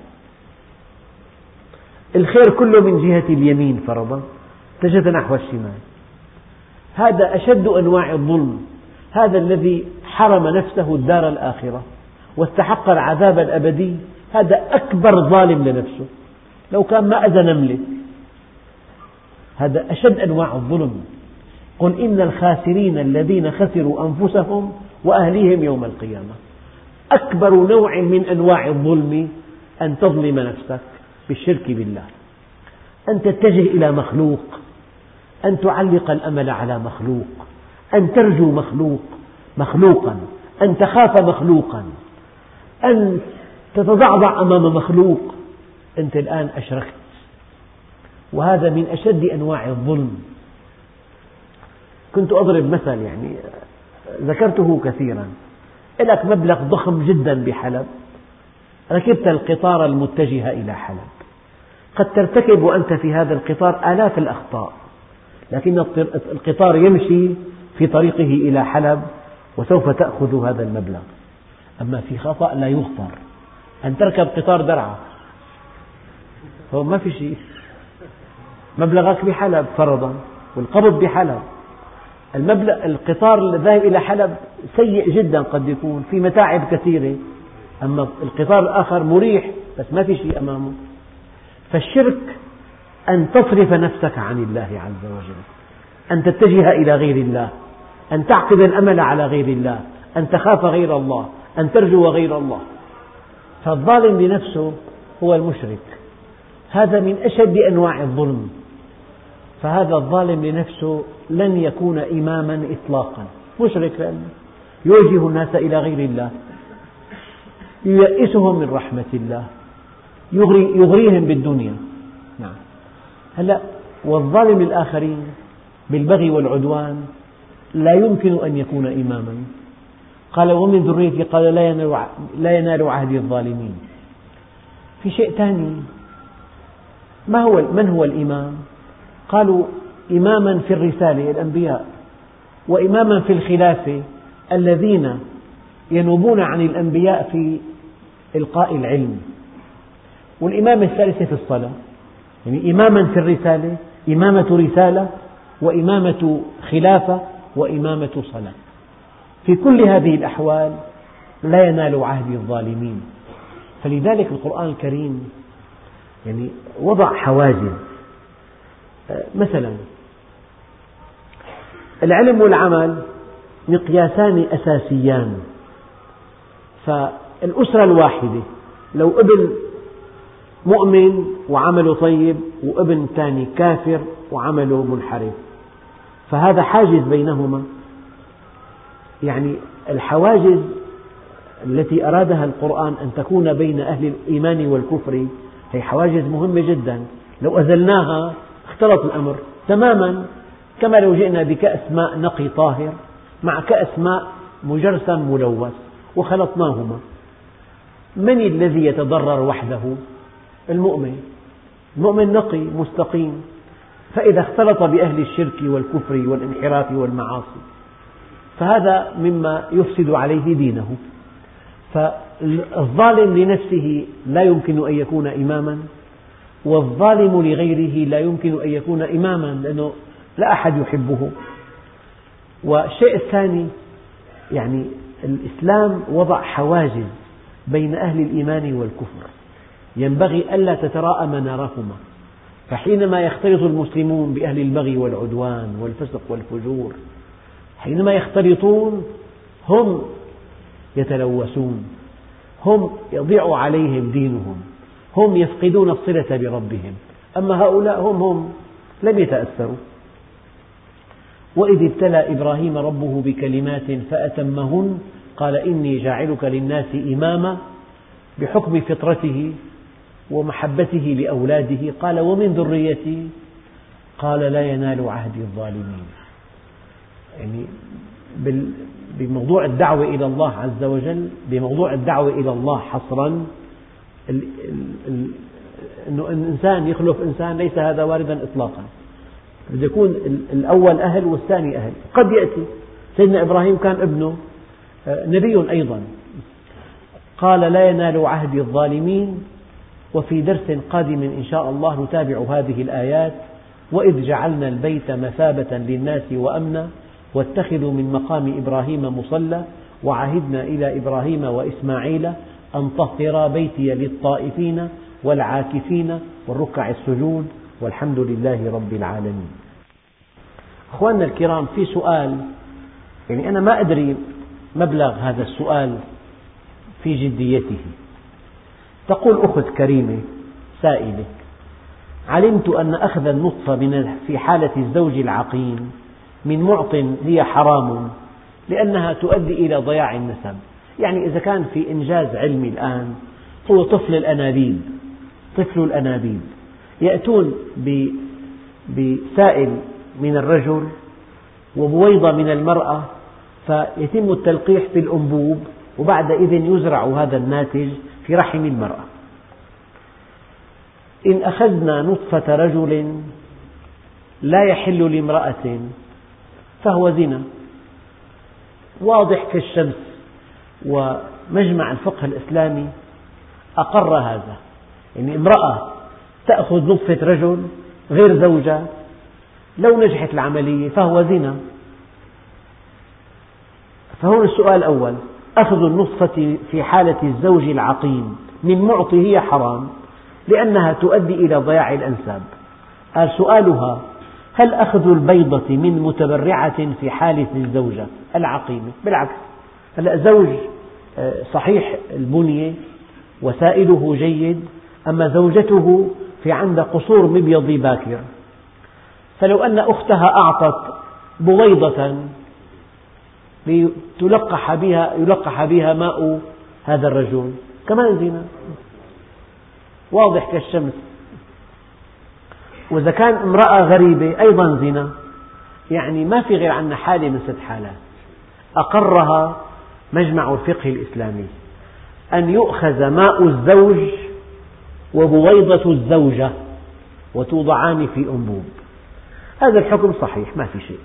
الخير 2.16 2.50
كله 2.58 2.80
من 2.80 3.08
جهة 3.08 3.28
اليمين 3.28 3.80
فرضا 3.86 4.22
اتجهت 4.78 5.06
نحو 5.06 5.34
الشمال. 5.34 5.78
هذا 6.94 7.36
أشد 7.36 7.66
أنواع 7.66 8.12
الظلم. 8.12 8.66
هذا 9.10 9.38
الذي 9.38 9.84
حرم 10.04 10.46
نفسه 10.46 10.94
الدار 10.94 11.28
الآخرة 11.28 11.82
واستحق 12.36 12.88
العذاب 12.88 13.38
الأبدي. 13.38 13.96
هذا 14.34 14.60
أكبر 14.70 15.28
ظالم 15.28 15.68
لنفسه. 15.68 16.06
لو 16.72 16.84
كان 16.84 17.08
ما 17.08 17.26
أذى 17.26 17.42
نملة 17.42 17.78
هذا 19.56 19.86
أشد 19.90 20.18
أنواع 20.18 20.54
الظلم. 20.54 21.04
قل 21.78 22.00
إن 22.00 22.20
الخاسرين 22.20 22.98
الذين 22.98 23.50
خسروا 23.50 24.06
أنفسهم 24.06 24.72
وأهليهم 25.06 25.64
يوم 25.64 25.84
القيامة. 25.84 26.34
أكبر 27.12 27.54
نوع 27.54 28.00
من 28.00 28.24
أنواع 28.24 28.66
الظلم 28.66 29.28
أن 29.82 29.98
تظلم 29.98 30.38
نفسك 30.38 30.80
بالشرك 31.28 31.70
بالله. 31.70 32.04
أن 33.08 33.22
تتجه 33.22 33.60
إلى 33.60 33.92
مخلوق. 33.92 34.40
أن 35.44 35.60
تعلق 35.60 36.10
الأمل 36.10 36.50
على 36.50 36.78
مخلوق. 36.78 37.46
أن 37.94 38.12
ترجو 38.12 38.50
مخلوق 38.50 39.02
مخلوقا. 39.58 40.16
أن 40.62 40.78
تخاف 40.78 41.20
مخلوقا. 41.22 41.84
أن 42.84 43.20
تتضعضع 43.74 44.40
أمام 44.40 44.74
مخلوق. 44.74 45.34
أنت 45.98 46.16
الآن 46.16 46.50
أشركت. 46.56 46.92
وهذا 48.32 48.70
من 48.70 48.86
أشد 48.90 49.24
أنواع 49.24 49.68
الظلم. 49.68 50.22
كنت 52.14 52.32
أضرب 52.32 52.70
مثل 52.70 53.02
يعني 53.02 53.36
ذكرته 54.22 54.80
كثيرا. 54.84 55.28
لك 56.00 56.24
مبلغ 56.24 56.62
ضخم 56.62 57.06
جدا 57.06 57.44
بحلب. 57.44 57.86
ركبت 58.92 59.26
القطار 59.26 59.84
المتجه 59.84 60.50
إلى 60.50 60.72
حلب. 60.72 61.08
قد 61.96 62.12
ترتكب 62.12 62.62
وأنت 62.62 62.92
في 62.92 63.14
هذا 63.14 63.34
القطار 63.34 63.92
آلاف 63.92 64.18
الأخطاء. 64.18 64.72
لكن 65.52 65.78
القطار 66.32 66.76
يمشي 66.76 67.34
في 67.78 67.86
طريقه 67.86 68.48
إلى 68.48 68.64
حلب 68.64 69.02
وسوف 69.56 69.88
تأخذ 69.88 70.46
هذا 70.48 70.62
المبلغ. 70.62 71.00
أما 71.80 72.00
في 72.00 72.18
خطأ 72.18 72.54
لا 72.54 72.68
يغفر. 72.68 73.10
أن 73.84 73.96
تركب 73.96 74.26
قطار 74.26 74.60
درعا. 74.60 74.96
هو 76.74 76.84
ما 76.84 76.98
في 76.98 77.10
شيء. 77.10 77.36
مبلغك 78.78 79.24
بحلب 79.24 79.66
فرضا 79.76 80.14
والقبض 80.56 81.04
بحلب. 81.04 81.40
المبلغ 82.34 82.84
القطار 82.84 83.54
الذاهب 83.54 83.84
إلى 83.84 84.00
حلب 84.00 84.36
سيء 84.76 85.10
جدا 85.10 85.42
قد 85.42 85.68
يكون 85.68 86.04
في 86.10 86.20
متاعب 86.20 86.60
كثيرة. 86.70 87.14
أما 87.82 88.08
القطار 88.22 88.58
الآخر 88.58 89.02
مريح 89.02 89.50
بس 89.78 89.84
ما 89.92 90.02
في 90.02 90.16
شيء 90.16 90.38
أمامه. 90.38 90.72
فالشرك 91.72 92.18
أن 93.08 93.26
تصرف 93.34 93.72
نفسك 93.72 94.18
عن 94.18 94.42
الله 94.42 94.68
عز 94.84 95.10
وجل 95.10 95.42
أن 96.12 96.22
تتجه 96.22 96.70
إلى 96.70 96.94
غير 96.94 97.16
الله 97.16 97.48
أن 98.12 98.26
تعقد 98.26 98.60
الأمل 98.60 99.00
على 99.00 99.26
غير 99.26 99.44
الله 99.44 99.80
أن 100.16 100.28
تخاف 100.28 100.64
غير 100.64 100.96
الله 100.96 101.28
أن 101.58 101.72
ترجو 101.72 102.08
غير 102.08 102.38
الله. 102.38 102.60
فالظالم 103.64 104.20
لنفسه 104.20 104.72
هو 105.22 105.34
المشرك. 105.34 105.78
هذا 106.70 107.00
من 107.00 107.16
أشد 107.22 107.56
أنواع 107.56 108.00
الظلم. 108.00 108.50
فهذا 109.62 109.94
الظالم 109.94 110.46
لنفسه 110.46 111.04
لن 111.30 111.56
يكون 111.56 111.98
إماما 111.98 112.66
إطلاقا. 112.70 113.24
مشرك 113.60 113.92
لأنه 113.98 114.28
يوجه 114.84 115.28
الناس 115.28 115.54
إلى 115.54 115.78
غير 115.78 115.98
الله 115.98 116.30
ييئسهم 117.84 118.58
من 118.58 118.70
رحمة 118.70 119.10
الله 119.14 119.44
يغري 120.32 120.62
يغريهم 120.78 121.24
بالدنيا. 121.24 121.74
نعم. 122.38 122.58
هلا 123.36 123.60
والظالم 124.04 124.62
للآخرين 124.62 125.18
بالبغي 125.90 126.30
والعدوان 126.30 127.04
لا 127.74 127.92
يمكن 127.92 128.44
أن 128.44 128.56
يكون 128.56 128.86
إماما. 128.86 129.34
قال 130.32 130.52
ومن 130.52 130.80
ذريتي 130.86 131.22
قال 131.22 131.54
لا 131.54 131.68
ينال, 131.68 132.06
لا 132.38 132.58
ينال 132.58 132.82
عهدي 132.82 133.16
الظالمين. 133.18 133.74
في 135.02 135.10
شيء 135.10 135.30
ثاني 135.30 135.82
ما 137.28 137.42
هو 137.42 137.62
من 137.72 137.88
هو 137.88 138.04
الإمام؟ 138.04 138.52
قالوا 139.28 139.64
إماما 140.10 140.58
في 140.58 140.74
الرسالة 140.74 141.30
الأنبياء 141.30 141.86
وإماما 142.68 143.20
في 143.20 143.32
الخلافة 143.32 144.02
الذين 144.52 145.18
ينوبون 145.90 146.40
عن 146.40 146.60
الأنبياء 146.60 147.28
في 147.32 147.58
إلقاء 148.34 148.76
العلم. 148.76 149.20
والإمامة 150.40 150.84
الثالثة 150.84 151.24
في 151.24 151.32
الصلاة 151.32 151.70
يعني 152.46 152.70
إماما 152.70 153.04
في 153.04 153.18
الرسالة 153.18 153.76
إمامة 154.08 154.56
رسالة 154.56 155.08
وإمامة 155.62 156.40
خلافة 156.70 157.20
وإمامة 157.56 158.22
صلاة. 158.32 158.52
في 159.46 159.54
كل 159.54 159.82
هذه 159.82 160.14
الأحوال 160.14 160.72
لا 161.42 161.68
ينال 161.68 162.04
عهد 162.04 162.32
الظالمين. 162.32 163.00
فلذلك 163.84 164.32
القرآن 164.32 164.68
الكريم 164.68 165.30
يعني 166.26 166.48
وضع 166.82 167.14
حواجز 167.14 167.72
مثلا 169.34 169.72
العلم 172.02 172.40
والعمل 172.40 173.02
مقياسان 173.68 174.46
أساسيان. 174.52 175.38
فالأسرة 176.86 177.84
الواحدة 177.84 178.40
لو 178.94 179.20
ابن 179.20 179.50
مؤمن 180.66 181.24
وعمله 181.48 181.94
طيب 181.94 182.36
وابن 182.64 183.06
ثاني 183.16 183.46
كافر 183.56 184.00
وعمله 184.32 184.82
منحرف. 184.82 185.32
فهذا 186.30 186.62
حاجز 186.62 187.02
بينهما. 187.02 187.62
يعني 189.22 189.54
الحواجز 189.88 190.58
التي 191.66 192.08
أرادها 192.08 192.44
القرآن 192.44 192.94
أن 193.02 193.10
تكون 193.16 193.52
بين 193.52 193.80
أهل 193.80 194.06
الإيمان 194.06 194.66
والكفر 194.66 195.26
هي 195.72 195.82
حواجز 195.82 196.24
مهمة 196.24 196.60
جدا. 196.60 197.04
لو 197.42 197.58
أزلناها 197.58 198.34
اختلط 198.76 199.04
الأمر 199.04 199.36
تماما. 199.68 200.24
كما 200.80 200.96
لو 200.96 201.14
جئنا 201.14 201.42
بكأس 201.42 201.78
ماء 201.90 202.18
نقي 202.18 202.48
طاهر 202.48 202.92
مع 203.42 203.60
كأس 203.60 203.98
ماء 203.98 204.26
مجرسم 204.64 205.32
ملوث 205.32 205.72
وخلطناهما. 206.16 206.98
من 208.16 208.40
الذي 208.40 208.86
يتضرر 208.86 209.42
وحده؟ 209.42 209.80
المؤمن. 210.70 211.16
المؤمن 211.96 212.32
نقي 212.32 212.58
مستقيم. 212.58 213.42
فإذا 214.14 214.40
اختلط 214.40 214.82
بأهل 214.82 215.20
الشرك 215.20 215.62
والكفر 215.62 216.14
والانحراف 216.14 216.92
والمعاصي 216.92 217.60
فهذا 218.58 219.12
مما 219.18 219.64
يفسد 219.72 220.10
عليه 220.10 220.54
دينه. 220.54 220.96
فالظالم 221.94 223.38
لنفسه 223.38 224.06
لا 224.26 224.42
يمكن 224.42 224.86
أن 224.86 224.94
يكون 224.94 225.26
إماما. 225.26 225.78
والظالم 226.66 227.42
لغيره 227.42 228.08
لا 228.08 228.18
يمكن 228.18 228.62
أن 228.62 228.70
يكون 228.70 229.02
إماما 229.02 229.60
لأنه 229.62 229.92
لا 230.38 230.52
أحد 230.52 230.78
يحبه. 230.78 231.30
والشيء 232.64 233.16
الثاني 233.16 233.66
يعني 234.52 234.84
الإسلام 235.24 236.00
وضع 236.12 236.42
حواجز 236.42 237.06
بين 237.66 237.94
أهل 237.94 238.20
الإيمان 238.20 238.72
والكفر. 238.72 239.26
ينبغي 239.96 240.54
ألا 240.54 240.74
تتراءى 240.74 241.26
منارهما 241.26 241.94
فحينما 242.70 243.20
يختلط 243.20 243.62
المسلمون 243.62 244.34
بأهل 244.34 244.58
البغي 244.58 244.96
والعدوان 244.96 245.76
والفسق 245.80 246.20
والفجور 246.28 246.92
حينما 247.78 248.12
يختلطون 248.12 249.04
هم 249.68 250.02
يتلوثون 250.96 251.84
هم 252.64 252.90
يضيع 253.12 253.56
عليهم 253.56 254.10
دينهم. 254.10 254.75
هم 255.16 255.36
يفقدون 255.36 255.90
الصلة 255.90 256.36
بربهم. 256.36 256.94
أما 257.36 257.62
هؤلاء 257.62 258.00
هم 258.00 258.22
هم 258.22 258.52
لم 259.02 259.18
يتأثروا. 259.18 259.76
وإذ 261.56 261.82
ابتلى 261.82 262.32
إبراهيم 262.32 262.78
ربه 262.78 263.22
بكلمات 263.24 263.90
فأتمهن 264.10 264.98
قال 265.36 265.56
إني 265.56 265.98
جاعلك 265.98 266.44
للناس 266.44 266.94
إماما 266.94 267.56
بحكم 268.38 268.80
فطرته 268.80 269.52
ومحبته 270.30 271.16
لأولاده. 271.20 271.92
قال 272.00 272.20
ومن 272.20 272.46
ذريتي؟ 272.46 273.28
قال 274.18 274.40
لا 274.40 274.62
ينال 274.72 275.08
عهد 275.08 275.36
الظالمين. 275.36 276.06
يعني 277.40 277.64
بموضوع 279.18 279.64
الدعوة 279.64 280.04
إلى 280.04 280.26
الله 280.26 280.52
عز 280.52 280.84
وجل 280.84 281.28
بموضوع 281.50 281.92
الدعوة 281.92 282.28
إلى 282.28 282.52
الله 282.52 282.78
حصرا 282.78 283.46
أنه 286.08 286.28
الإنسان 286.28 286.88
يخلف 286.88 287.16
إنسان 287.22 287.56
ليس 287.56 287.78
هذا 287.78 288.02
واردا 288.02 288.42
إطلاقا. 288.42 288.82
بده 289.70 289.86
يكون 289.86 290.14
الأول 290.52 291.00
أهل 291.00 291.24
والثاني 291.24 291.76
أهل. 291.76 291.92
قد 292.14 292.32
يأتي. 292.32 292.64
سيدنا 293.16 293.42
إبراهيم 293.42 293.76
كان 293.76 294.00
ابنه 294.00 294.36
آه، 295.08 295.26
نبي 295.26 295.70
أيضا. 295.70 296.00
قال 297.38 297.60
لا 297.60 297.88
ينال 297.88 298.26
عهد 298.26 298.58
الظالمين 298.58 299.44
وفي 300.14 300.40
درس 300.40 300.78
قادم 300.90 301.22
إن 301.22 301.44
شاء 301.44 301.70
الله 301.70 302.04
نتابع 302.04 302.38
هذه 302.38 302.82
الآيات 302.82 303.32
وإذ 303.92 304.22
جعلنا 304.22 304.68
البيت 304.68 305.10
مثابة 305.10 305.76
للناس 305.76 306.22
وأمنا 306.32 306.88
واتخذوا 307.34 307.92
من 307.92 308.12
مقام 308.12 308.58
إبراهيم 308.58 309.18
مصلى 309.18 309.64
وعهدنا 310.04 310.62
إلى 310.62 310.96
إبراهيم 310.96 311.44
وإسماعيل 311.44 312.32
أن 312.74 312.90
طهرا 312.98 313.48
بيتي 313.48 313.94
للطائفين 313.94 314.88
والعاكفين 315.24 316.20
والركع 316.46 316.90
السجود 316.90 317.46
والحمد 317.80 318.18
لله 318.18 318.70
رب 318.72 318.92
العالمين. 318.92 319.50
أخواننا 320.94 321.24
الكرام 321.24 321.66
في 321.74 321.84
سؤال 321.84 322.36
يعني 323.30 323.48
أنا 323.48 323.60
ما 323.60 323.80
أدري 323.80 324.16
مبلغ 324.76 325.12
هذا 325.12 325.42
السؤال 325.42 325.98
في 327.02 327.28
جديته. 327.28 327.78
تقول 329.08 329.44
أخت 329.44 329.68
كريمة 329.76 330.18
سائلة 330.82 331.24
علمت 332.28 332.68
أن 332.68 332.94
أخذ 332.94 333.26
النطفة 333.26 333.76
من 333.76 334.16
في 334.26 334.38
حالة 334.38 334.70
الزوج 334.76 335.18
العقيم 335.18 335.92
من 336.44 336.60
معط 336.60 336.94
هي 337.24 337.44
حرام 337.44 338.08
لأنها 338.68 339.12
تؤدي 339.12 339.52
إلى 339.52 339.76
ضياع 339.76 340.16
النسب. 340.16 340.56
يعني 341.00 341.26
إذا 341.26 341.38
كان 341.38 341.64
في 341.74 341.90
إنجاز 341.90 342.36
علمي 342.36 342.68
الآن 342.68 343.14
هو 343.70 343.82
طفل 343.82 344.14
الأنابيب 344.14 344.80
طفل 345.56 345.80
الأنابيب. 345.80 346.40
يأتون 347.00 347.54
بسائل 348.88 349.76
من 350.20 350.36
الرجل 350.36 350.88
وبويضة 351.76 352.32
من 352.32 352.50
المرأة 352.50 353.02
فيتم 353.66 354.32
التلقيح 354.32 354.82
في 354.92 354.98
الأنبوب 354.98 355.64
وبعد 355.98 356.30
إذن 356.30 356.76
يزرع 356.76 357.04
هذا 357.04 357.36
الناتج 357.36 357.88
في 358.26 358.34
رحم 358.34 358.64
المرأة. 358.64 359.04
إن 361.26 361.42
أخذنا 361.42 362.02
نطفة 362.02 362.56
رجل 362.56 363.20
لا 364.42 364.64
يحل 364.64 365.14
لامرأة 365.14 365.78
فهو 366.84 367.10
زنا. 367.10 367.42
واضح 369.00 369.44
كالشمس. 369.52 370.15
ومجمع 370.86 371.90
الفقه 371.92 372.24
الإسلامي 372.24 372.88
أقر 373.78 374.18
هذا. 374.18 374.56
يعني 375.16 375.36
امرأة 375.36 375.92
تأخذ 376.46 376.86
نطفة 376.86 377.18
رجل 377.22 377.62
غير 378.10 378.40
زوجها 378.40 378.86
لو 379.78 380.00
نجحت 380.00 380.34
العملية 380.34 380.88
فهو 380.88 381.22
زنا. 381.22 381.54
فهون 384.22 384.44
السؤال 384.44 384.74
الأول 384.74 385.14
أخذ 385.58 385.76
النطفة 385.76 386.56
في 386.70 386.82
حالة 386.82 387.16
الزوج 387.22 387.62
العقيم 387.62 388.36
من 388.62 388.80
معطي 388.82 389.30
هي 389.30 389.40
حرام 389.40 389.88
لأنها 390.48 390.92
تؤدي 390.92 391.34
إلى 391.34 391.56
ضياع 391.56 391.94
الأنساب. 391.94 392.42
قال 393.14 393.30
سؤالها 393.36 394.00
هل 394.54 394.74
أخذ 394.74 395.08
البيضة 395.08 395.76
من 395.76 396.02
متبرعة 396.02 396.94
في 397.00 397.10
حالة 397.10 397.46
الزوجة 397.54 398.06
العقيمة؟ 398.36 398.90
بالعكس 399.04 399.34
هلأ 399.98 400.16
زوج 400.16 400.48
صحيح 401.52 401.94
البنية 402.10 402.72
وسائله 403.42 404.16
جيد 404.18 404.64
أما 405.08 405.28
زوجته 405.28 406.10
في 406.42 406.52
عندها 406.52 406.84
قصور 406.84 407.26
مبيض 407.26 407.66
باكر. 407.66 408.18
فلو 409.40 409.64
أن 409.64 409.78
أختها 409.78 410.26
أعطت 410.36 410.94
بويضة 411.40 412.14
لتلقح 413.66 414.74
بها 414.74 415.14
يلقح 415.14 415.64
بها 415.64 415.92
ماء 415.92 416.40
هذا 416.84 417.08
الرجل. 417.08 417.52
كمان 417.88 418.18
زنا 418.18 418.44
واضح 420.12 420.50
كالشمس. 420.52 420.92
وإذا 422.90 423.10
كان 423.10 423.34
امرأة 423.34 423.82
غريبة 423.82 424.40
أيضا 424.40 424.76
زنا 424.76 425.10
يعني 425.90 426.24
ما 426.24 426.42
في 426.42 426.56
غير 426.56 426.70
عنا 426.70 426.96
حالة 426.96 427.28
من 427.28 427.40
ست 427.48 427.60
حالات. 427.68 427.96
أقرها 428.76 429.56
مجمع 430.12 430.52
الفقه 430.52 430.90
الإسلامي. 430.90 431.46
أن 432.32 432.50
يؤخذ 432.50 433.08
ماء 433.08 433.42
الزوج 433.42 433.96
وبويضة 435.14 435.92
الزوجة 435.92 436.50
وتوضعان 437.34 438.06
في 438.14 438.20
أنبوب. 438.20 438.64
هذا 439.62 439.78
الحكم 439.78 440.12
صحيح 440.20 440.56
ما 440.56 440.64
في 440.64 440.80
شيء. 440.80 440.98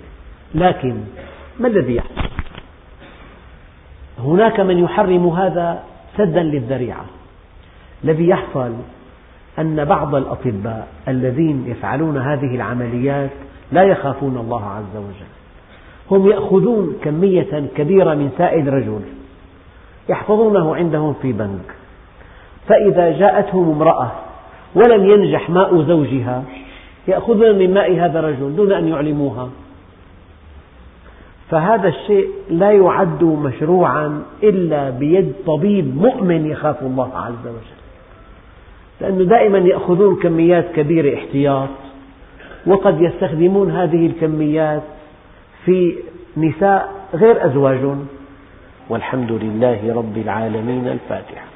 لكن 0.54 0.96
ما 1.60 1.68
الذي 1.68 1.96
يحصل؟ 1.96 2.28
هناك 4.18 4.60
من 4.60 4.78
يحرم 4.78 5.28
هذا 5.28 5.82
سدا 6.16 6.42
للذريعة. 6.42 7.04
الذي 8.04 8.28
يحصل 8.28 8.72
أن 9.58 9.84
بعض 9.84 10.14
الأطباء 10.14 10.88
الذين 11.08 11.64
يفعلون 11.66 12.18
هذه 12.18 12.54
العمليات 12.54 13.30
لا 13.72 13.82
يخافون 13.82 14.36
الله 14.36 14.64
عز 14.64 14.96
وجل. 14.96 15.41
هم 16.12 16.30
يأخذون 16.30 16.96
كمية 17.02 17.68
كبيرة 17.76 18.14
من 18.14 18.30
سائل 18.38 18.74
رجل 18.74 19.00
يحفظونه 20.08 20.76
عندهم 20.76 21.14
في 21.22 21.32
بنك. 21.32 21.74
فإذا 22.68 23.18
جاءتهم 23.18 23.70
امرأة 23.70 24.12
ولم 24.74 25.10
ينجح 25.10 25.50
ماء 25.50 25.82
زوجها 25.82 26.44
يأخذون 27.08 27.58
من 27.58 27.74
ماء 27.74 27.92
هذا 27.92 28.18
الرجل 28.18 28.56
دون 28.56 28.72
أن 28.72 28.88
يعلموها. 28.88 29.48
فهذا 31.50 31.88
الشيء 31.88 32.28
لا 32.50 32.72
يعد 32.72 33.24
مشروعا 33.24 34.22
إلا 34.42 34.90
بيد 34.90 35.32
طبيب 35.46 35.96
مؤمن 35.96 36.46
يخاف 36.46 36.82
الله 36.82 37.10
عز 37.18 37.46
وجل. 37.46 37.82
لأنه 39.00 39.24
دائما 39.24 39.58
يأخذون 39.58 40.16
كميات 40.16 40.72
كبيرة 40.74 41.18
احتياط 41.18 41.68
وقد 42.66 43.00
يستخدمون 43.00 43.70
هذه 43.70 44.06
الكميات 44.06 44.82
في 45.64 45.94
نساء 46.36 47.08
غير 47.14 47.46
أزواجهم. 47.46 48.06
والحمد 48.88 49.32
لله 49.32 49.94
رب 49.94 50.18
العالمين. 50.18 50.88
الفاتحة. 50.88 51.51